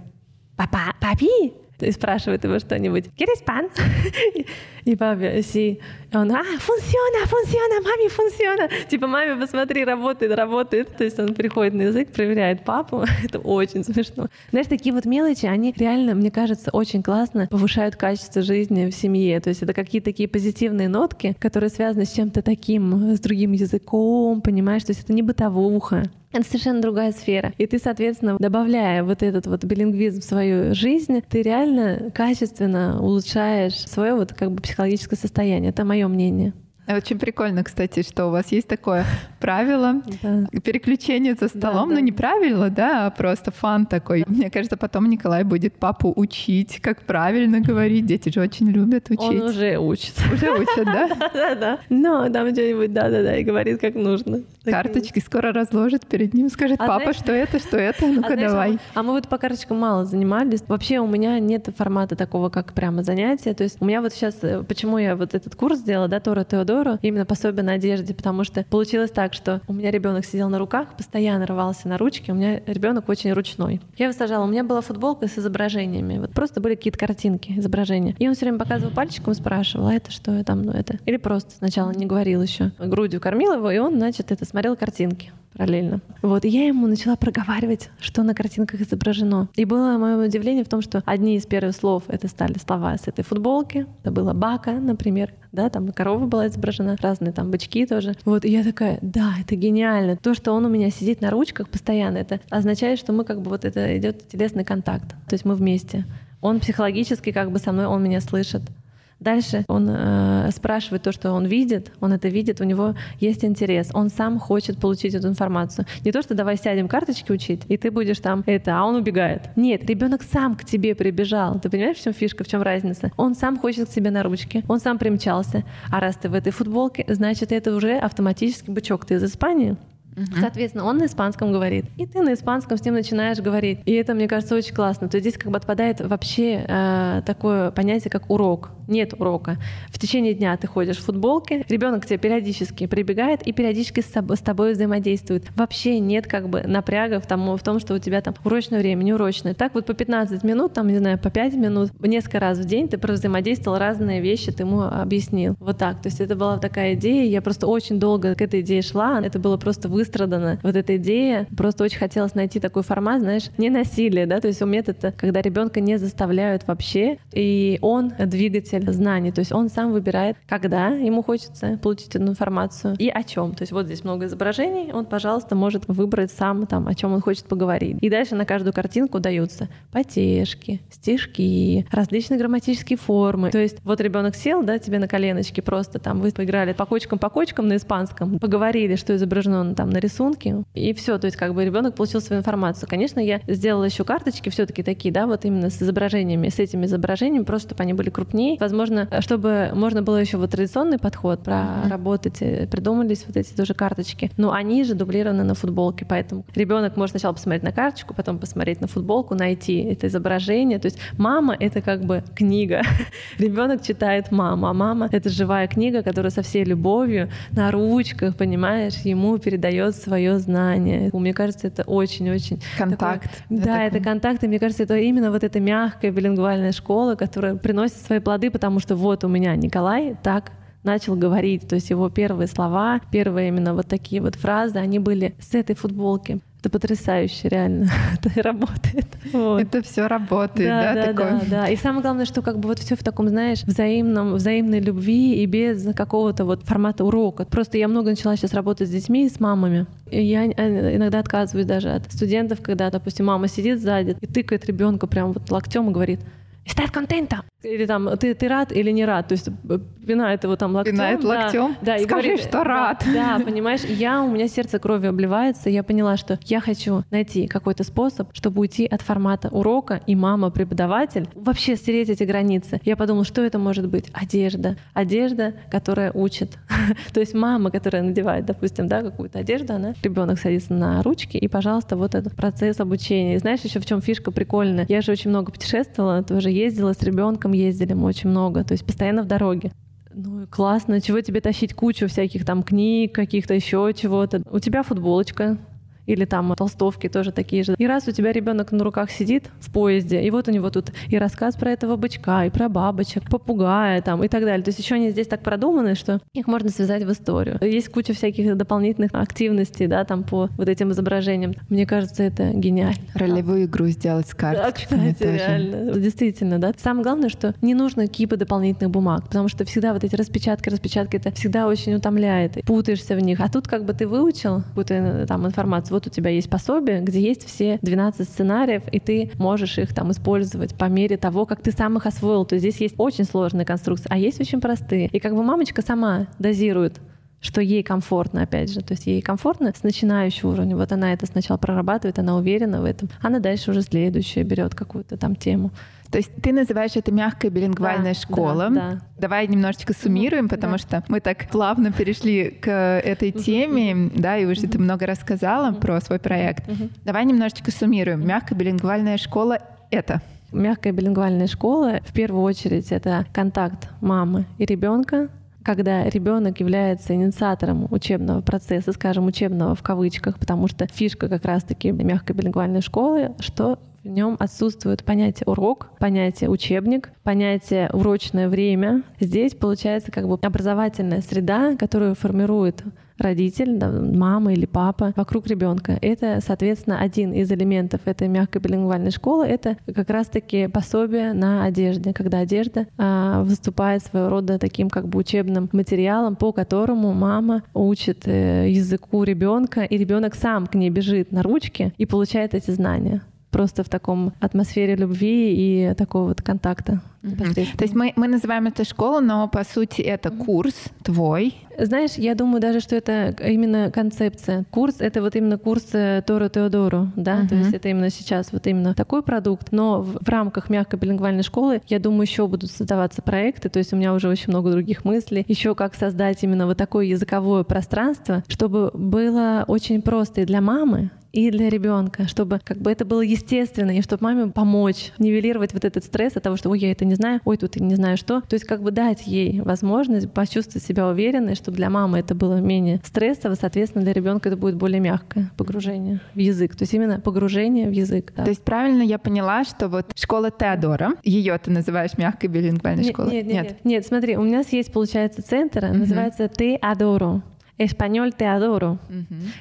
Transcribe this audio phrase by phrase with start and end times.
[0.57, 3.07] «папа, папи, и спрашивает его что-нибудь.
[3.17, 3.71] «Quieres pan?»
[4.87, 5.81] И папа, си.
[6.15, 8.69] Он, а, функциона, функциона, маме функциона.
[8.89, 10.97] Типа, маме, посмотри, работает, работает.
[10.97, 13.05] То есть он приходит на язык, проверяет папу.
[13.25, 14.29] Это очень смешно.
[14.53, 19.41] Знаешь, такие вот мелочи, они реально, мне кажется, очень классно повышают качество жизни в семье.
[19.41, 24.41] То есть это какие-то такие позитивные нотки, которые связаны с чем-то таким, с другим языком,
[24.41, 24.85] понимаешь?
[24.85, 26.05] То есть это не бытовуха.
[26.33, 27.55] Это совершенно другая сфера.
[27.57, 33.79] И ты, соответственно, добавляя вот этот вот билингвизм в свою жизнь, ты реально качественно улучшаешь
[33.89, 34.76] свое вот как бы психологическое
[35.17, 35.71] состояние.
[35.71, 36.55] Это мое мнение.
[36.89, 39.05] Очень прикольно, кстати, что у вас есть такое
[39.41, 40.47] правило да.
[40.61, 41.89] переключение за столом.
[41.89, 42.01] Да, да.
[42.01, 44.25] Ну, не правило, да, а просто фан такой.
[44.27, 48.07] Мне кажется, потом Николай будет папу учить, как правильно говорить.
[48.07, 49.21] Дети же очень любят учить.
[49.21, 50.15] Он уже учит.
[50.33, 51.09] Уже учат, да?
[51.35, 51.79] Да-да.
[51.89, 54.43] Но там что-нибудь да-да-да и говорит, как нужно.
[54.65, 58.79] Карточки скоро разложит перед ним, скажет, а папа, что это, что это, ну-ка давай.
[58.95, 60.63] А мы вот по карточкам мало занимались.
[60.69, 63.55] Вообще у меня нет формата такого, как прямо занятия.
[63.55, 66.45] То есть у меня вот сейчас, э, почему я вот этот курс сделала, да, Тора
[66.45, 70.49] Теодор, Теодору, именно пособие на одежде, потому что получилось так, что у меня ребенок сидел
[70.49, 73.81] на руках, постоянно рвался на ручки, у меня ребенок очень ручной.
[73.97, 78.15] Я его сажала, у меня была футболка с изображениями, вот просто были какие-то картинки, изображения.
[78.19, 80.99] И он все время показывал пальчиком, спрашивал, а это что там, ну это?
[81.07, 82.73] Или просто сначала не говорил еще.
[82.79, 86.01] Грудью кормил его, и он, значит, это смотрел картинки параллельно.
[86.23, 89.49] Вот, и я ему начала проговаривать, что на картинках изображено.
[89.57, 93.09] И было мое удивление в том, что одни из первых слов это стали слова с
[93.09, 93.87] этой футболки.
[94.03, 98.15] Это было бака, например, да, там корова была изображена, разные там бычки тоже.
[98.25, 100.17] Вот, и я такая, да, это гениально.
[100.17, 103.51] То, что он у меня сидит на ручках постоянно, это означает, что мы как бы
[103.51, 105.09] вот это идет телесный контакт.
[105.29, 106.05] То есть мы вместе.
[106.41, 108.63] Он психологически как бы со мной, он меня слышит.
[109.21, 113.91] Дальше он э, спрашивает то, что он видит, он это видит, у него есть интерес,
[113.95, 115.87] он сам хочет получить эту информацию.
[116.05, 119.49] Не то, что давай сядем карточки учить, и ты будешь там это, а он убегает.
[119.57, 121.59] Нет, ребенок сам к тебе прибежал.
[121.59, 123.11] Ты понимаешь, в чем фишка, в чем разница?
[123.17, 125.65] Он сам хочет к тебе на ручке, он сам примчался.
[125.91, 129.07] А раз ты в этой футболке, значит, это уже автоматически бычок.
[129.07, 129.77] Ты из Испании?
[130.17, 130.41] Угу.
[130.41, 133.81] Соответственно, он на испанском говорит, и ты на испанском с ним начинаешь говорить.
[133.85, 135.09] И это, мне кажется, очень классно.
[135.09, 138.71] То есть здесь как бы отпадает вообще э, такое понятие, как урок.
[138.89, 139.59] Нет урока.
[139.91, 144.07] В течение дня ты ходишь в футболке, ребенок к тебе периодически прибегает и периодически с,
[144.07, 145.45] с тобой взаимодействует.
[145.55, 149.03] Вообще нет как бы напряга в том, в том, что у тебя там урочное время,
[149.03, 149.55] неурочное.
[149.55, 152.89] Так вот по 15 минут, там, не знаю, по 5 минут, несколько раз в день
[152.89, 155.57] ты взаимодействовал разные вещи, ты ему объяснил.
[155.59, 156.01] Вот так.
[156.01, 159.39] То есть это была такая идея, я просто очень долго к этой идее шла, это
[159.39, 161.47] было просто вы выстрадана вот эта идея.
[161.57, 165.43] Просто очень хотелось найти такой формат, знаешь, не насилие, да, то есть у метод, когда
[165.43, 169.33] ребенка не заставляют вообще, и он двигатель знаний.
[169.33, 173.55] То есть он сам выбирает, когда ему хочется получить эту информацию и о чем.
[173.55, 177.21] То есть вот здесь много изображений, он, пожалуйста, может выбрать сам, там, о чем он
[177.21, 177.99] хочет поговорить.
[178.01, 183.51] И дальше на каждую картинку даются потешки, стишки, различные грамматические формы.
[183.51, 187.19] То есть вот ребенок сел, да, тебе на коленочке просто там вы поиграли по кочкам,
[187.19, 191.19] по кочкам на испанском, поговорили, что изображено там на рисунке, и все.
[191.19, 192.89] То есть как бы ребенок получил свою информацию.
[192.89, 197.45] Конечно, я сделала еще карточки все-таки такие, да, вот именно с изображениями, с этими изображениями,
[197.45, 198.57] просто чтобы они были крупнее.
[198.61, 204.31] Возможно, чтобы можно было еще вот традиционный подход проработать, э, придумались вот эти тоже карточки.
[204.37, 208.81] Но они же дублированы на футболке, поэтому ребенок может сначала посмотреть на карточку, потом посмотреть
[208.81, 210.79] на футболку, найти это изображение.
[210.79, 212.83] То есть мама— это как бы книга.
[213.39, 218.95] Ребенок читает маму, а мама— это живая книга, которая со всей любовью на ручках, понимаешь,
[219.05, 221.11] ему передает свое знание.
[221.13, 222.61] Мне кажется, это очень-очень...
[222.77, 223.25] Контакт.
[223.49, 223.65] Такой...
[223.65, 227.57] Да, это, это контакт, и мне кажется, это именно вот эта мягкая билингвальная школа, которая
[227.57, 231.69] приносит свои плоды, потому что вот у меня Николай так начал говорить.
[231.69, 235.77] То есть его первые слова, первые именно вот такие вот фразы, они были с этой
[235.77, 236.41] футболки.
[236.67, 237.89] Это потрясающе, реально.
[238.25, 239.07] это работает.
[239.33, 239.61] Вот.
[239.61, 241.31] Это все работает, да, да, да, такое?
[241.33, 241.69] да, да.
[241.69, 245.47] И самое главное, что как бы вот все в таком, знаешь, взаимном, взаимной любви и
[245.47, 247.45] без какого-то вот формата урока.
[247.45, 249.87] Просто я много начала сейчас работать с детьми и с мамами.
[250.11, 254.67] И я э, иногда отказываюсь даже от студентов, когда, допустим, мама сидит сзади и тыкает
[254.67, 256.21] ребенка прям вот локтем и говорит,
[256.67, 259.29] «Estás contenta?» Или там, ты, ты рад или не рад?
[259.29, 260.95] То есть э, пинает его там локтем.
[260.95, 261.77] Пинает да, локтем?
[261.83, 263.03] Да, и Скажи, говорит, что рад.
[263.13, 267.47] Да, да, понимаешь, я, у меня сердце кровью обливается, я поняла, что я хочу найти
[267.47, 272.81] какой-то способ, чтобы уйти от формата урока, и мама, преподаватель, вообще стереть эти границы.
[272.85, 274.07] Я подумала, что это может быть?
[274.13, 274.77] Одежда.
[274.95, 276.59] Одежда, которая учит.
[277.13, 281.49] То есть мама, которая надевает, допустим, да, какую-то одежду, она, ребенок садится на ручки, и,
[281.49, 283.35] пожалуйста, вот этот процесс обучения.
[283.35, 284.87] И знаешь, еще в чем фишка прикольная?
[284.89, 288.85] Я же очень много путешествовала, тоже ездила с ребенком, ездили мы очень много, то есть
[288.85, 289.73] постоянно в дороге.
[290.13, 294.43] Ну классно, чего тебе тащить кучу всяких там книг, каких-то еще чего-то.
[294.51, 295.59] У тебя футболочка,
[296.07, 297.75] или там толстовки тоже такие же.
[297.79, 300.93] И раз у тебя ребенок на руках сидит в поезде, и вот у него тут
[301.09, 304.63] и рассказ про этого бычка, и про бабочек, попугая там и так далее.
[304.63, 307.59] То есть еще они здесь так продуманы, что их можно связать в историю.
[307.61, 311.55] Есть куча всяких дополнительных активностей, да, там по вот этим изображениям.
[311.69, 312.97] Мне кажется, это гениально.
[313.15, 315.39] Ролевую игру сделать с карточками да, кстати, тоже.
[315.39, 315.93] реально.
[316.01, 316.73] Действительно, да.
[316.77, 321.17] Самое главное, что не нужно кипа дополнительных бумаг, потому что всегда вот эти распечатки, распечатки,
[321.17, 322.65] это всегда очень утомляет.
[322.65, 323.41] Путаешься в них.
[323.41, 327.01] А тут как бы ты выучил какую-то э, там информацию, вот у тебя есть пособие,
[327.01, 331.63] где есть все 12 сценариев, и ты можешь их там использовать по мере того, как
[331.63, 332.45] ты сам их освоил.
[332.45, 335.09] То есть здесь есть очень сложные конструкции, а есть очень простые.
[335.09, 337.01] И как бы мамочка сама дозирует
[337.39, 338.81] что ей комфортно, опять же.
[338.81, 340.75] То есть ей комфортно с начинающего уровня.
[340.75, 343.09] Вот она это сначала прорабатывает, она уверена в этом.
[343.23, 345.71] Она дальше уже следующее берет какую-то там тему.
[346.11, 348.69] То есть ты называешь это мягкая билингвальная да, школа.
[348.71, 349.01] Да, да.
[349.19, 350.79] Давай немножечко суммируем, потому да.
[350.79, 356.01] что мы так плавно перешли к этой теме, да, и уже ты много рассказала про
[356.01, 356.65] свой проект.
[357.05, 358.27] Давай немножечко суммируем.
[358.27, 359.59] Мягкая билингвальная школа—
[359.91, 360.21] это?
[360.53, 365.29] Мягкая билингвальная школа в первую очередь это контакт мамы и ребенка,
[365.65, 371.91] когда ребенок является инициатором учебного процесса, скажем, учебного в кавычках, потому что фишка как раз-таки
[371.91, 379.03] мягкой билингвальной школы, что в нем отсутствует понятие урок, понятие учебник, понятие урочное время.
[379.21, 382.85] Здесь получается как бы образовательная среда, которую формирует
[383.19, 385.99] родитель, да, мама или папа вокруг ребенка.
[386.03, 389.47] Это, соответственно, один из элементов этой мягкой билингвальной школы.
[389.47, 395.19] Это как раз-таки пособие на одежде, когда одежда а, выступает своего рода таким как бы
[395.19, 401.33] учебным материалом, по которому мама учит э, языку ребенка, и ребенок сам к ней бежит
[401.33, 403.23] на ручки и получает эти знания
[403.57, 407.01] просто в таком атмосфере любви и такого вот контакта.
[407.23, 407.77] Mm-hmm.
[407.79, 411.55] То есть мы, мы называем это школу, но по сути это курс твой.
[411.79, 414.65] Знаешь, я думаю даже, что это именно концепция.
[414.71, 417.49] Курс— это вот именно курс э, Торо Теодору, да, mm-hmm.
[417.49, 421.43] то есть это именно сейчас вот именно такой продукт, но в, в рамках мягкой билингвальной
[421.43, 425.07] школы, я думаю, еще будут создаваться проекты, то есть у меня уже очень много других
[425.07, 430.61] мыслей, еще как создать именно вот такое языковое пространство, чтобы было очень просто и для
[430.61, 435.75] мамы, и для ребенка, чтобы как бы это было естественно, и чтобы маме помочь нивелировать
[435.75, 437.95] вот этот стресс от того, что ой, я это не знаю, ой, тут я не
[437.95, 438.41] знаю что.
[438.41, 442.57] То есть как бы дать ей возможность почувствовать себя уверенной, чтобы для мамы это было
[442.57, 446.75] менее стрессово, соответственно, для ребенка это будет более мягкое погружение в язык.
[446.75, 448.33] То есть именно погружение в язык.
[448.35, 448.45] Да.
[448.45, 453.13] То есть правильно я поняла, что вот школа Теодора, ее ты называешь мягкой билингвальной нет,
[453.13, 453.33] школой?
[453.33, 454.07] Нет, нет, нет, нет.
[454.07, 457.43] смотри, у меня есть, получается, центр, называется Теодоро.
[457.79, 458.99] Эспаньоль te adoro.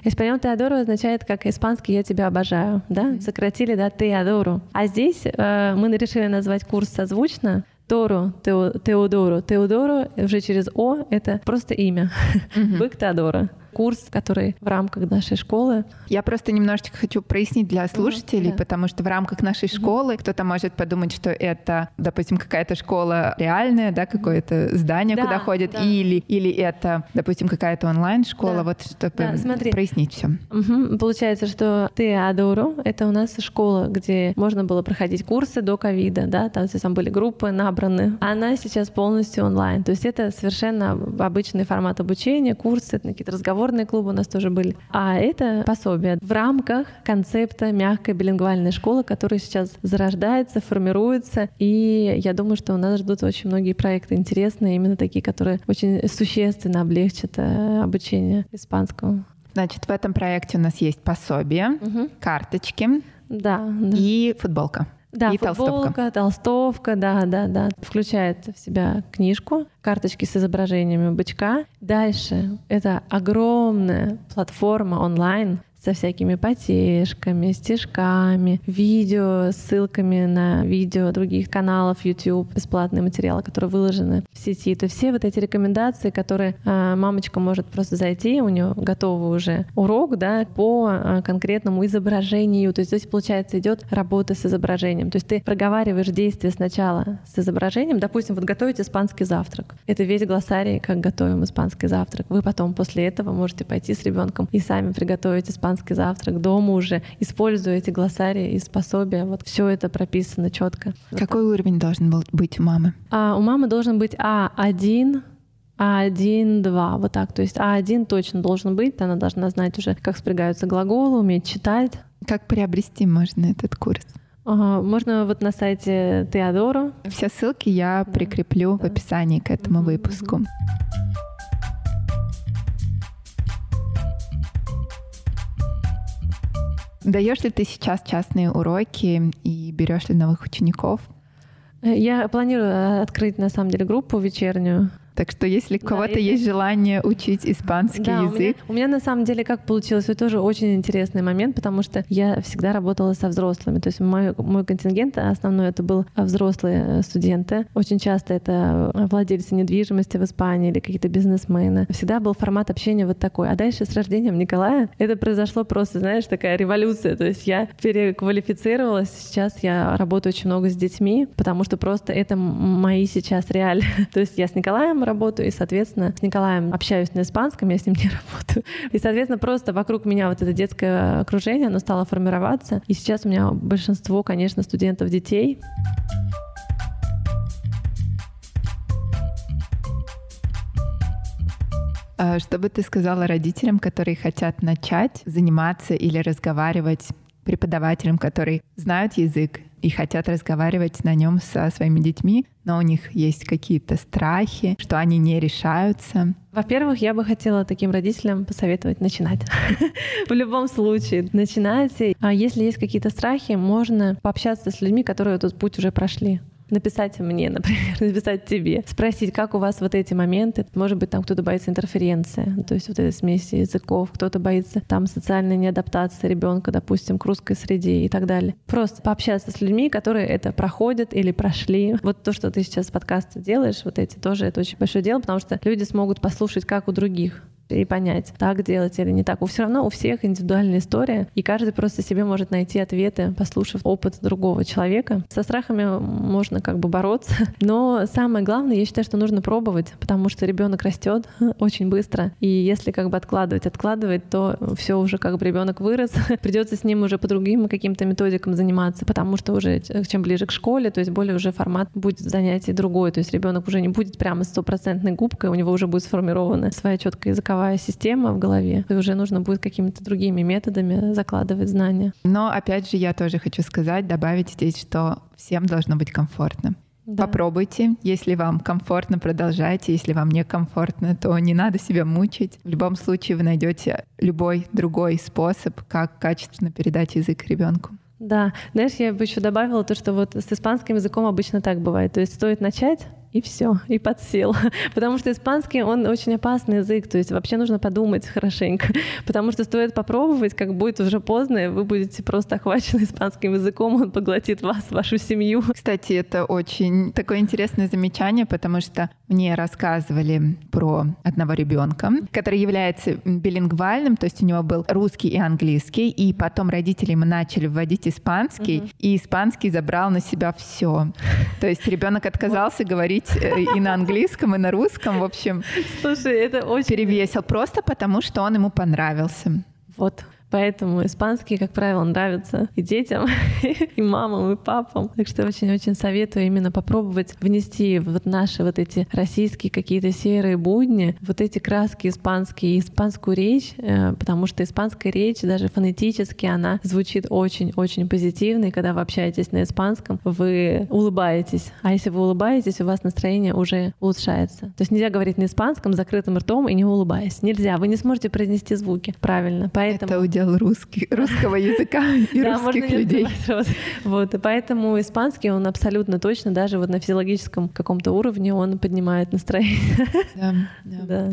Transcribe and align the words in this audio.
Эспаньоль 0.03 0.39
te 0.39 0.47
adoro 0.47 0.79
означает 0.81 1.25
как 1.25 1.45
испанский 1.45 1.93
я 1.93 2.03
тебя 2.03 2.27
обожаю, 2.27 2.81
да? 2.89 3.19
Сократили, 3.19 3.75
да, 3.75 3.89
te 3.89 4.11
adoro. 4.11 4.61
А 4.73 4.87
здесь 4.87 5.23
э, 5.25 5.75
мы 5.75 5.95
решили 5.97 6.27
назвать 6.27 6.63
курс 6.63 6.89
созвучно 6.89 7.65
Торо, 7.87 8.33
Теодоро. 8.43 9.41
Теодоро 9.41 10.09
уже 10.15 10.41
через 10.41 10.69
О— 10.73 11.05
это 11.09 11.41
просто 11.45 11.73
имя. 11.73 12.11
Бык 12.55 12.97
Теодора 12.97 13.49
курс, 13.75 14.07
который 14.09 14.55
в 14.61 14.67
рамках 14.67 15.09
нашей 15.11 15.35
школы. 15.35 15.83
Я 16.07 16.23
просто 16.23 16.53
немножечко 16.53 16.97
хочу 16.97 17.21
прояснить 17.21 17.67
для 17.67 17.87
слушателей, 17.89 18.51
mm-hmm, 18.51 18.57
потому 18.57 18.87
что 18.87 19.03
в 19.03 19.07
рамках 19.07 19.41
нашей 19.41 19.67
школы 19.67 20.15
кто-то 20.15 20.45
может 20.45 20.73
подумать, 20.73 21.11
что 21.11 21.29
это, 21.29 21.89
допустим, 21.97 22.37
какая-то 22.37 22.75
школа 22.75 23.35
реальная, 23.37 23.91
да, 23.91 24.05
какое-то 24.05 24.75
здание, 24.77 25.17
да, 25.17 25.23
куда 25.23 25.39
ходят, 25.39 25.71
да. 25.71 25.81
или 25.81 26.23
или 26.27 26.49
это, 26.51 27.03
допустим, 27.13 27.49
какая-то 27.49 27.87
онлайн-школа, 27.87 28.57
да. 28.57 28.63
вот 28.63 28.81
чтобы 28.81 29.11
да, 29.17 29.35
смотри. 29.35 29.71
прояснить 29.71 30.13
все. 30.13 30.27
Угу. 30.51 30.97
Получается, 30.97 31.47
что 31.47 31.89
Теодоро— 31.95 32.75
это 32.85 33.07
у 33.07 33.11
нас 33.11 33.35
школа, 33.39 33.87
где 33.87 34.31
можно 34.37 34.63
было 34.63 34.83
проходить 34.83 35.25
курсы 35.25 35.61
до 35.61 35.75
ковида, 35.77 36.27
да, 36.27 36.47
там, 36.49 36.67
там 36.67 36.93
были 36.93 37.09
группы 37.09 37.51
набраны. 37.51 38.17
Она 38.21 38.55
сейчас 38.55 38.89
полностью 38.89 39.45
онлайн, 39.45 39.83
то 39.83 39.91
есть 39.91 40.05
это 40.05 40.31
совершенно 40.31 40.91
обычный 41.19 41.65
формат 41.65 41.99
обучения, 41.99 42.55
курсы, 42.55 42.99
какие-то 42.99 43.33
разговоры 43.33 43.64
разговорные 43.65 43.85
клубы 43.85 44.09
у 44.09 44.13
нас 44.13 44.27
тоже 44.27 44.49
были. 44.49 44.75
А 44.91 45.15
это 45.15 45.63
пособие 45.65 46.17
в 46.21 46.31
рамках 46.31 46.87
концепта 47.03 47.71
мягкой 47.71 48.13
билингвальной 48.13 48.71
школы, 48.71 49.03
которая 49.03 49.39
сейчас 49.39 49.73
зарождается, 49.81 50.61
формируется. 50.61 51.49
И 51.59 52.19
я 52.23 52.33
думаю, 52.33 52.55
что 52.55 52.73
у 52.73 52.77
нас 52.77 52.99
ждут 52.99 53.23
очень 53.23 53.49
многие 53.49 53.73
проекты 53.73 54.15
интересные, 54.15 54.75
именно 54.75 54.95
такие, 54.95 55.21
которые 55.21 55.59
очень 55.67 56.07
существенно 56.07 56.81
облегчат 56.81 57.31
э, 57.37 57.81
обучение 57.81 58.45
испанскому. 58.51 59.23
Значит, 59.53 59.85
в 59.85 59.89
этом 59.89 60.13
проекте 60.13 60.57
у 60.57 60.61
нас 60.61 60.77
есть 60.77 60.99
пособие, 60.99 61.77
угу. 61.81 62.09
карточки 62.19 63.01
да, 63.29 63.67
и 63.93 64.35
футболка. 64.39 64.87
Да, 65.15 65.31
и 65.31 65.37
футболка, 65.37 65.55
толстовка. 65.55 66.11
толстовка, 66.11 66.95
да, 66.95 67.25
да, 67.25 67.47
да. 67.47 67.69
Включает 67.81 68.45
в 68.55 68.59
себя 68.59 69.03
книжку, 69.11 69.65
карточки 69.81 70.25
с 70.25 70.35
изображениями 70.35 71.13
бычка. 71.13 71.65
Дальше 71.81 72.57
это 72.67 73.03
огромная 73.09 74.17
платформа 74.33 74.97
онлайн 74.97 75.59
со 75.85 75.93
всякими 75.93 76.33
потешками, 76.33 77.51
стишками, 77.51 78.59
видео, 78.65 79.51
ссылками 79.51 80.25
на 80.25 80.65
видео 80.65 81.11
других 81.11 81.47
каналов 81.49 82.03
YouTube, 82.03 82.51
бесплатные 82.55 83.03
материалы, 83.03 83.43
которые 83.43 83.69
выложены 83.69 84.23
в 84.31 84.39
сети. 84.39 84.73
То 84.73 84.87
все 84.87 85.11
вот 85.11 85.23
эти 85.23 85.37
рекомендации, 85.37 86.09
которые 86.09 86.55
э, 86.65 86.95
мамочка 86.95 87.39
может 87.39 87.67
просто 87.67 87.97
зайти, 87.97 88.41
у 88.41 88.49
нее 88.49 88.73
готовый 88.75 89.37
уже 89.37 89.67
урок, 89.75 90.17
да, 90.17 90.47
по 90.55 90.89
э, 90.91 91.21
конкретному 91.23 91.85
изображению. 91.85 92.73
То 92.73 92.79
есть 92.79 92.89
здесь, 92.89 93.05
получается, 93.05 93.59
идет 93.59 93.85
работа 93.91 94.33
с 94.33 94.43
изображением. 94.43 95.11
То 95.11 95.17
есть 95.17 95.27
ты 95.27 95.41
проговариваешь 95.41 96.07
действие 96.07 96.51
сначала 96.51 97.19
с 97.27 97.37
изображением. 97.37 97.99
Допустим, 97.99 98.33
вот 98.33 98.43
готовить 98.43 98.81
испанский 98.81 99.25
завтрак. 99.25 99.75
Это 99.85 100.03
весь 100.03 100.25
глоссарий, 100.25 100.79
как 100.79 100.99
готовим 100.99 101.43
испанский 101.43 101.87
завтрак. 101.87 102.25
Вы 102.29 102.41
потом 102.41 102.73
после 102.73 103.05
этого 103.05 103.33
можете 103.33 103.65
пойти 103.65 103.93
с 103.93 104.01
ребенком 104.01 104.47
и 104.51 104.59
сами 104.59 104.91
приготовить 104.91 105.47
испанский 105.47 105.74
испанский 105.75 105.93
завтрак 105.93 106.41
дома 106.41 106.73
уже, 106.73 107.01
используя 107.19 107.75
эти 107.75 107.89
глоссарии 107.89 108.55
и 108.55 108.69
пособия. 108.69 109.25
Вот 109.25 109.43
все 109.43 109.67
это 109.67 109.89
прописано 109.89 110.49
четко. 110.49 110.93
Какой 111.11 111.43
уровень 111.43 111.79
должен 111.79 112.09
был 112.09 112.23
быть 112.31 112.59
у 112.59 112.63
мамы? 112.63 112.93
А, 113.11 113.35
у 113.35 113.41
мамы 113.41 113.67
должен 113.67 113.99
быть 113.99 114.13
А1, 114.15 115.21
а1, 115.77 116.61
2, 116.61 116.97
вот 116.97 117.11
так. 117.11 117.33
То 117.33 117.41
есть 117.41 117.57
А1 117.57 118.05
точно 118.05 118.41
должен 118.41 118.75
быть, 118.75 119.01
она 119.01 119.15
должна 119.15 119.49
знать 119.49 119.77
уже, 119.77 119.95
как 119.95 120.17
спрягаются 120.17 120.65
глаголы, 120.65 121.19
уметь 121.19 121.45
читать. 121.45 121.91
Как 122.25 122.47
приобрести 122.47 123.05
можно 123.05 123.45
этот 123.45 123.75
курс? 123.75 124.05
Ага, 124.45 124.81
можно 124.81 125.25
вот 125.25 125.41
на 125.41 125.51
сайте 125.51 126.29
Теодоро. 126.31 126.91
Все 127.05 127.29
ссылки 127.29 127.69
я 127.69 128.05
прикреплю 128.13 128.77
да. 128.77 128.87
в 128.87 128.91
описании 128.91 129.39
к 129.39 129.49
этому 129.49 129.81
выпуску. 129.81 130.41
Даешь 137.05 137.43
ли 137.43 137.51
ты 137.51 137.65
сейчас 137.65 138.01
частные 138.01 138.51
уроки 138.51 139.31
и 139.43 139.71
берешь 139.71 140.09
ли 140.09 140.15
новых 140.15 140.41
учеников? 140.41 141.01
Я 141.83 142.27
планирую 142.27 142.67
э, 142.67 143.01
открыть 143.03 143.37
на 143.37 143.49
самом 143.49 143.69
деле 143.69 143.85
группу 143.85 144.17
вечернюю. 144.17 144.89
Так 145.15 145.31
что 145.31 145.47
если 145.47 145.77
у 145.77 145.85
кого-то 145.85 146.19
если... 146.19 146.31
есть 146.31 146.45
желание 146.45 147.01
учить 147.01 147.45
испанский 147.45 148.03
да, 148.03 148.21
язык... 148.23 148.35
У 148.37 148.39
меня, 148.39 148.55
у 148.67 148.73
меня 148.73 148.87
на 148.87 148.99
самом 148.99 149.23
деле 149.23 149.43
как 149.43 149.65
получилось, 149.65 150.05
это 150.05 150.15
тоже 150.15 150.39
очень 150.39 150.75
интересный 150.75 151.21
момент, 151.21 151.55
потому 151.55 151.81
что 151.81 152.03
я 152.09 152.41
всегда 152.41 152.73
работала 152.73 153.13
со 153.13 153.29
взрослыми. 153.29 153.79
То 153.79 153.87
есть 153.87 153.99
мой, 153.99 154.33
мой 154.37 154.65
контингент 154.65 155.17
основной 155.17 155.69
это 155.69 155.83
был 155.83 156.05
взрослые 156.15 157.01
студенты. 157.03 157.65
Очень 157.73 157.99
часто 157.99 158.33
это 158.33 158.91
владельцы 159.09 159.55
недвижимости 159.55 160.17
в 160.17 160.23
Испании 160.23 160.71
или 160.71 160.79
какие-то 160.79 161.07
бизнесмены. 161.07 161.87
Всегда 161.89 162.19
был 162.19 162.33
формат 162.33 162.69
общения 162.69 163.05
вот 163.05 163.17
такой. 163.17 163.49
А 163.49 163.55
дальше 163.55 163.85
с 163.85 163.93
рождением 163.93 164.37
Николая 164.37 164.89
это 164.97 165.15
произошло 165.15 165.63
просто, 165.63 165.99
знаешь, 165.99 166.25
такая 166.25 166.57
революция. 166.57 167.15
То 167.15 167.25
есть 167.25 167.47
я 167.47 167.67
переквалифицировалась. 167.81 169.09
Сейчас 169.09 169.63
я 169.63 169.95
работаю 169.97 170.31
очень 170.31 170.49
много 170.49 170.69
с 170.69 170.75
детьми, 170.75 171.27
потому 171.37 171.63
что 171.63 171.77
просто 171.77 172.11
это 172.11 172.35
мои 172.35 173.05
сейчас 173.05 173.49
реалии. 173.49 173.85
То 174.13 174.19
есть 174.19 174.37
я 174.37 174.47
с 174.47 174.55
Николаем 174.55 175.04
работаю, 175.05 175.47
и, 175.47 175.51
соответственно, 175.51 176.13
с 176.17 176.21
Николаем 176.21 176.73
общаюсь 176.73 177.13
на 177.13 177.21
испанском, 177.21 177.69
я 177.69 177.77
с 177.77 177.85
ним 177.85 177.95
не 177.95 178.09
работаю. 178.31 178.65
И, 178.91 178.99
соответственно, 178.99 179.37
просто 179.37 179.73
вокруг 179.73 180.05
меня 180.05 180.29
вот 180.29 180.41
это 180.41 180.53
детское 180.53 181.19
окружение, 181.19 181.67
оно 181.67 181.79
стало 181.79 182.05
формироваться. 182.05 182.81
И 182.87 182.93
сейчас 182.93 183.25
у 183.25 183.29
меня 183.29 183.51
большинство, 183.51 184.23
конечно, 184.23 184.63
студентов 184.63 185.09
детей. 185.09 185.61
А 192.17 192.39
что 192.39 192.57
бы 192.57 192.69
ты 192.69 192.81
сказала 192.81 193.27
родителям, 193.27 193.77
которые 193.77 194.15
хотят 194.15 194.61
начать 194.61 195.21
заниматься 195.25 195.93
или 195.93 196.17
разговаривать 196.19 197.09
преподавателям, 197.43 198.17
которые 198.17 198.61
знают 198.75 199.13
язык 199.13 199.59
и 199.85 199.89
хотят 199.91 200.27
разговаривать 200.27 201.03
на 201.03 201.13
нем 201.13 201.39
со 201.39 201.69
своими 201.69 201.99
детьми, 201.99 202.47
но 202.63 202.79
у 202.79 202.81
них 202.81 203.11
есть 203.11 203.45
какие-то 203.45 203.97
страхи, 203.97 204.75
что 204.79 204.97
они 204.97 205.19
не 205.19 205.39
решаются. 205.39 206.33
Во-первых, 206.51 207.03
я 207.03 207.13
бы 207.13 207.23
хотела 207.23 207.65
таким 207.65 207.91
родителям 207.91 208.45
посоветовать 208.45 208.99
начинать. 208.99 209.41
В 210.27 210.33
любом 210.33 210.67
случае, 210.69 211.29
начинайте. 211.33 212.15
А 212.19 212.33
если 212.33 212.63
есть 212.63 212.79
какие-то 212.79 213.11
страхи, 213.11 213.51
можно 213.51 214.17
пообщаться 214.23 214.71
с 214.71 214.81
людьми, 214.81 215.03
которые 215.03 215.35
этот 215.35 215.55
путь 215.55 215.77
уже 215.77 215.91
прошли 215.91 216.41
написать 216.69 217.19
мне, 217.19 217.49
например, 217.51 217.99
написать 217.99 218.45
тебе, 218.45 218.83
спросить, 218.87 219.33
как 219.33 219.53
у 219.53 219.59
вас 219.59 219.81
вот 219.81 219.95
эти 219.95 220.13
моменты. 220.13 220.65
Может 220.73 220.97
быть, 220.97 221.09
там 221.09 221.23
кто-то 221.23 221.43
боится 221.43 221.69
интерференции, 221.69 222.55
то 222.67 222.73
есть 222.73 222.87
вот 222.87 222.99
этой 222.99 223.11
смеси 223.11 223.55
языков, 223.55 224.09
кто-то 224.13 224.39
боится 224.39 224.81
там 224.81 225.07
социальной 225.07 225.57
неадаптации 225.57 226.27
ребенка, 226.27 226.71
допустим, 226.71 227.17
к 227.17 227.25
русской 227.25 227.55
среде 227.55 228.01
и 228.01 228.09
так 228.09 228.25
далее. 228.25 228.55
Просто 228.65 229.01
пообщаться 229.01 229.51
с 229.51 229.61
людьми, 229.61 229.89
которые 229.89 230.27
это 230.27 230.51
проходят 230.51 231.13
или 231.13 231.31
прошли. 231.31 231.95
Вот 232.03 232.23
то, 232.23 232.31
что 232.31 232.51
ты 232.51 232.63
сейчас 232.63 232.87
в 232.87 232.91
подкасте 232.91 233.39
делаешь, 233.39 233.81
вот 233.85 233.99
эти 233.99 234.17
тоже 234.17 234.45
это 234.45 234.59
очень 234.59 234.77
большое 234.77 235.03
дело, 235.03 235.19
потому 235.19 235.39
что 235.39 235.59
люди 235.63 235.83
смогут 235.83 236.21
послушать, 236.21 236.65
как 236.65 236.87
у 236.87 236.91
других 236.91 237.43
и 237.69 237.85
понять, 237.85 238.33
так 238.37 238.63
делать 238.63 238.99
или 238.99 239.11
не 239.11 239.23
так. 239.23 239.41
У 239.41 239.45
все 239.45 239.63
равно 239.63 239.85
у 239.85 239.89
всех 239.89 240.23
индивидуальная 240.23 240.79
история, 240.79 241.27
и 241.35 241.41
каждый 241.41 241.73
просто 241.73 242.01
себе 242.01 242.23
может 242.23 242.51
найти 242.51 242.79
ответы, 242.79 243.33
послушав 243.37 243.81
опыт 243.83 244.15
другого 244.21 244.65
человека. 244.65 245.23
Со 245.29 245.43
страхами 245.43 245.99
можно 245.99 246.61
как 246.61 246.79
бы 246.79 246.89
бороться, 246.89 247.33
но 247.61 248.05
самое 248.11 248.45
главное, 248.45 248.75
я 248.75 248.85
считаю, 248.85 249.05
что 249.05 249.17
нужно 249.17 249.41
пробовать, 249.41 249.93
потому 249.99 250.29
что 250.29 250.45
ребенок 250.45 250.83
растет 250.83 251.27
очень 251.59 251.89
быстро, 251.89 252.31
и 252.39 252.47
если 252.47 252.91
как 252.91 253.09
бы 253.09 253.17
откладывать, 253.17 253.65
откладывать, 253.65 254.29
то 254.29 254.57
все 254.77 254.95
уже 254.95 255.17
как 255.17 255.37
бы 255.37 255.45
ребенок 255.45 255.81
вырос, 255.81 256.11
придется 256.41 256.75
с 256.75 256.83
ним 256.83 257.03
уже 257.03 257.17
по 257.17 257.27
другим 257.27 257.67
каким-то 257.67 258.05
методикам 258.05 258.55
заниматься, 258.55 259.05
потому 259.05 259.37
что 259.37 259.53
уже 259.53 259.79
чем 259.79 260.21
ближе 260.21 260.45
к 260.45 260.51
школе, 260.51 260.91
то 260.91 260.99
есть 260.99 261.11
более 261.11 261.35
уже 261.35 261.51
формат 261.51 261.89
будет 261.93 262.19
занятий 262.19 262.73
другой, 262.73 263.11
то 263.11 263.19
есть 263.19 263.33
ребенок 263.33 263.67
уже 263.67 263.81
не 263.81 263.87
будет 263.87 264.17
прямо 264.17 264.43
стопроцентной 264.43 265.13
губкой, 265.13 265.49
у 265.49 265.55
него 265.55 265.71
уже 265.71 265.87
будет 265.87 266.03
сформирована 266.03 266.71
своя 266.71 266.97
четкая 266.97 267.33
языковая 267.33 267.54
языковая 267.55 267.77
система 267.77 268.33
в 268.33 268.39
голове, 268.39 268.85
и 268.89 268.93
уже 268.93 269.15
нужно 269.15 269.41
будет 269.41 269.61
какими-то 269.61 270.03
другими 270.03 270.41
методами 270.41 271.13
закладывать 271.13 271.69
знания. 271.69 272.13
Но 272.23 272.49
опять 272.49 272.89
же, 272.89 272.97
я 272.97 273.13
тоже 273.13 273.39
хочу 273.39 273.61
сказать, 273.61 274.07
добавить 274.07 274.49
здесь, 274.49 274.79
что 274.79 275.19
всем 275.35 275.65
должно 275.65 275.95
быть 275.95 276.11
комфортно. 276.11 276.75
Да. 277.05 277.27
Попробуйте. 277.27 277.95
Если 278.01 278.33
вам 278.33 278.59
комфортно, 278.59 279.19
продолжайте. 279.19 279.91
Если 279.91 280.11
вам 280.13 280.29
некомфортно, 280.29 281.15
то 281.15 281.37
не 281.37 281.53
надо 281.53 281.77
себя 281.77 282.03
мучить. 282.03 282.59
В 282.63 282.69
любом 282.69 282.95
случае 282.95 283.37
вы 283.37 283.43
найдете 283.43 284.05
любой 284.17 284.65
другой 284.73 285.19
способ, 285.19 285.79
как 285.87 286.17
качественно 286.17 286.71
передать 286.71 287.13
язык 287.15 287.45
ребенку. 287.45 287.91
Да, 288.17 288.53
знаешь, 288.73 288.93
я 288.97 289.13
бы 289.13 289.23
еще 289.23 289.39
добавила 289.39 289.83
то, 289.83 289.93
что 289.93 290.13
вот 290.13 290.35
с 290.35 290.51
испанским 290.51 290.95
языком 290.95 291.25
обычно 291.25 291.61
так 291.61 291.79
бывает. 291.79 292.13
То 292.13 292.21
есть 292.21 292.33
стоит 292.33 292.59
начать, 292.59 293.05
и 293.35 293.41
все, 293.41 293.81
и 293.89 293.99
подсел. 293.99 294.55
Потому 294.95 295.17
что 295.17 295.29
испанский, 295.29 295.83
он 295.83 296.07
очень 296.07 296.35
опасный 296.35 296.77
язык, 296.77 297.07
то 297.07 297.17
есть 297.17 297.31
вообще 297.31 297.57
нужно 297.57 297.79
подумать 297.79 298.25
хорошенько, 298.25 298.93
потому 299.27 299.51
что 299.51 299.65
стоит 299.65 299.93
попробовать, 299.93 300.53
как 300.53 300.73
будет 300.73 301.01
уже 301.01 301.19
поздно, 301.19 301.69
вы 301.69 301.83
будете 301.83 302.23
просто 302.23 302.55
охвачены 302.55 303.01
испанским 303.03 303.53
языком, 303.53 303.95
он 303.95 304.11
поглотит 304.11 304.61
вас, 304.61 304.85
вашу 304.89 305.17
семью. 305.17 305.63
Кстати, 305.73 306.13
это 306.13 306.45
очень 306.45 307.11
такое 307.11 307.39
интересное 307.39 307.89
замечание, 307.89 308.45
потому 308.45 308.79
что 308.79 309.09
мне 309.27 309.53
рассказывали 309.55 310.55
про 310.71 311.05
одного 311.23 311.53
ребенка, 311.53 312.11
который 312.31 312.59
является 312.59 313.15
билингвальным, 313.25 314.15
то 314.15 314.27
есть 314.27 314.41
у 314.41 314.45
него 314.45 314.63
был 314.63 314.85
русский 314.87 315.27
и 315.27 315.37
английский, 315.37 316.09
и 316.09 316.31
потом 316.31 316.69
родители 316.69 317.11
ему 317.11 317.25
начали 317.25 317.67
вводить 317.67 318.07
испанский, 318.07 318.77
угу. 318.77 318.89
и 318.99 319.17
испанский 319.17 319.71
забрал 319.71 320.09
на 320.09 320.21
себя 320.21 320.53
все. 320.53 321.11
То 321.59 321.67
есть 321.67 321.85
ребенок 321.85 322.25
отказался 322.25 322.85
говорить 322.85 323.24
говорить 323.33 323.69
э, 323.69 323.77
и 323.77 323.79
на 323.79 323.93
английском, 323.93 324.55
и 324.55 324.57
на 324.57 324.71
русском, 324.71 325.19
в 325.19 325.23
общем. 325.23 325.63
Слушай, 326.01 326.39
это 326.39 326.65
очень... 326.65 326.95
Перевесил 326.95 327.43
просто 327.43 327.81
потому, 327.81 328.21
что 328.21 328.41
он 328.41 328.55
ему 328.55 328.69
понравился. 328.69 329.63
Вот. 329.97 330.23
Поэтому 330.55 331.05
испанский, 331.05 331.57
как 331.57 331.71
правило, 331.71 332.01
нравится 332.05 332.69
и 332.77 332.81
детям, 332.81 333.27
и 333.97 334.01
мамам, 334.01 334.53
и 334.53 334.55
папам. 334.55 335.09
Так 335.13 335.27
что 335.27 335.45
очень-очень 335.45 335.95
советую 335.95 336.45
именно 336.45 336.71
попробовать 336.71 337.35
внести 337.41 337.99
вот 337.99 338.25
наши 338.25 338.63
вот 338.63 338.79
эти 338.79 339.05
российские 339.11 339.69
какие-то 339.69 340.13
серые 340.13 340.55
будни, 340.55 341.17
вот 341.19 341.41
эти 341.41 341.59
краски 341.59 342.07
испанские, 342.07 342.79
испанскую 342.79 343.35
речь, 343.35 343.73
э, 343.79 344.13
потому 344.13 344.47
что 344.47 344.63
испанская 344.63 345.11
речь 345.11 345.41
даже 345.41 345.67
фонетически, 345.67 346.45
она 346.45 346.79
звучит 346.83 347.25
очень-очень 347.29 348.07
позитивно, 348.07 348.67
и 348.67 348.71
когда 348.71 348.93
вы 348.93 349.01
общаетесь 349.01 349.51
на 349.51 349.63
испанском, 349.63 350.21
вы 350.23 350.87
улыбаетесь. 350.89 351.73
А 351.81 351.91
если 351.91 352.11
вы 352.11 352.21
улыбаетесь, 352.21 352.79
у 352.79 352.85
вас 352.85 353.03
настроение 353.03 353.53
уже 353.53 353.93
улучшается. 353.99 354.67
То 354.67 354.79
есть 354.79 354.91
нельзя 354.91 355.09
говорить 355.09 355.37
на 355.37 355.47
испанском 355.47 355.91
закрытым 355.91 356.37
ртом 356.37 356.69
и 356.69 356.73
не 356.73 356.85
улыбаясь. 356.85 357.41
Нельзя, 357.41 357.75
вы 357.75 357.89
не 357.89 357.97
сможете 357.97 358.29
произнести 358.29 358.75
звуки 358.75 359.13
правильно. 359.19 359.69
Поэтому... 359.73 360.13
Это 360.13 360.21
удел 360.21 360.44
удел 360.45 360.57
русский, 360.57 361.07
русского 361.11 361.55
языка 361.55 362.13
и 362.15 362.41
да, 362.41 362.57
русских 362.57 362.89
людей. 362.89 363.27
Вот, 364.03 364.33
и 364.33 364.37
поэтому 364.37 364.99
испанский, 364.99 365.51
он 365.51 365.67
абсолютно 365.67 366.19
точно, 366.19 366.51
даже 366.51 366.77
вот 366.77 366.89
на 366.89 366.99
физиологическом 366.99 367.69
каком-то 367.69 368.11
уровне, 368.11 368.53
он 368.53 368.77
поднимает 368.77 369.31
настроение. 369.31 369.75
Да, 370.35 370.53
да. 370.83 371.05
да. 371.05 371.31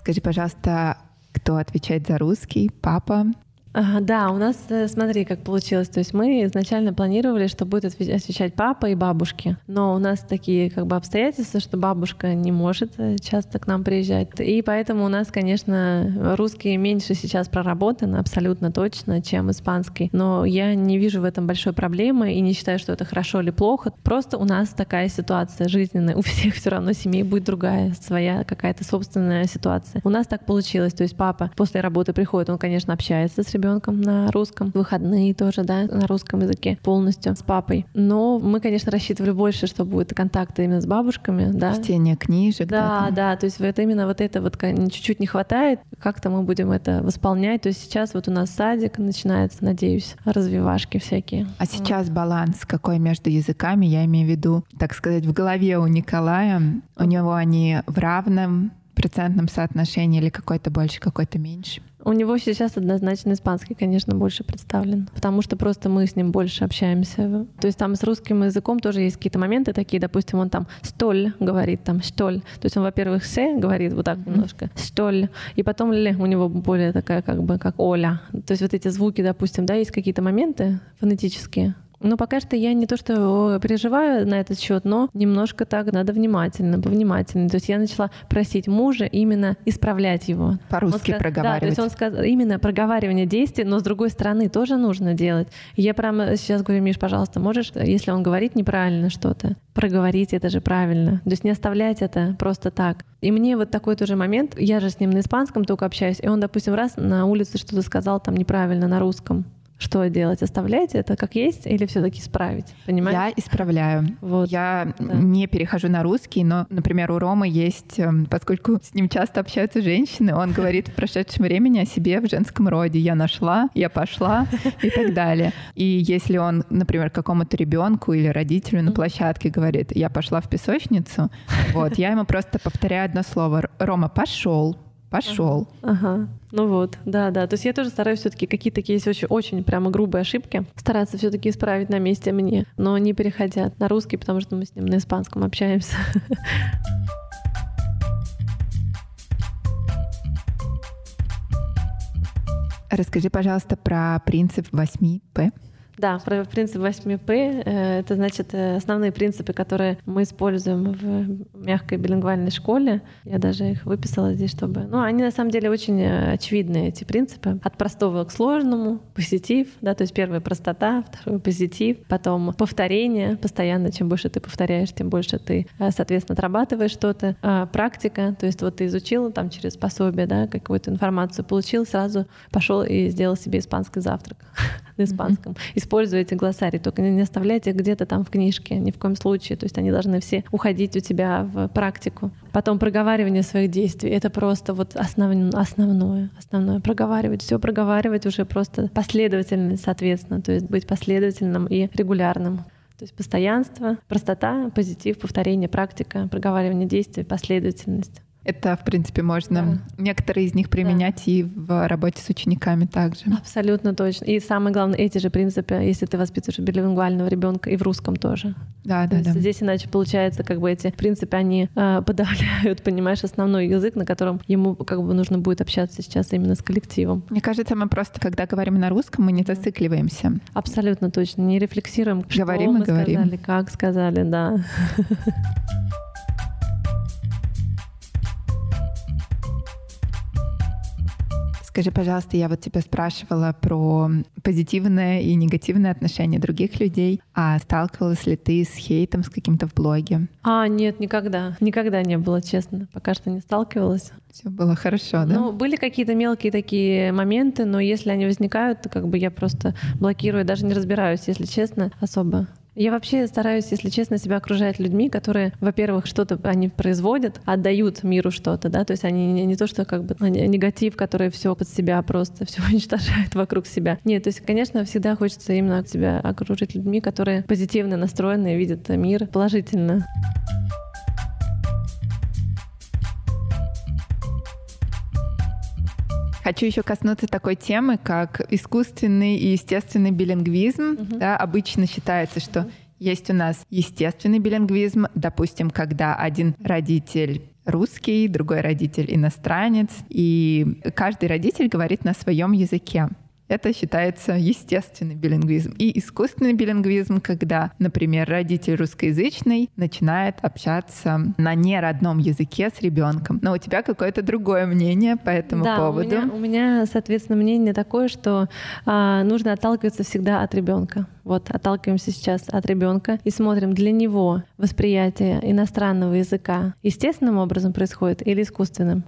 Скажи, 0.00 0.20
пожалуйста, 0.20 0.98
кто 1.32 1.56
отвечает 1.56 2.06
за 2.06 2.18
русский? 2.18 2.70
Папа, 2.80 3.26
да, 3.74 4.30
у 4.30 4.36
нас, 4.36 4.56
э, 4.68 4.86
смотри, 4.86 5.24
как 5.24 5.40
получилось. 5.40 5.88
То 5.88 5.98
есть 5.98 6.14
мы 6.14 6.44
изначально 6.44 6.94
планировали, 6.94 7.48
что 7.48 7.66
будет 7.66 7.86
отвечать 7.86 8.54
папа 8.54 8.86
и 8.86 8.94
бабушки. 8.94 9.56
Но 9.66 9.94
у 9.94 9.98
нас 9.98 10.20
такие 10.20 10.70
как 10.70 10.86
бы 10.86 10.94
обстоятельства, 10.94 11.58
что 11.58 11.76
бабушка 11.76 12.34
не 12.34 12.52
может 12.52 12.92
э, 12.98 13.16
часто 13.18 13.58
к 13.58 13.66
нам 13.66 13.82
приезжать. 13.82 14.28
И 14.38 14.62
поэтому 14.62 15.04
у 15.04 15.08
нас, 15.08 15.28
конечно, 15.32 16.34
русский 16.36 16.76
меньше 16.76 17.14
сейчас 17.14 17.48
проработан, 17.48 18.14
абсолютно 18.14 18.70
точно, 18.70 19.20
чем 19.20 19.50
испанский. 19.50 20.08
Но 20.12 20.44
я 20.44 20.74
не 20.76 20.96
вижу 20.96 21.20
в 21.20 21.24
этом 21.24 21.48
большой 21.48 21.72
проблемы 21.72 22.32
и 22.32 22.40
не 22.40 22.52
считаю, 22.52 22.78
что 22.78 22.92
это 22.92 23.04
хорошо 23.04 23.40
или 23.40 23.50
плохо. 23.50 23.92
Просто 24.04 24.38
у 24.38 24.44
нас 24.44 24.68
такая 24.68 25.08
ситуация 25.08 25.68
жизненная. 25.68 26.14
У 26.16 26.22
всех 26.22 26.54
все 26.54 26.70
равно 26.70 26.92
семей 26.92 27.24
будет 27.24 27.44
другая, 27.44 27.92
своя 28.00 28.44
какая-то 28.44 28.84
собственная 28.84 29.46
ситуация. 29.46 30.00
У 30.04 30.10
нас 30.10 30.28
так 30.28 30.46
получилось. 30.46 30.92
То 30.92 31.02
есть 31.02 31.16
папа 31.16 31.50
после 31.56 31.80
работы 31.80 32.12
приходит, 32.12 32.50
он, 32.50 32.58
конечно, 32.58 32.94
общается 32.94 33.42
с 33.42 33.52
ребенком, 33.52 33.63
ребенком 33.64 34.00
на 34.00 34.30
русском, 34.30 34.70
выходные 34.74 35.34
тоже, 35.34 35.64
да, 35.64 35.84
на 35.84 36.06
русском 36.06 36.40
языке 36.40 36.78
полностью 36.82 37.34
с 37.34 37.42
папой. 37.42 37.86
Но 37.94 38.38
мы, 38.38 38.60
конечно, 38.60 38.92
рассчитывали 38.92 39.30
больше, 39.30 39.66
что 39.66 39.84
будет 39.84 40.12
контакты 40.14 40.64
именно 40.64 40.80
с 40.80 40.86
бабушками, 40.86 41.50
да. 41.52 41.74
Чтение 41.74 42.16
книжек. 42.16 42.68
Да, 42.68 43.06
да, 43.08 43.10
да, 43.10 43.36
то 43.36 43.46
есть 43.46 43.58
вот 43.58 43.78
именно 43.78 44.06
вот 44.06 44.20
это 44.20 44.42
вот 44.42 44.58
чуть-чуть 44.60 45.20
не 45.20 45.26
хватает, 45.26 45.80
как-то 45.98 46.30
мы 46.30 46.42
будем 46.42 46.70
это 46.70 47.00
восполнять. 47.02 47.62
То 47.62 47.68
есть 47.68 47.82
сейчас 47.82 48.14
вот 48.14 48.28
у 48.28 48.30
нас 48.30 48.50
садик 48.50 48.98
начинается, 48.98 49.64
надеюсь, 49.64 50.16
развивашки 50.24 50.98
всякие. 50.98 51.46
А 51.58 51.66
сейчас 51.66 52.10
баланс 52.10 52.64
какой 52.66 52.98
между 52.98 53.30
языками, 53.30 53.86
я 53.86 54.04
имею 54.04 54.26
в 54.26 54.30
виду, 54.30 54.64
так 54.78 54.94
сказать, 54.94 55.24
в 55.24 55.32
голове 55.32 55.78
у 55.78 55.86
Николая, 55.86 56.60
у 56.98 57.04
него 57.04 57.32
они 57.32 57.78
в 57.86 57.98
равном 57.98 58.72
процентном 58.94 59.48
соотношении 59.48 60.20
или 60.20 60.28
какой-то 60.28 60.70
больше, 60.70 61.00
какой-то 61.00 61.38
меньше? 61.38 61.82
У 62.06 62.12
него 62.12 62.36
сейчас 62.36 62.76
однозначно 62.76 63.32
испанский, 63.32 63.74
конечно, 63.74 64.14
больше 64.14 64.44
представлен, 64.44 65.08
потому 65.14 65.40
что 65.40 65.56
просто 65.56 65.88
мы 65.88 66.06
с 66.06 66.16
ним 66.16 66.32
больше 66.32 66.64
общаемся. 66.64 67.46
То 67.58 67.66
есть 67.66 67.78
там 67.78 67.94
с 67.94 68.02
русским 68.02 68.42
языком 68.42 68.78
тоже 68.78 69.00
есть 69.00 69.16
какие-то 69.16 69.38
моменты 69.38 69.72
такие, 69.72 70.00
допустим, 70.00 70.38
он 70.38 70.50
там 70.50 70.66
«столь» 70.82 71.32
говорит, 71.40 71.82
там 71.82 72.02
«штоль». 72.02 72.40
То 72.60 72.66
есть 72.66 72.76
он, 72.76 72.82
во-первых, 72.82 73.24
«се» 73.24 73.56
говорит 73.56 73.94
вот 73.94 74.04
так 74.04 74.18
mm-hmm. 74.18 74.30
немножко, 74.30 74.70
«штоль», 74.76 75.30
и 75.56 75.62
потом 75.62 75.92
«ле» 75.92 76.14
у 76.18 76.26
него 76.26 76.50
более 76.50 76.92
такая 76.92 77.22
как 77.22 77.42
бы 77.42 77.58
как 77.58 77.78
«оля». 77.78 78.20
То 78.46 78.52
есть 78.52 78.60
вот 78.60 78.74
эти 78.74 78.88
звуки, 78.88 79.22
допустим, 79.22 79.64
да, 79.64 79.72
есть 79.72 79.90
какие-то 79.90 80.20
моменты 80.20 80.80
фонетические, 81.00 81.74
ну, 82.04 82.16
пока 82.16 82.40
что 82.40 82.54
я 82.54 82.74
не 82.74 82.86
то, 82.86 82.96
что 82.96 83.58
переживаю 83.60 84.26
на 84.28 84.34
этот 84.40 84.60
счет, 84.60 84.84
но 84.84 85.08
немножко 85.14 85.64
так 85.64 85.90
надо 85.92 86.12
внимательно, 86.12 86.80
повнимательнее. 86.80 87.48
То 87.48 87.56
есть 87.56 87.68
я 87.68 87.78
начала 87.78 88.10
просить 88.28 88.68
мужа 88.68 89.06
именно 89.06 89.56
исправлять 89.64 90.28
его. 90.28 90.58
По-русски 90.68 91.12
он 91.12 91.18
проговаривать. 91.18 91.60
Да, 91.60 91.60
то 91.60 91.66
есть 91.66 91.78
он 91.78 91.90
сказал 91.90 92.22
именно 92.22 92.58
проговаривание 92.58 93.26
действий, 93.26 93.64
но 93.64 93.78
с 93.78 93.82
другой 93.82 94.10
стороны 94.10 94.48
тоже 94.48 94.76
нужно 94.76 95.14
делать. 95.14 95.48
я 95.76 95.94
прямо 95.94 96.36
сейчас 96.36 96.62
говорю, 96.62 96.82
Миш, 96.82 96.98
пожалуйста, 96.98 97.40
можешь, 97.40 97.72
если 97.74 98.10
он 98.10 98.22
говорит 98.22 98.54
неправильно 98.54 99.08
что-то, 99.08 99.56
проговорить 99.72 100.34
это 100.34 100.50
же 100.50 100.60
правильно. 100.60 101.22
То 101.24 101.30
есть 101.30 101.44
не 101.44 101.50
оставлять 101.50 102.02
это 102.02 102.36
просто 102.38 102.70
так. 102.70 103.04
И 103.22 103.32
мне 103.32 103.56
вот 103.56 103.70
такой 103.70 103.96
тоже 103.96 104.16
момент, 104.16 104.54
я 104.58 104.80
же 104.80 104.90
с 104.90 105.00
ним 105.00 105.10
на 105.10 105.20
испанском 105.20 105.64
только 105.64 105.86
общаюсь, 105.86 106.18
и 106.20 106.28
он, 106.28 106.40
допустим, 106.40 106.74
раз 106.74 106.94
на 106.96 107.24
улице 107.24 107.56
что-то 107.56 107.80
сказал 107.80 108.20
там 108.20 108.36
неправильно 108.36 108.86
на 108.88 109.00
русском 109.00 109.46
что 109.78 110.08
делать? 110.08 110.42
Оставлять 110.42 110.94
это 110.94 111.16
как 111.16 111.34
есть 111.34 111.66
или 111.66 111.86
все-таки 111.86 112.20
исправить? 112.20 112.66
Понимаешь? 112.86 113.16
Я 113.16 113.32
исправляю. 113.36 114.16
Вот. 114.20 114.50
Я 114.50 114.94
да. 114.98 115.14
не 115.14 115.46
перехожу 115.46 115.88
на 115.88 116.02
русский, 116.02 116.44
но, 116.44 116.66
например, 116.70 117.10
у 117.10 117.18
Ромы 117.18 117.48
есть, 117.48 117.98
эм, 117.98 118.26
поскольку 118.26 118.78
с 118.82 118.94
ним 118.94 119.08
часто 119.08 119.40
общаются 119.40 119.82
женщины, 119.82 120.34
он 120.34 120.52
говорит 120.56 120.88
в 120.88 120.94
прошедшем 120.94 121.44
времени 121.44 121.80
о 121.80 121.86
себе 121.86 122.20
в 122.20 122.28
женском 122.28 122.68
роде. 122.68 122.98
Я 122.98 123.14
нашла, 123.14 123.68
я 123.74 123.90
пошла 123.90 124.46
и 124.82 124.90
так 124.90 125.12
далее. 125.12 125.52
И 125.74 125.84
если 125.84 126.38
он, 126.38 126.64
например, 126.70 127.10
какому-то 127.10 127.56
ребенку 127.56 128.12
или 128.12 128.28
родителю 128.28 128.82
на 128.82 128.92
площадке 128.92 129.50
говорит, 129.50 129.94
я 129.94 130.08
пошла 130.08 130.40
в 130.40 130.48
песочницу, 130.48 131.30
вот, 131.72 131.98
я 131.98 132.10
ему 132.10 132.24
просто 132.24 132.58
повторяю 132.58 133.06
одно 133.06 133.22
слово. 133.22 133.68
Рома, 133.78 134.08
пошел, 134.08 134.76
пошел. 135.14 135.68
Ага. 135.82 136.14
ага. 136.14 136.28
Ну 136.50 136.66
вот, 136.68 136.98
да, 137.04 137.30
да. 137.30 137.46
То 137.46 137.54
есть 137.54 137.64
я 137.64 137.72
тоже 137.72 137.90
стараюсь 137.90 138.20
все-таки 138.20 138.46
какие-то 138.46 138.76
такие 138.76 138.94
есть 138.94 139.06
очень, 139.06 139.28
очень 139.28 139.64
прямо 139.64 139.90
грубые 139.90 140.22
ошибки 140.22 140.64
стараться 140.76 141.18
все-таки 141.18 141.50
исправить 141.50 141.88
на 141.88 141.98
месте 141.98 142.32
мне, 142.32 142.66
но 142.76 142.98
не 142.98 143.12
переходя 143.12 143.72
на 143.78 143.88
русский, 143.88 144.16
потому 144.16 144.40
что 144.40 144.56
мы 144.56 144.64
с 144.66 144.74
ним 144.74 144.86
на 144.86 144.96
испанском 144.96 145.44
общаемся. 145.44 145.94
Расскажи, 152.90 153.30
пожалуйста, 153.30 153.76
про 153.76 154.20
принцип 154.24 154.68
8П. 154.72 155.52
Да, 155.96 156.18
про 156.18 156.44
принцип 156.44 156.82
8П. 156.82 157.62
Э, 157.64 158.00
это 158.00 158.16
значит 158.16 158.52
э, 158.52 158.76
основные 158.76 159.12
принципы, 159.12 159.52
которые 159.52 159.98
мы 160.06 160.22
используем 160.22 160.92
в 160.92 161.64
мягкой 161.64 161.98
билингвальной 161.98 162.50
школе. 162.50 163.02
Я 163.24 163.38
даже 163.38 163.72
их 163.72 163.84
выписала 163.84 164.34
здесь, 164.34 164.50
чтобы... 164.50 164.82
Ну, 164.82 165.00
они 165.00 165.22
на 165.22 165.30
самом 165.30 165.50
деле 165.50 165.70
очень 165.70 166.00
э, 166.00 166.32
очевидные, 166.32 166.88
эти 166.88 167.04
принципы. 167.04 167.60
От 167.62 167.76
простого 167.76 168.24
к 168.24 168.32
сложному, 168.32 169.00
позитив, 169.14 169.68
да, 169.80 169.94
то 169.94 170.02
есть 170.02 170.14
первое— 170.14 170.40
простота, 170.44 171.04
второе— 171.06 171.38
позитив, 171.40 171.98
потом 172.08 172.52
повторение, 172.52 173.36
постоянно, 173.36 173.92
чем 173.92 174.08
больше 174.08 174.28
ты 174.28 174.40
повторяешь, 174.40 174.92
тем 174.92 175.08
больше 175.08 175.38
ты, 175.38 175.66
соответственно, 175.78 176.34
отрабатываешь 176.34 176.90
что-то. 176.90 177.36
А 177.42 177.66
практика, 177.66 178.34
то 178.38 178.46
есть 178.46 178.60
вот 178.62 178.76
ты 178.76 178.86
изучил 178.86 179.30
там 179.30 179.50
через 179.50 179.76
пособие, 179.76 180.26
да, 180.26 180.46
какую-то 180.48 180.90
информацию 180.90 181.44
получил, 181.44 181.86
сразу 181.86 182.26
пошел 182.50 182.82
и 182.82 183.08
сделал 183.08 183.36
себе 183.36 183.60
испанский 183.60 184.00
завтрак 184.00 184.38
на 184.96 185.04
испанском. 185.04 185.52
Mm-hmm 185.52 185.83
используйте 185.84 186.34
глоссарий, 186.34 186.78
только 186.78 187.02
не 187.02 187.20
оставляйте 187.20 187.72
где-то 187.72 188.06
там 188.06 188.24
в 188.24 188.30
книжке, 188.30 188.76
ни 188.76 188.90
в 188.90 188.98
коем 188.98 189.16
случае. 189.16 189.56
То 189.56 189.66
есть 189.66 189.78
они 189.78 189.90
должны 189.90 190.20
все 190.20 190.44
уходить 190.50 190.96
у 190.96 191.00
тебя 191.00 191.44
в 191.44 191.68
практику. 191.68 192.30
Потом 192.52 192.78
проговаривание 192.78 193.42
своих 193.42 193.70
действий. 193.70 194.10
Это 194.10 194.30
просто 194.30 194.74
вот 194.74 194.96
основ... 194.96 195.54
основное, 195.54 196.30
основное. 196.38 196.80
Проговаривать, 196.80 197.42
все 197.42 197.58
проговаривать 197.58 198.26
уже 198.26 198.44
просто 198.44 198.88
последовательно, 198.88 199.76
соответственно. 199.76 200.40
То 200.40 200.52
есть 200.52 200.66
быть 200.66 200.86
последовательным 200.86 201.66
и 201.66 201.88
регулярным. 201.94 202.64
То 202.98 203.02
есть 203.02 203.14
постоянство, 203.14 203.98
простота, 204.08 204.70
позитив, 204.74 205.18
повторение, 205.18 205.68
практика, 205.68 206.28
проговаривание 206.30 206.88
действий, 206.88 207.24
последовательность. 207.24 208.22
Это, 208.44 208.76
в 208.76 208.84
принципе, 208.84 209.22
можно 209.22 209.80
да. 209.96 210.02
некоторые 210.02 210.46
из 210.46 210.54
них 210.54 210.68
применять 210.68 211.22
да. 211.26 211.32
и 211.32 211.42
в 211.42 211.88
работе 211.88 212.20
с 212.20 212.28
учениками 212.28 212.84
также. 212.84 213.24
Абсолютно 213.36 213.94
точно. 213.94 214.26
И 214.26 214.38
самое 214.38 214.72
главное, 214.72 214.98
эти 214.98 215.18
же 215.18 215.30
принципы, 215.30 215.74
если 215.74 216.06
ты 216.06 216.18
воспитываешь 216.18 216.58
билингвального 216.58 217.28
ребенка 217.28 217.70
и 217.70 217.76
в 217.76 217.82
русском 217.82 218.16
тоже. 218.16 218.54
Да, 218.84 219.06
да, 219.06 219.20
да. 219.22 219.32
Здесь 219.32 219.62
иначе 219.62 219.88
получается, 219.88 220.44
как 220.44 220.60
бы 220.60 220.70
эти 220.70 220.90
принципы, 220.90 221.36
они 221.36 221.70
э, 221.74 222.02
подавляют, 222.06 222.82
понимаешь, 222.82 223.24
основной 223.24 223.66
язык, 223.66 223.94
на 223.96 224.04
котором 224.04 224.40
ему 224.46 224.74
как 224.74 225.02
бы 225.02 225.14
нужно 225.14 225.38
будет 225.38 225.60
общаться 225.62 226.02
сейчас 226.02 226.32
именно 226.32 226.54
с 226.54 226.62
коллективом. 226.62 227.24
Мне 227.30 227.40
кажется, 227.40 227.74
мы 227.74 227.88
просто, 227.88 228.20
когда 228.20 228.46
говорим 228.46 228.78
на 228.78 228.90
русском, 228.90 229.24
мы 229.24 229.32
не 229.32 229.42
зацикливаемся. 229.42 230.34
Абсолютно 230.52 231.10
точно. 231.10 231.42
Не 231.42 231.58
рефлексируем, 231.58 232.20
говорим 232.20 232.70
что 232.70 232.78
мы 232.78 232.84
говорим. 232.84 233.20
сказали, 233.20 233.36
как 233.38 233.70
сказали, 233.70 234.22
да. 234.22 234.56
Скажи, 241.74 241.90
пожалуйста, 241.90 242.36
я 242.36 242.48
вот 242.48 242.60
тебя 242.60 242.80
спрашивала 242.82 243.52
про 243.60 244.08
позитивное 244.44 245.22
и 245.22 245.34
негативное 245.34 245.90
отношение 245.90 246.38
других 246.38 246.78
людей. 246.78 247.20
А 247.34 247.58
сталкивалась 247.58 248.26
ли 248.26 248.36
ты 248.36 248.62
с 248.62 248.76
хейтом 248.76 249.24
с 249.24 249.28
каким-то 249.28 249.66
в 249.66 249.74
блоге? 249.74 250.28
А, 250.44 250.68
нет, 250.68 251.00
никогда. 251.00 251.56
Никогда 251.58 252.00
не 252.02 252.16
было, 252.16 252.40
честно. 252.40 252.86
Пока 252.92 253.12
что 253.14 253.28
не 253.28 253.40
сталкивалась. 253.40 254.12
Все 254.32 254.50
было 254.50 254.76
хорошо, 254.76 255.24
да? 255.24 255.34
Ну, 255.34 255.52
были 255.52 255.74
какие-то 255.74 256.14
мелкие 256.14 256.52
такие 256.52 257.10
моменты, 257.10 257.64
но 257.64 257.80
если 257.80 258.10
они 258.10 258.26
возникают, 258.26 258.82
то 258.82 258.88
как 258.88 259.08
бы 259.08 259.18
я 259.18 259.32
просто 259.32 259.74
блокирую, 259.98 260.44
даже 260.44 260.64
не 260.64 260.74
разбираюсь, 260.74 261.26
если 261.26 261.44
честно, 261.44 261.90
особо. 261.98 262.46
Я 262.76 262.90
вообще 262.90 263.26
стараюсь, 263.28 263.70
если 263.70 263.88
честно, 263.88 264.18
себя 264.18 264.36
окружать 264.36 264.80
людьми, 264.80 265.08
которые, 265.08 265.52
во-первых, 265.60 266.06
что-то 266.06 266.40
они 266.42 266.68
производят, 266.68 267.40
отдают 267.44 268.02
миру 268.02 268.32
что-то, 268.32 268.68
да, 268.68 268.84
то 268.84 268.92
есть 268.92 269.04
они 269.04 269.32
не, 269.32 269.46
не 269.46 269.56
то, 269.56 269.68
что 269.68 269.84
как 269.84 270.04
бы 270.04 270.16
негатив, 270.28 270.96
который 270.96 271.30
все 271.30 271.54
под 271.54 271.68
себя 271.68 272.02
просто 272.02 272.44
все 272.44 272.60
уничтожает 272.68 273.34
вокруг 273.34 273.66
себя. 273.66 273.98
Нет, 274.04 274.24
то 274.24 274.28
есть, 274.28 274.40
конечно, 274.40 274.84
всегда 274.84 275.14
хочется 275.14 275.52
именно 275.52 275.86
себя 275.86 276.18
окружить 276.18 276.74
людьми, 276.74 277.00
которые 277.00 277.44
позитивно 277.44 277.96
настроены, 277.96 278.56
видят 278.56 278.88
мир 278.88 279.28
положительно. 279.28 280.06
Хочу 286.44 286.66
еще 286.66 286.82
коснуться 286.82 287.26
такой 287.26 287.56
темы, 287.56 287.96
как 287.96 288.46
искусственный 288.52 289.36
и 289.36 289.52
естественный 289.52 290.10
билингвизм. 290.10 290.92
Угу. 290.92 291.18
Да, 291.18 291.38
обычно 291.38 291.86
считается, 291.86 292.38
что 292.38 292.68
есть 292.98 293.30
у 293.30 293.32
нас 293.32 293.64
естественный 293.70 294.40
билингвизм, 294.40 295.06
допустим, 295.14 295.70
когда 295.70 296.14
один 296.14 296.54
родитель 296.62 297.48
русский, 297.64 298.28
другой 298.28 298.60
родитель 298.60 299.06
иностранец, 299.08 299.88
и 300.10 300.82
каждый 300.94 301.30
родитель 301.30 301.68
говорит 301.68 302.04
на 302.04 302.12
своем 302.12 302.52
языке. 302.52 303.08
Это 303.48 303.74
считается 303.74 304.32
естественный 304.32 305.14
билингвизм. 305.14 305.74
И 305.78 305.98
искусственный 305.98 306.54
билингвизм, 306.54 307.20
когда, 307.20 307.72
например, 307.78 308.28
родитель 308.28 308.76
русскоязычный 308.76 309.70
начинает 309.76 310.36
общаться 310.42 311.20
на 311.36 311.54
неродном 311.54 312.18
языке 312.18 312.70
с 312.74 312.80
ребенком. 312.80 313.38
Но 313.42 313.52
у 313.52 313.58
тебя 313.58 313.82
какое-то 313.82 314.22
другое 314.22 314.66
мнение 314.66 315.16
по 315.16 315.30
этому 315.30 315.64
да, 315.64 315.76
поводу. 315.76 316.08
У 316.08 316.10
меня, 316.10 316.30
у 316.32 316.38
меня, 316.38 316.86
соответственно, 316.86 317.36
мнение 317.36 317.74
такое, 317.74 318.08
что 318.08 318.48
а, 318.86 319.22
нужно 319.24 319.52
отталкиваться 319.52 320.04
всегда 320.04 320.42
от 320.42 320.54
ребенка. 320.54 321.06
Вот 321.22 321.50
отталкиваемся 321.50 322.10
сейчас 322.10 322.44
от 322.48 322.66
ребенка 322.66 323.18
и 323.24 323.30
смотрим, 323.30 323.72
для 323.72 323.92
него 323.92 324.42
восприятие 324.58 325.40
иностранного 325.42 326.14
языка 326.14 326.74
естественным 326.82 327.38
образом 327.38 327.72
происходит 327.72 328.26
или 328.26 328.42
искусственным 328.42 329.04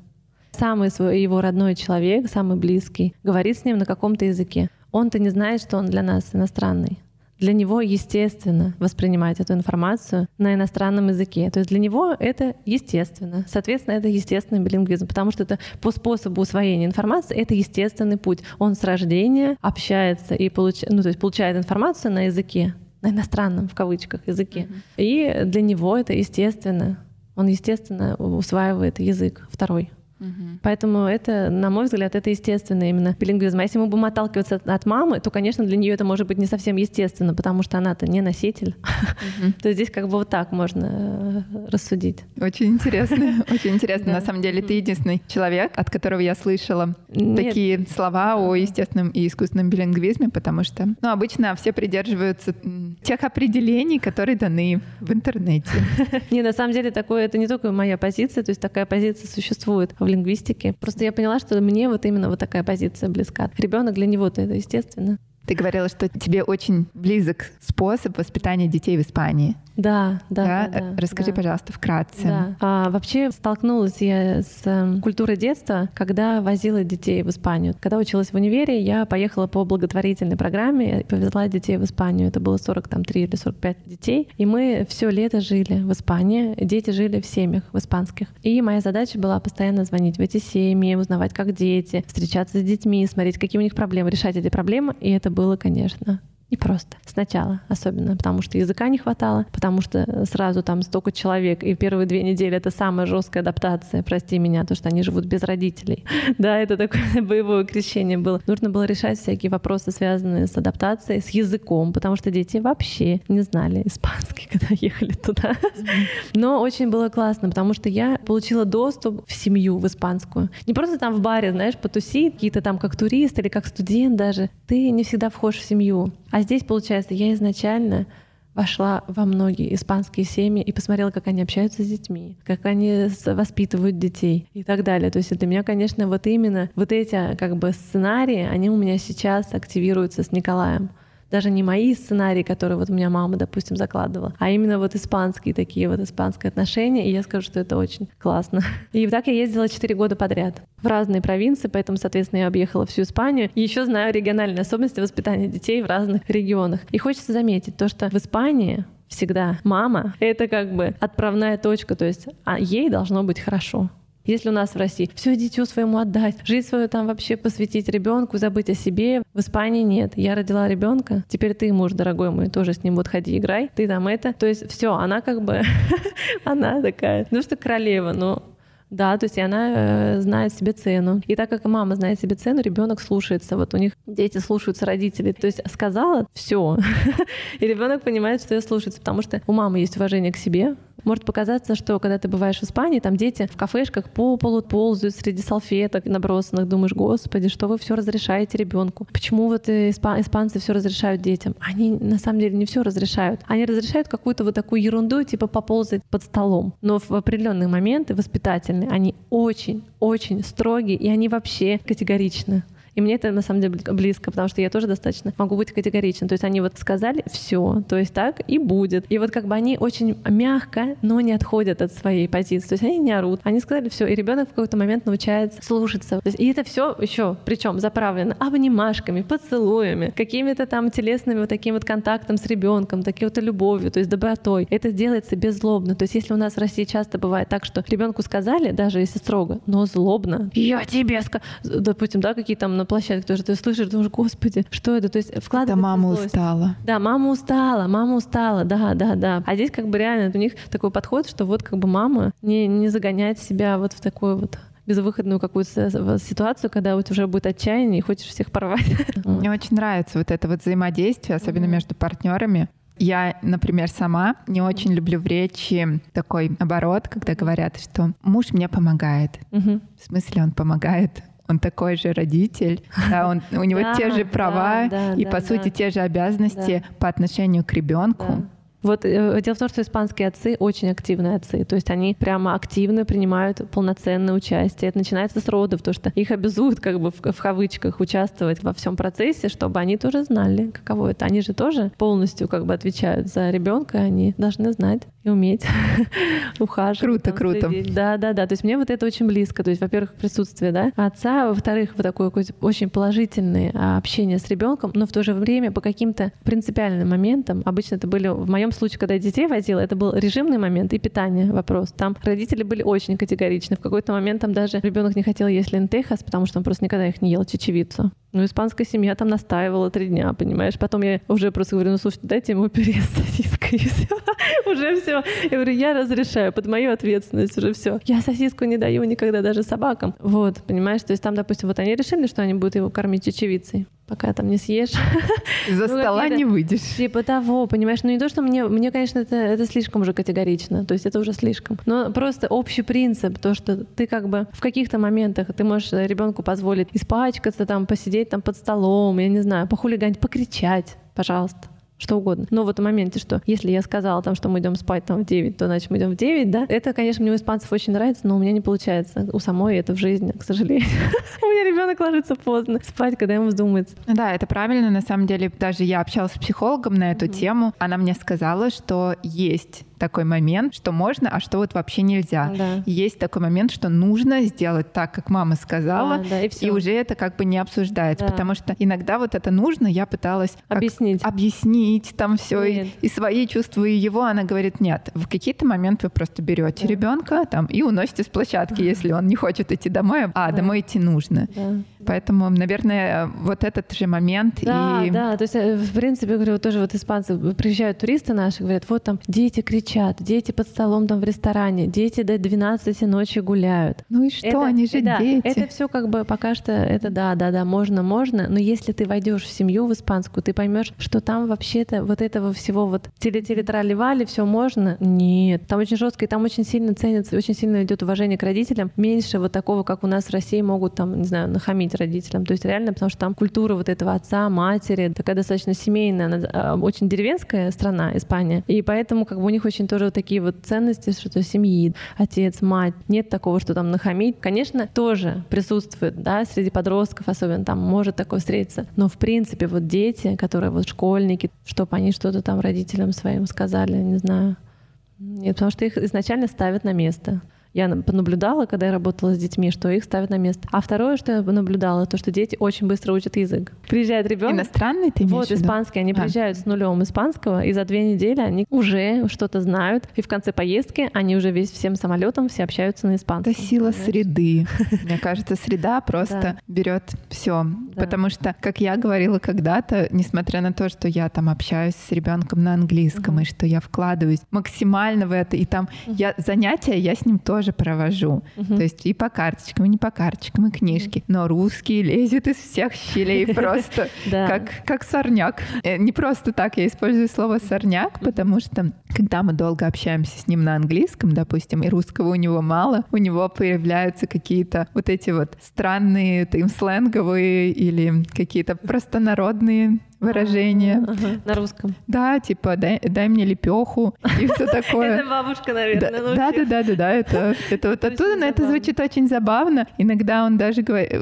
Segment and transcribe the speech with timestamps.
[0.59, 4.71] самый свой, его родной человек, самый близкий, говорит с ним на каком-то языке.
[4.93, 6.99] Он-то не знает, что он для нас иностранный.
[7.39, 11.51] Для него естественно воспринимать эту информацию на иностранном языке.
[11.51, 13.45] То есть для него это естественно.
[13.47, 18.39] Соответственно, это естественный билингвизм, потому что это по способу усвоения информации это естественный путь.
[18.59, 20.83] Он с рождения общается и получ...
[20.89, 24.61] ну, то есть получает информацию на языке, на иностранном в кавычках языке.
[24.61, 24.95] Mm-hmm.
[24.97, 26.99] И для него это естественно.
[27.35, 29.91] Он естественно усваивает язык второй.
[30.21, 30.61] Угу.
[30.63, 33.59] Поэтому это, на мой взгляд, это естественно именно билингвизм.
[33.59, 36.47] А если мы будем отталкиваться от мамы, то, конечно, для нее это может быть не
[36.47, 38.77] совсем естественно, потому что она-то не носитель.
[38.79, 39.53] Угу.
[39.63, 42.25] То здесь как бы вот так можно э, рассудить.
[42.41, 44.13] Очень интересно, очень интересно.
[44.13, 49.27] На самом деле ты единственный человек, от которого я слышала такие слова о естественном и
[49.27, 52.55] искусственном билингвизме, потому что, ну, обычно все придерживаются
[53.03, 55.71] тех определений, которые даны в интернете.
[56.31, 59.95] Не, на самом деле такое, это не только моя позиция, то есть такая позиция существует
[60.07, 60.73] в лингвистике.
[60.73, 63.51] Просто я поняла, что мне вот именно вот такая позиция близка.
[63.59, 65.19] Ребенок для него-то это естественно.
[65.47, 69.57] Ты говорила, что тебе очень близок способ воспитания детей в Испании.
[69.77, 70.69] Да, да.
[70.73, 71.37] да, да Расскажи, да.
[71.37, 72.25] пожалуйста, вкратце.
[72.25, 72.57] Да.
[72.61, 77.75] А, вообще столкнулась я с э, культурой детства, когда возила детей в Испанию.
[77.81, 82.29] Когда училась в универе, я поехала по благотворительной программе и повезла детей в Испанию.
[82.29, 84.29] Это было 43 или 45 детей.
[84.37, 86.55] И мы все лето жили в Испании.
[86.57, 88.29] Дети жили в семьях в испанских.
[88.43, 93.07] И моя задача была постоянно звонить в эти семьи, узнавать, как дети, встречаться с детьми,
[93.07, 94.95] смотреть, какие у них проблемы, решать эти проблемы.
[95.01, 96.21] И это было, конечно,
[96.51, 101.63] и просто Сначала особенно, потому что языка не хватало, потому что сразу там столько человек,
[101.63, 105.43] и первые две недели это самая жесткая адаптация, прости меня, то, что они живут без
[105.43, 106.05] родителей.
[106.39, 108.43] Да, это такое боевое крещение было.
[108.47, 113.41] Нужно было решать всякие вопросы, связанные с адаптацией, с языком, потому что дети вообще не
[113.41, 115.55] знали испанский, когда ехали туда.
[116.35, 120.51] Но очень было классно, потому что я получила доступ в семью, в испанскую.
[120.67, 124.51] Не просто там в баре, знаешь, потусить, какие-то там как турист или как студент даже.
[124.67, 126.13] Ты не всегда входишь в семью.
[126.31, 128.07] А здесь, получается, я изначально
[128.55, 133.99] вошла во многие испанские семьи и посмотрела, как они общаются с детьми, как они воспитывают
[133.99, 135.11] детей и так далее.
[135.11, 138.97] То есть для меня, конечно, вот именно вот эти как бы сценарии, они у меня
[138.97, 140.91] сейчас активируются с Николаем
[141.31, 145.55] даже не мои сценарии, которые вот у меня мама, допустим, закладывала, а именно вот испанские
[145.55, 148.61] такие вот испанские отношения, и я скажу, что это очень классно.
[148.93, 153.03] И так я ездила 4 года подряд в разные провинции, поэтому, соответственно, я объехала всю
[153.03, 153.51] Испанию.
[153.55, 156.81] И еще знаю региональные особенности воспитания детей в разных регионах.
[156.91, 162.05] И хочется заметить то, что в Испании всегда мама— это как бы отправная точка, то
[162.05, 163.91] есть а ей должно быть хорошо.
[164.27, 168.39] Если у нас в России все дитю своему отдать, жизнь свою там вообще посвятить ребенку,
[168.39, 170.15] забыть о себе, в Испании нет.
[170.17, 173.87] Я родила ребенка, теперь ты, муж дорогой мой, тоже с ним вот ходи, играй, ты
[173.87, 174.33] там это.
[174.33, 175.63] То есть все, она как бы,
[176.45, 178.43] она такая, ну что королева, но
[178.91, 179.75] Да, то есть и она
[180.17, 181.21] э, знает себе цену.
[181.29, 183.57] И так как мама знает себе цену, ребенок слушается.
[183.57, 185.33] Вот у них дети слушаются родителей.
[185.35, 186.79] То есть сказала все,
[187.61, 191.25] и ребенок понимает, что ее слушается, потому что у мамы есть уважение к себе, может
[191.25, 195.43] показаться, что когда ты бываешь в Испании, там дети в кафешках по полу ползают среди
[195.43, 199.07] салфеток набросанных, думаешь, господи, что вы все разрешаете ребенку?
[199.13, 201.55] Почему вот испанцы все разрешают детям?
[201.61, 203.41] Они на самом деле не все разрешают.
[203.47, 206.75] Они разрешают какую-то вот такую ерунду, типа поползать под столом.
[206.83, 212.65] Но в определенные моменты воспитательные они очень-очень строгие, и они вообще категоричны.
[212.97, 216.27] И мне это на самом деле близко, потому что я тоже достаточно могу быть категорична.
[216.29, 219.05] То есть они вот сказали все, то есть так и будет.
[219.11, 222.69] И вот как бы они очень мягко, но не отходят от своей позиции.
[222.69, 223.41] То есть они не орут.
[223.45, 226.21] Они сказали все, и ребенок в какой-то момент научается слушаться.
[226.25, 231.85] Есть, и это все еще, причем заправлено обнимашками, поцелуями, какими-то там телесными вот таким вот
[231.85, 234.67] контактом с ребенком, таким вот любовью, то есть добротой.
[234.71, 235.95] Это делается беззлобно.
[235.95, 239.19] То есть если у нас в России часто бывает так, что ребенку сказали, даже если
[239.19, 244.11] строго, но злобно, я тебе сказал, допустим, да, какие там площадке тоже ты слышишь, думаешь,
[244.11, 245.09] господи, что это?
[245.09, 246.27] То есть вкладывается Да, мама злость.
[246.27, 246.77] устала.
[246.85, 249.43] Да, мама устала, мама устала, да, да, да.
[249.47, 252.67] А здесь как бы реально у них такой подход, что вот как бы мама не,
[252.67, 257.99] не загоняет себя вот в такой вот безвыходную какую-то ситуацию, когда вот уже будет отчаяние
[257.99, 258.87] и хочешь всех порвать.
[259.25, 261.69] Мне очень нравится вот это вот взаимодействие, особенно mm-hmm.
[261.69, 262.69] между партнерами.
[262.99, 268.69] Я, например, сама не очень люблю в речи такой оборот, когда говорят, что муж мне
[268.69, 269.33] помогает.
[269.51, 274.87] В смысле, он помогает он такой же родитель, да, он, у него те же права
[275.17, 278.47] и, по сути, те же обязанности по отношению к ребенку.
[278.87, 282.55] Вот э, дело в том, что испанские отцы очень активные отцы, то есть они прямо
[282.55, 284.89] активно принимают полноценное участие.
[284.89, 288.73] Это начинается с родов, то что их обязуют как бы в, в кавычках участвовать во
[288.73, 291.25] всем процессе, чтобы они тоже знали, каково это.
[291.25, 295.67] Они же тоже полностью как бы отвечают за ребенка, они должны знать и уметь
[296.61, 297.23] ухаживать.
[297.23, 297.73] Круто, круто.
[297.91, 298.47] Да, да, да.
[298.47, 299.65] То есть мне вот это очень близко.
[299.65, 302.31] То есть, во-первых, присутствие да, отца, во-вторых, вот такое
[302.61, 307.63] очень положительное а, общение с ребенком, но в то же время по каким-то принципиальным моментам,
[307.65, 310.99] обычно это были в моем случае, когда я детей водила, это был режимный момент и
[310.99, 311.93] питание вопрос.
[311.93, 313.77] Там родители были очень категоричны.
[313.77, 317.07] В какой-то момент там даже ребенок не хотел есть лентехас, потому что он просто никогда
[317.07, 318.13] их не ел, чечевицу.
[318.33, 320.79] Ну, испанская семья там настаивала три дня, понимаешь?
[320.79, 324.09] Потом я уже просто говорю, ну, слушайте, дайте ему пюре с сосиской, и все.
[324.71, 325.23] уже все.
[325.45, 327.99] Я говорю, я разрешаю, под мою ответственность уже все.
[328.05, 330.15] Я сосиску не даю никогда даже собакам.
[330.19, 331.03] Вот, понимаешь?
[331.03, 334.49] То есть там, допустим, вот они решили, что они будут его кормить чечевицей пока там
[334.49, 334.93] не съешь.
[335.71, 336.81] За ну, стола не выйдешь.
[336.97, 338.03] Типа того, понимаешь?
[338.03, 341.19] Ну не то, что мне, мне конечно, это, это слишком уже категорично, то есть это
[341.19, 341.79] уже слишком.
[341.87, 346.43] Но просто общий принцип, то, что ты как бы в каких-то моментах ты можешь ребенку
[346.43, 351.69] позволить испачкаться, там, посидеть там под столом, я не знаю, похулиганить, покричать, пожалуйста
[351.99, 352.47] что угодно.
[352.51, 355.57] Но в моменте, что если я сказала там, что мы идем спать там в 9,
[355.57, 358.37] то значит мы идем в 9, да, это, конечно, мне у испанцев очень нравится, но
[358.37, 359.29] у меня не получается.
[359.33, 360.87] У самой это в жизни, к сожалению.
[361.43, 363.97] У меня ребенок ложится поздно спать, когда ему вздумается.
[364.07, 364.91] Да, это правильно.
[364.91, 367.73] На самом деле, даже я общалась с психологом на эту тему.
[367.79, 372.53] Она мне сказала, что есть такой момент, что можно, а что вот вообще нельзя.
[372.57, 372.83] Да.
[372.87, 376.93] Есть такой момент, что нужно сделать так, как мама сказала, да, да, и, и уже
[376.93, 378.33] это как бы не обсуждается, да.
[378.33, 383.47] потому что иногда вот это нужно, я пыталась объяснить, объяснить там все и, и свои
[383.47, 386.89] чувства и его, она говорит нет, в какие-то моменты вы просто берете да.
[386.89, 390.59] ребенка там и уносите с площадки, если он не хочет идти домой, а да.
[390.59, 391.49] домой идти нужно.
[391.55, 391.83] Да.
[392.07, 395.11] Поэтому, наверное, вот этот же момент да, и...
[395.11, 399.05] Да, то есть, э, в принципе, говорю, тоже вот испанцы, приезжают туристы наши, говорят, вот
[399.05, 404.05] там дети кричат, дети под столом там в ресторане, дети до 12 ночи гуляют.
[404.09, 405.47] Ну и что, это, они же да, дети.
[405.47, 409.07] Это все как бы пока что, это да, да, да, можно, можно, но если ты
[409.07, 414.25] войдешь в семью в испанскую, ты поймешь, что там вообще-то вот этого всего вот теле-теле-трали-вали,
[414.25, 414.97] все можно?
[415.01, 418.93] Нет, там очень жестко, и там очень сильно ценится, очень сильно идет уважение к родителям,
[418.97, 422.47] меньше вот такого, как у нас в России могут там, не знаю, нахамить родителям.
[422.47, 426.49] То есть реально, потому что там культура вот этого отца, матери, такая достаточно семейная, она,
[426.53, 428.65] а, очень деревенская страна, Испания.
[428.67, 432.63] И поэтому как бы у них очень тоже вот такие вот ценности, что семьи, отец,
[432.63, 432.95] мать.
[433.09, 434.37] Нет такого, что там нахамить.
[434.41, 438.87] Конечно, тоже присутствует, да, среди подростков особенно там может такое встретиться.
[438.97, 443.97] Но в принципе вот дети, которые вот школьники, чтобы они что-то там родителям своим сказали,
[443.97, 444.57] не знаю.
[445.19, 447.41] Нет, потому что их изначально ставят на место
[447.77, 450.67] я понаблюдала, когда я работала с детьми, что их ставят на место.
[450.73, 453.73] А второе, что я наблюдала, то, что дети очень быстро учат язык.
[453.87, 454.55] Приезжает ребенок.
[454.55, 456.01] Иностранный ты Вот, испанский.
[456.01, 456.15] Они а.
[456.15, 460.09] приезжают с нулем испанского, и за две недели они уже что-то знают.
[460.17, 463.53] И в конце поездки они уже весь всем самолетом все общаются на испанском.
[463.53, 464.07] Это сила понимаешь?
[464.07, 464.67] среды.
[465.05, 467.67] Мне кажется, среда просто берет все.
[467.95, 472.65] Потому что, как я говорила когда-то, несмотря на то, что я там общаюсь с ребенком
[472.65, 477.27] на английском, и что я вкладываюсь максимально в это, и там я занятия, я с
[477.27, 478.43] ним тоже тоже провожу.
[478.69, 481.25] То есть и по карточкам, и не по карточкам, и книжки.
[481.29, 484.09] Но русский лезет из всех щелей просто,
[484.85, 485.63] как, сорняк.
[485.83, 490.47] Э, не просто так я использую слово сорняк, потому что когда мы долго общаемся с
[490.47, 495.31] ним на английском, допустим, и русского у него мало, у него появляются какие-то вот эти
[495.31, 501.03] вот странные, им сленговые или какие-то простонародные выражение.
[501.07, 501.95] Ага, на русском.
[502.07, 505.19] Да, типа дай, дай мне лепеху и все такое.
[505.19, 508.99] Это бабушка, наверное, Да, да, да, да, да, это, это вот оттуда, но это звучит
[509.01, 509.87] очень забавно.
[509.99, 511.13] Иногда он даже говорит,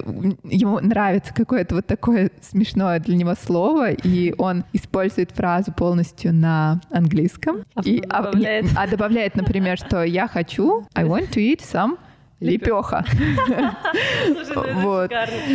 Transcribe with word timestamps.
ему 0.45 0.80
нравится 0.80 1.34
какое-то 1.34 1.76
вот 1.76 1.86
такое 1.86 2.30
смешное 2.40 3.01
для 3.01 3.16
него 3.16 3.34
слово, 3.34 3.90
и 3.92 4.34
он 4.38 4.64
использует 4.72 5.32
фразу 5.32 5.72
полностью 5.72 6.32
на 6.32 6.80
английском. 6.90 7.64
А. 7.74 7.82
А, 8.11 8.32
а 8.76 8.86
добавляет, 8.86 9.36
например, 9.36 9.78
что 9.78 10.03
я 10.03 10.28
хочу, 10.28 10.86
I 10.95 11.05
want 11.05 11.30
to 11.30 11.40
eat 11.40 11.61
some 11.61 11.99
Лепеха. 12.45 13.05
Слушай, 14.26 14.74
ну 14.74 14.80
вот. 14.82 15.11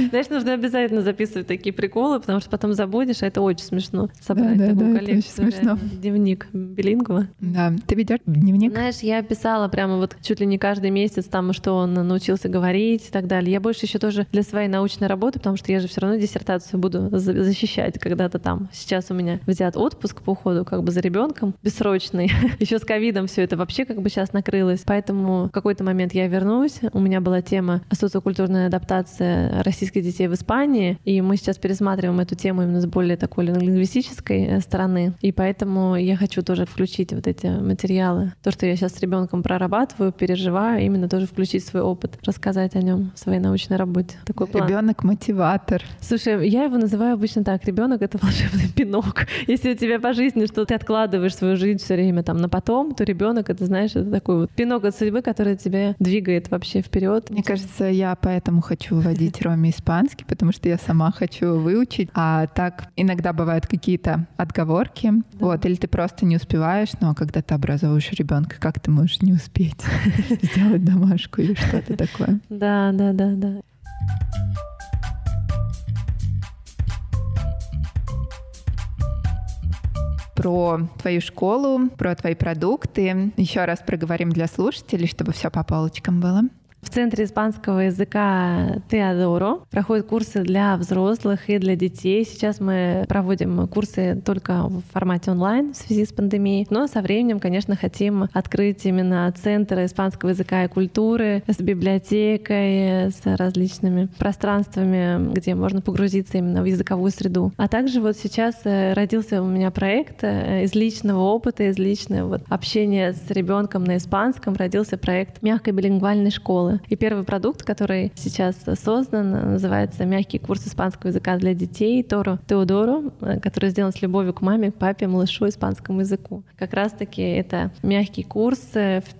Знаешь, 0.10 0.30
нужно 0.30 0.54
обязательно 0.54 1.02
записывать 1.02 1.48
такие 1.48 1.74
приколы, 1.74 2.20
потому 2.20 2.40
что 2.40 2.50
потом 2.50 2.74
забудешь, 2.74 3.22
а 3.22 3.28
это 3.28 3.42
очень 3.42 3.66
смешно. 3.66 4.10
Собрать 4.22 4.58
да, 4.58 4.70
такую 4.70 4.94
да, 4.94 5.00
коллекцию. 5.00 5.52
смешно. 5.52 5.78
Дневник 5.94 6.48
билингва. 6.54 7.28
Да. 7.40 7.74
Ты 7.88 7.96
ведешь 7.96 8.20
дневник? 8.26 8.72
Знаешь, 8.72 8.98
я 8.98 9.22
писала 9.22 9.68
прямо 9.68 9.98
вот 9.98 10.16
чуть 10.22 10.40
ли 10.40 10.46
не 10.46 10.58
каждый 10.58 10.90
месяц 10.90 11.26
там, 11.26 11.54
что 11.54 11.74
он 11.74 11.94
научился 11.94 12.50
говорить 12.50 13.08
и 13.08 13.12
так 13.12 13.28
далее. 13.28 13.52
Я 13.52 13.60
больше 13.60 13.86
еще 13.86 14.00
тоже 14.00 14.28
для 14.32 14.44
своей 14.44 14.68
научной 14.68 15.08
работы, 15.08 15.40
потому 15.40 15.58
что 15.58 15.72
я 15.72 15.80
же 15.80 15.88
все 15.88 16.02
равно 16.02 16.18
диссертацию 16.18 16.80
буду 16.80 17.10
защищать 17.12 18.00
когда-то 18.00 18.40
там. 18.40 18.70
Сейчас 18.74 19.12
у 19.12 19.14
меня 19.14 19.40
взят 19.46 19.78
отпуск 19.78 20.22
по 20.22 20.32
уходу 20.32 20.66
как 20.66 20.84
бы 20.84 20.92
за 20.92 21.00
ребенком 21.00 21.54
бессрочный. 21.64 22.32
еще 22.60 22.80
с 22.80 22.84
ковидом 22.84 23.28
все 23.28 23.44
это 23.44 23.58
вообще 23.58 23.86
как 23.86 24.02
бы 24.02 24.10
сейчас 24.10 24.34
накрылось. 24.34 24.82
Поэтому 24.86 25.46
в 25.46 25.52
какой-то 25.52 25.84
момент 25.84 26.14
я 26.14 26.28
вернусь, 26.28 26.79
у 26.94 27.00
меня 27.00 27.22
была 27.22 27.42
тема 27.42 27.82
социокультурная 27.92 28.68
адаптация 28.68 29.64
российских 29.64 30.04
детей 30.04 30.28
в 30.28 30.34
Испании, 30.34 31.00
и 31.06 31.22
мы 31.22 31.38
сейчас 31.38 31.58
пересматриваем 31.58 32.20
эту 32.20 32.36
тему 32.36 32.64
именно 32.64 32.82
с 32.82 32.86
более 32.86 33.18
такой 33.18 33.46
лингвистической 33.46 34.44
э, 34.44 34.60
стороны. 34.60 35.14
И 35.22 35.32
поэтому 35.32 35.96
я 35.96 36.16
хочу 36.16 36.42
тоже 36.42 36.66
включить 36.66 37.14
вот 37.14 37.28
эти 37.28 37.48
материалы. 37.48 38.34
То, 38.44 38.52
что 38.52 38.66
я 38.66 38.76
сейчас 38.76 38.94
с 38.94 39.00
ребенком 39.00 39.44
прорабатываю, 39.44 40.12
переживаю, 40.12 40.84
именно 40.84 41.08
тоже 41.08 41.28
включить 41.28 41.66
свой 41.66 41.82
опыт, 41.82 42.18
рассказать 42.26 42.76
о 42.76 42.82
нем 42.82 43.12
в 43.16 43.20
своей 43.20 43.40
научной 43.40 43.78
работе. 43.78 44.18
Такой 44.26 44.48
план. 44.48 44.68
Ребенок 44.68 45.04
мотиватор. 45.04 45.84
Слушай, 46.02 46.50
я 46.50 46.64
его 46.64 46.78
называю 46.78 47.14
обычно 47.14 47.44
так: 47.44 47.66
ребенок 47.66 48.02
это 48.02 48.18
волшебный 48.22 48.70
пинок. 48.76 49.28
Если 49.48 49.74
у 49.74 49.76
тебя 49.76 50.00
по 50.00 50.14
жизни 50.14 50.46
что 50.46 50.66
ты 50.66 50.74
откладываешь 50.74 51.36
свою 51.36 51.56
жизнь 51.56 51.80
все 51.84 51.96
время 51.96 52.24
там 52.24 52.38
на 52.38 52.50
потом, 52.50 52.94
то 52.94 53.04
ребенок 53.04 53.50
это, 53.50 53.66
знаешь, 53.66 53.92
это 53.92 54.10
такой 54.10 54.38
вот 54.38 54.52
пинок 54.52 54.84
от 54.86 54.96
судьбы, 54.96 55.22
который 55.22 55.56
тебя 55.56 55.96
двигает 56.00 56.50
вообще 56.50 56.59
вообще 56.60 56.82
вперед. 56.82 57.30
Мне 57.30 57.41
кажется, 57.41 57.86
я 57.86 58.16
поэтому 58.16 58.62
хочу 58.62 58.95
выводить 58.95 59.41
Роме 59.41 59.70
испанский, 59.70 60.26
потому 60.26 60.51
что 60.51 60.68
я 60.68 60.78
сама 60.78 61.12
хочу 61.12 61.57
выучить. 61.57 62.10
А 62.14 62.47
так 62.47 62.89
иногда 62.97 63.32
бывают 63.32 63.66
какие-то 63.66 64.28
отговорки. 64.36 65.14
Да. 65.34 65.45
Вот, 65.45 65.66
или 65.66 65.76
ты 65.76 65.88
просто 65.88 66.26
не 66.26 66.36
успеваешь, 66.36 66.89
но 66.99 67.16
когда 67.16 67.41
ты 67.41 67.53
образовываешь 67.53 68.12
ребенка, 68.12 68.57
как 68.60 68.80
ты 68.80 68.91
можешь 68.91 69.22
не 69.22 69.34
успеть 69.34 69.82
сделать 70.41 70.84
домашку 70.84 71.41
или 71.41 71.53
что-то 71.55 71.95
такое? 71.95 72.39
Да, 72.49 72.91
да, 72.91 73.14
да, 73.14 73.32
да. 73.36 73.62
Про 80.40 80.80
твою 81.02 81.20
школу, 81.20 81.90
про 81.98 82.16
твои 82.16 82.34
продукты. 82.34 83.34
Еще 83.36 83.66
раз 83.66 83.80
проговорим 83.86 84.30
для 84.32 84.48
слушателей, 84.48 85.06
чтобы 85.06 85.34
все 85.34 85.50
по 85.50 85.66
полочкам 85.66 86.22
было. 86.22 86.44
В 86.82 86.90
Центре 86.90 87.26
испанского 87.26 87.80
языка 87.80 88.82
Теодоро 88.90 89.60
проходят 89.70 90.08
курсы 90.08 90.42
для 90.42 90.78
взрослых 90.78 91.50
и 91.50 91.58
для 91.58 91.76
детей. 91.76 92.26
Сейчас 92.26 92.60
мы 92.60 93.06
проводим 93.08 93.68
курсы 93.68 94.22
только 94.26 94.64
в 94.64 94.82
формате 94.92 95.32
онлайн 95.32 95.74
в 95.74 95.78
связи 95.78 96.06
с 96.06 96.14
пандемией, 96.14 96.68
но 96.70 96.88
со 96.88 97.02
временем, 97.02 97.40
конечно, 97.40 97.76
хотим 97.76 98.28
открыть 98.34 98.86
именно 98.86 99.32
Центр 99.38 99.86
испанского 99.86 100.30
языка 100.30 100.66
и 100.66 100.68
культуры 100.68 101.44
с 101.48 101.60
библиотекой, 101.60 103.12
с 103.12 103.22
различными 103.26 104.08
пространствами, 104.18 105.34
где 105.34 105.56
можно 105.56 105.82
погрузиться 105.82 106.38
именно 106.38 106.62
в 106.62 106.66
языковую 106.66 107.12
среду. 107.12 107.52
А 107.58 107.68
также 107.68 108.00
вот 108.00 108.16
сейчас 108.16 108.56
э, 108.64 108.94
родился 108.94 109.42
у 109.44 109.48
меня 109.48 109.70
проект 109.72 110.24
э, 110.24 110.64
из 110.64 110.74
личного 110.76 111.20
опыта, 111.20 111.70
из 111.70 111.78
личного 111.78 112.30
вот 112.30 112.44
общения 112.48 113.14
с 113.14 113.30
ребенком 113.32 113.84
на 113.84 113.98
испанском 113.98 114.56
родился 114.56 114.98
проект 114.98 115.42
мягкой 115.42 115.74
билингвальной 115.74 116.32
школы 116.32 116.69
школы. 116.70 116.82
И 116.88 116.96
первый 116.96 117.24
продукт, 117.24 117.64
который 117.64 118.12
сейчас 118.16 118.56
создан, 118.84 119.54
называется 119.54 120.06
«Мягкий 120.06 120.40
курс 120.40 120.68
испанского 120.68 121.10
языка 121.10 121.38
для 121.38 121.54
детей» 121.54 122.04
Торо 122.04 122.40
Теодоро, 122.48 123.12
который 123.42 123.70
сделан 123.70 123.92
с 123.92 124.02
любовью 124.02 124.34
к 124.34 124.42
маме, 124.42 124.72
папе, 124.72 125.08
малышу, 125.08 125.48
испанскому 125.48 126.02
языку. 126.02 126.44
Как 126.58 126.74
раз-таки 126.74 127.22
это 127.22 127.72
мягкий 127.84 128.24
курс. 128.24 128.60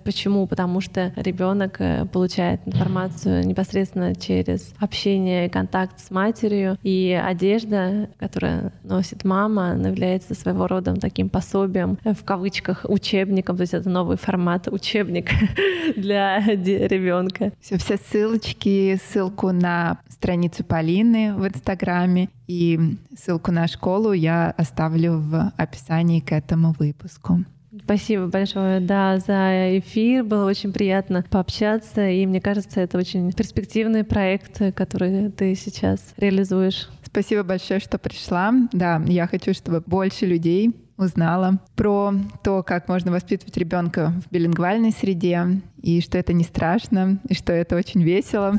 Почему? 0.04 0.46
Потому 0.46 0.80
что 0.80 1.12
ребенок 1.16 1.80
э, 1.80 2.06
получает 2.06 2.60
информацию 2.66 3.46
непосредственно 3.46 4.14
через 4.14 4.74
общение 4.78 5.46
и 5.46 5.48
контакт 5.48 6.00
с 6.00 6.10
матерью, 6.10 6.76
и 6.82 7.18
одежда, 7.22 8.08
которая 8.18 8.72
носит 8.82 9.24
мама, 9.24 9.76
является 9.76 10.34
своего 10.34 10.66
рода 10.66 10.94
таким 10.94 11.28
пособием, 11.28 11.98
э, 12.04 12.12
в 12.14 12.24
кавычках, 12.24 12.86
учебником, 12.88 13.56
то 13.56 13.62
есть 13.62 13.74
это 13.74 13.88
новый 13.88 14.16
формат 14.16 14.68
учебник 14.70 15.30
для 15.96 16.40
ребенка 16.40 17.39
ссылка. 17.40 17.52
Все, 17.60 17.78
все 17.78 17.96
ссылочки, 17.96 19.00
ссылку 19.08 19.52
на 19.52 19.98
страницу 20.08 20.64
Полины 20.64 21.34
в 21.34 21.46
Инстаграме 21.46 22.28
и 22.46 22.96
ссылку 23.16 23.52
на 23.52 23.66
школу 23.66 24.12
я 24.12 24.50
оставлю 24.56 25.18
в 25.18 25.52
описании 25.56 26.20
к 26.20 26.32
этому 26.32 26.74
выпуску. 26.78 27.44
Спасибо 27.84 28.26
большое, 28.26 28.80
да, 28.80 29.18
за 29.18 29.78
эфир. 29.78 30.24
Было 30.24 30.46
очень 30.46 30.72
приятно 30.72 31.24
пообщаться. 31.30 32.08
И 32.08 32.26
мне 32.26 32.40
кажется, 32.40 32.80
это 32.80 32.98
очень 32.98 33.32
перспективный 33.32 34.02
проект, 34.02 34.74
который 34.74 35.30
ты 35.30 35.54
сейчас 35.54 36.00
реализуешь. 36.16 36.88
Спасибо 37.04 37.44
большое, 37.44 37.78
что 37.78 37.98
пришла. 37.98 38.52
Да, 38.72 39.00
я 39.06 39.28
хочу, 39.28 39.54
чтобы 39.54 39.82
больше 39.86 40.26
людей 40.26 40.74
узнала 41.00 41.58
про 41.76 42.12
то, 42.42 42.62
как 42.62 42.88
можно 42.88 43.10
воспитывать 43.10 43.56
ребенка 43.56 44.12
в 44.24 44.32
билингвальной 44.32 44.92
среде, 44.92 45.60
и 45.82 46.00
что 46.00 46.18
это 46.18 46.32
не 46.32 46.44
страшно, 46.44 47.18
и 47.28 47.34
что 47.34 47.52
это 47.52 47.76
очень 47.76 48.02
весело. 48.02 48.54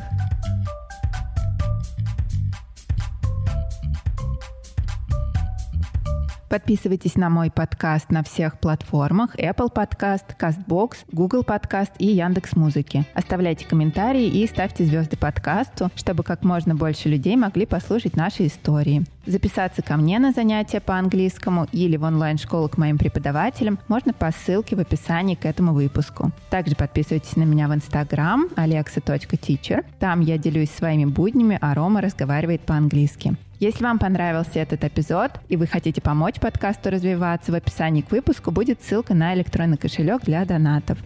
Подписывайтесь 6.52 7.16
на 7.16 7.30
мой 7.30 7.49
подкаст 7.49 8.12
на 8.12 8.24
всех 8.24 8.60
платформах 8.60 9.38
Apple 9.38 9.74
Podcast, 9.74 10.36
CastBox, 10.38 10.97
Google 11.14 11.43
Podcast 11.43 11.91
и 11.97 12.08
Яндекс 12.08 12.58
Музыки. 12.58 13.06
Оставляйте 13.14 13.66
комментарии 13.66 14.26
и 14.26 14.45
ставьте 14.47 14.84
звезды 14.84 15.16
подкасту, 15.16 15.89
чтобы 15.95 16.24
как 16.24 16.43
можно 16.43 16.76
больше 16.76 17.08
людей 17.08 17.38
могли 17.38 17.66
послушать 17.66 18.18
наши 18.18 18.47
истории. 18.47 19.06
Записаться 19.26 19.82
ко 19.82 19.95
мне 19.95 20.20
на 20.20 20.34
занятия 20.34 20.82
по 20.82 20.97
английскому 20.97 21.68
или 21.72 21.95
в 21.95 22.04
онлайн-школу 22.04 22.68
к 22.68 22.78
моим 22.78 22.97
преподавателям 22.97 23.80
можно 23.88 24.12
по 24.12 24.30
ссылке 24.34 24.76
в 24.76 24.80
описании 24.80 25.36
к 25.36 25.45
этому 25.45 25.72
выпуску. 25.74 26.34
Также 26.49 26.76
подписывайтесь 26.76 27.38
на 27.38 27.43
меня 27.43 27.70
в 27.70 27.72
Instagram 27.72 28.49
alexa.teacher. 28.58 29.86
Там 29.99 30.20
я 30.20 30.38
делюсь 30.38 30.72
своими 30.72 31.06
буднями, 31.06 31.58
а 31.62 31.74
Рома 31.74 32.02
разговаривает 32.02 32.60
по-английски. 32.66 33.38
Если 33.62 33.84
вам 33.84 33.99
понравился 33.99 34.57
этот 34.57 34.84
эпизод 34.84 35.34
и 35.47 35.55
вы 35.55 35.68
хотите 35.68 36.01
помочь 36.01 36.39
подкасту 36.39 36.89
развиваться, 36.89 37.51
в 37.51 37.55
описании 37.55 38.01
к 38.01 38.09
выпуску 38.09 38.49
будет 38.49 38.82
ссылка 38.82 39.14
на 39.14 39.36
электронный 39.36 39.78
кошелек 39.78 40.24
для 40.24 40.43
донатов. 40.45 40.97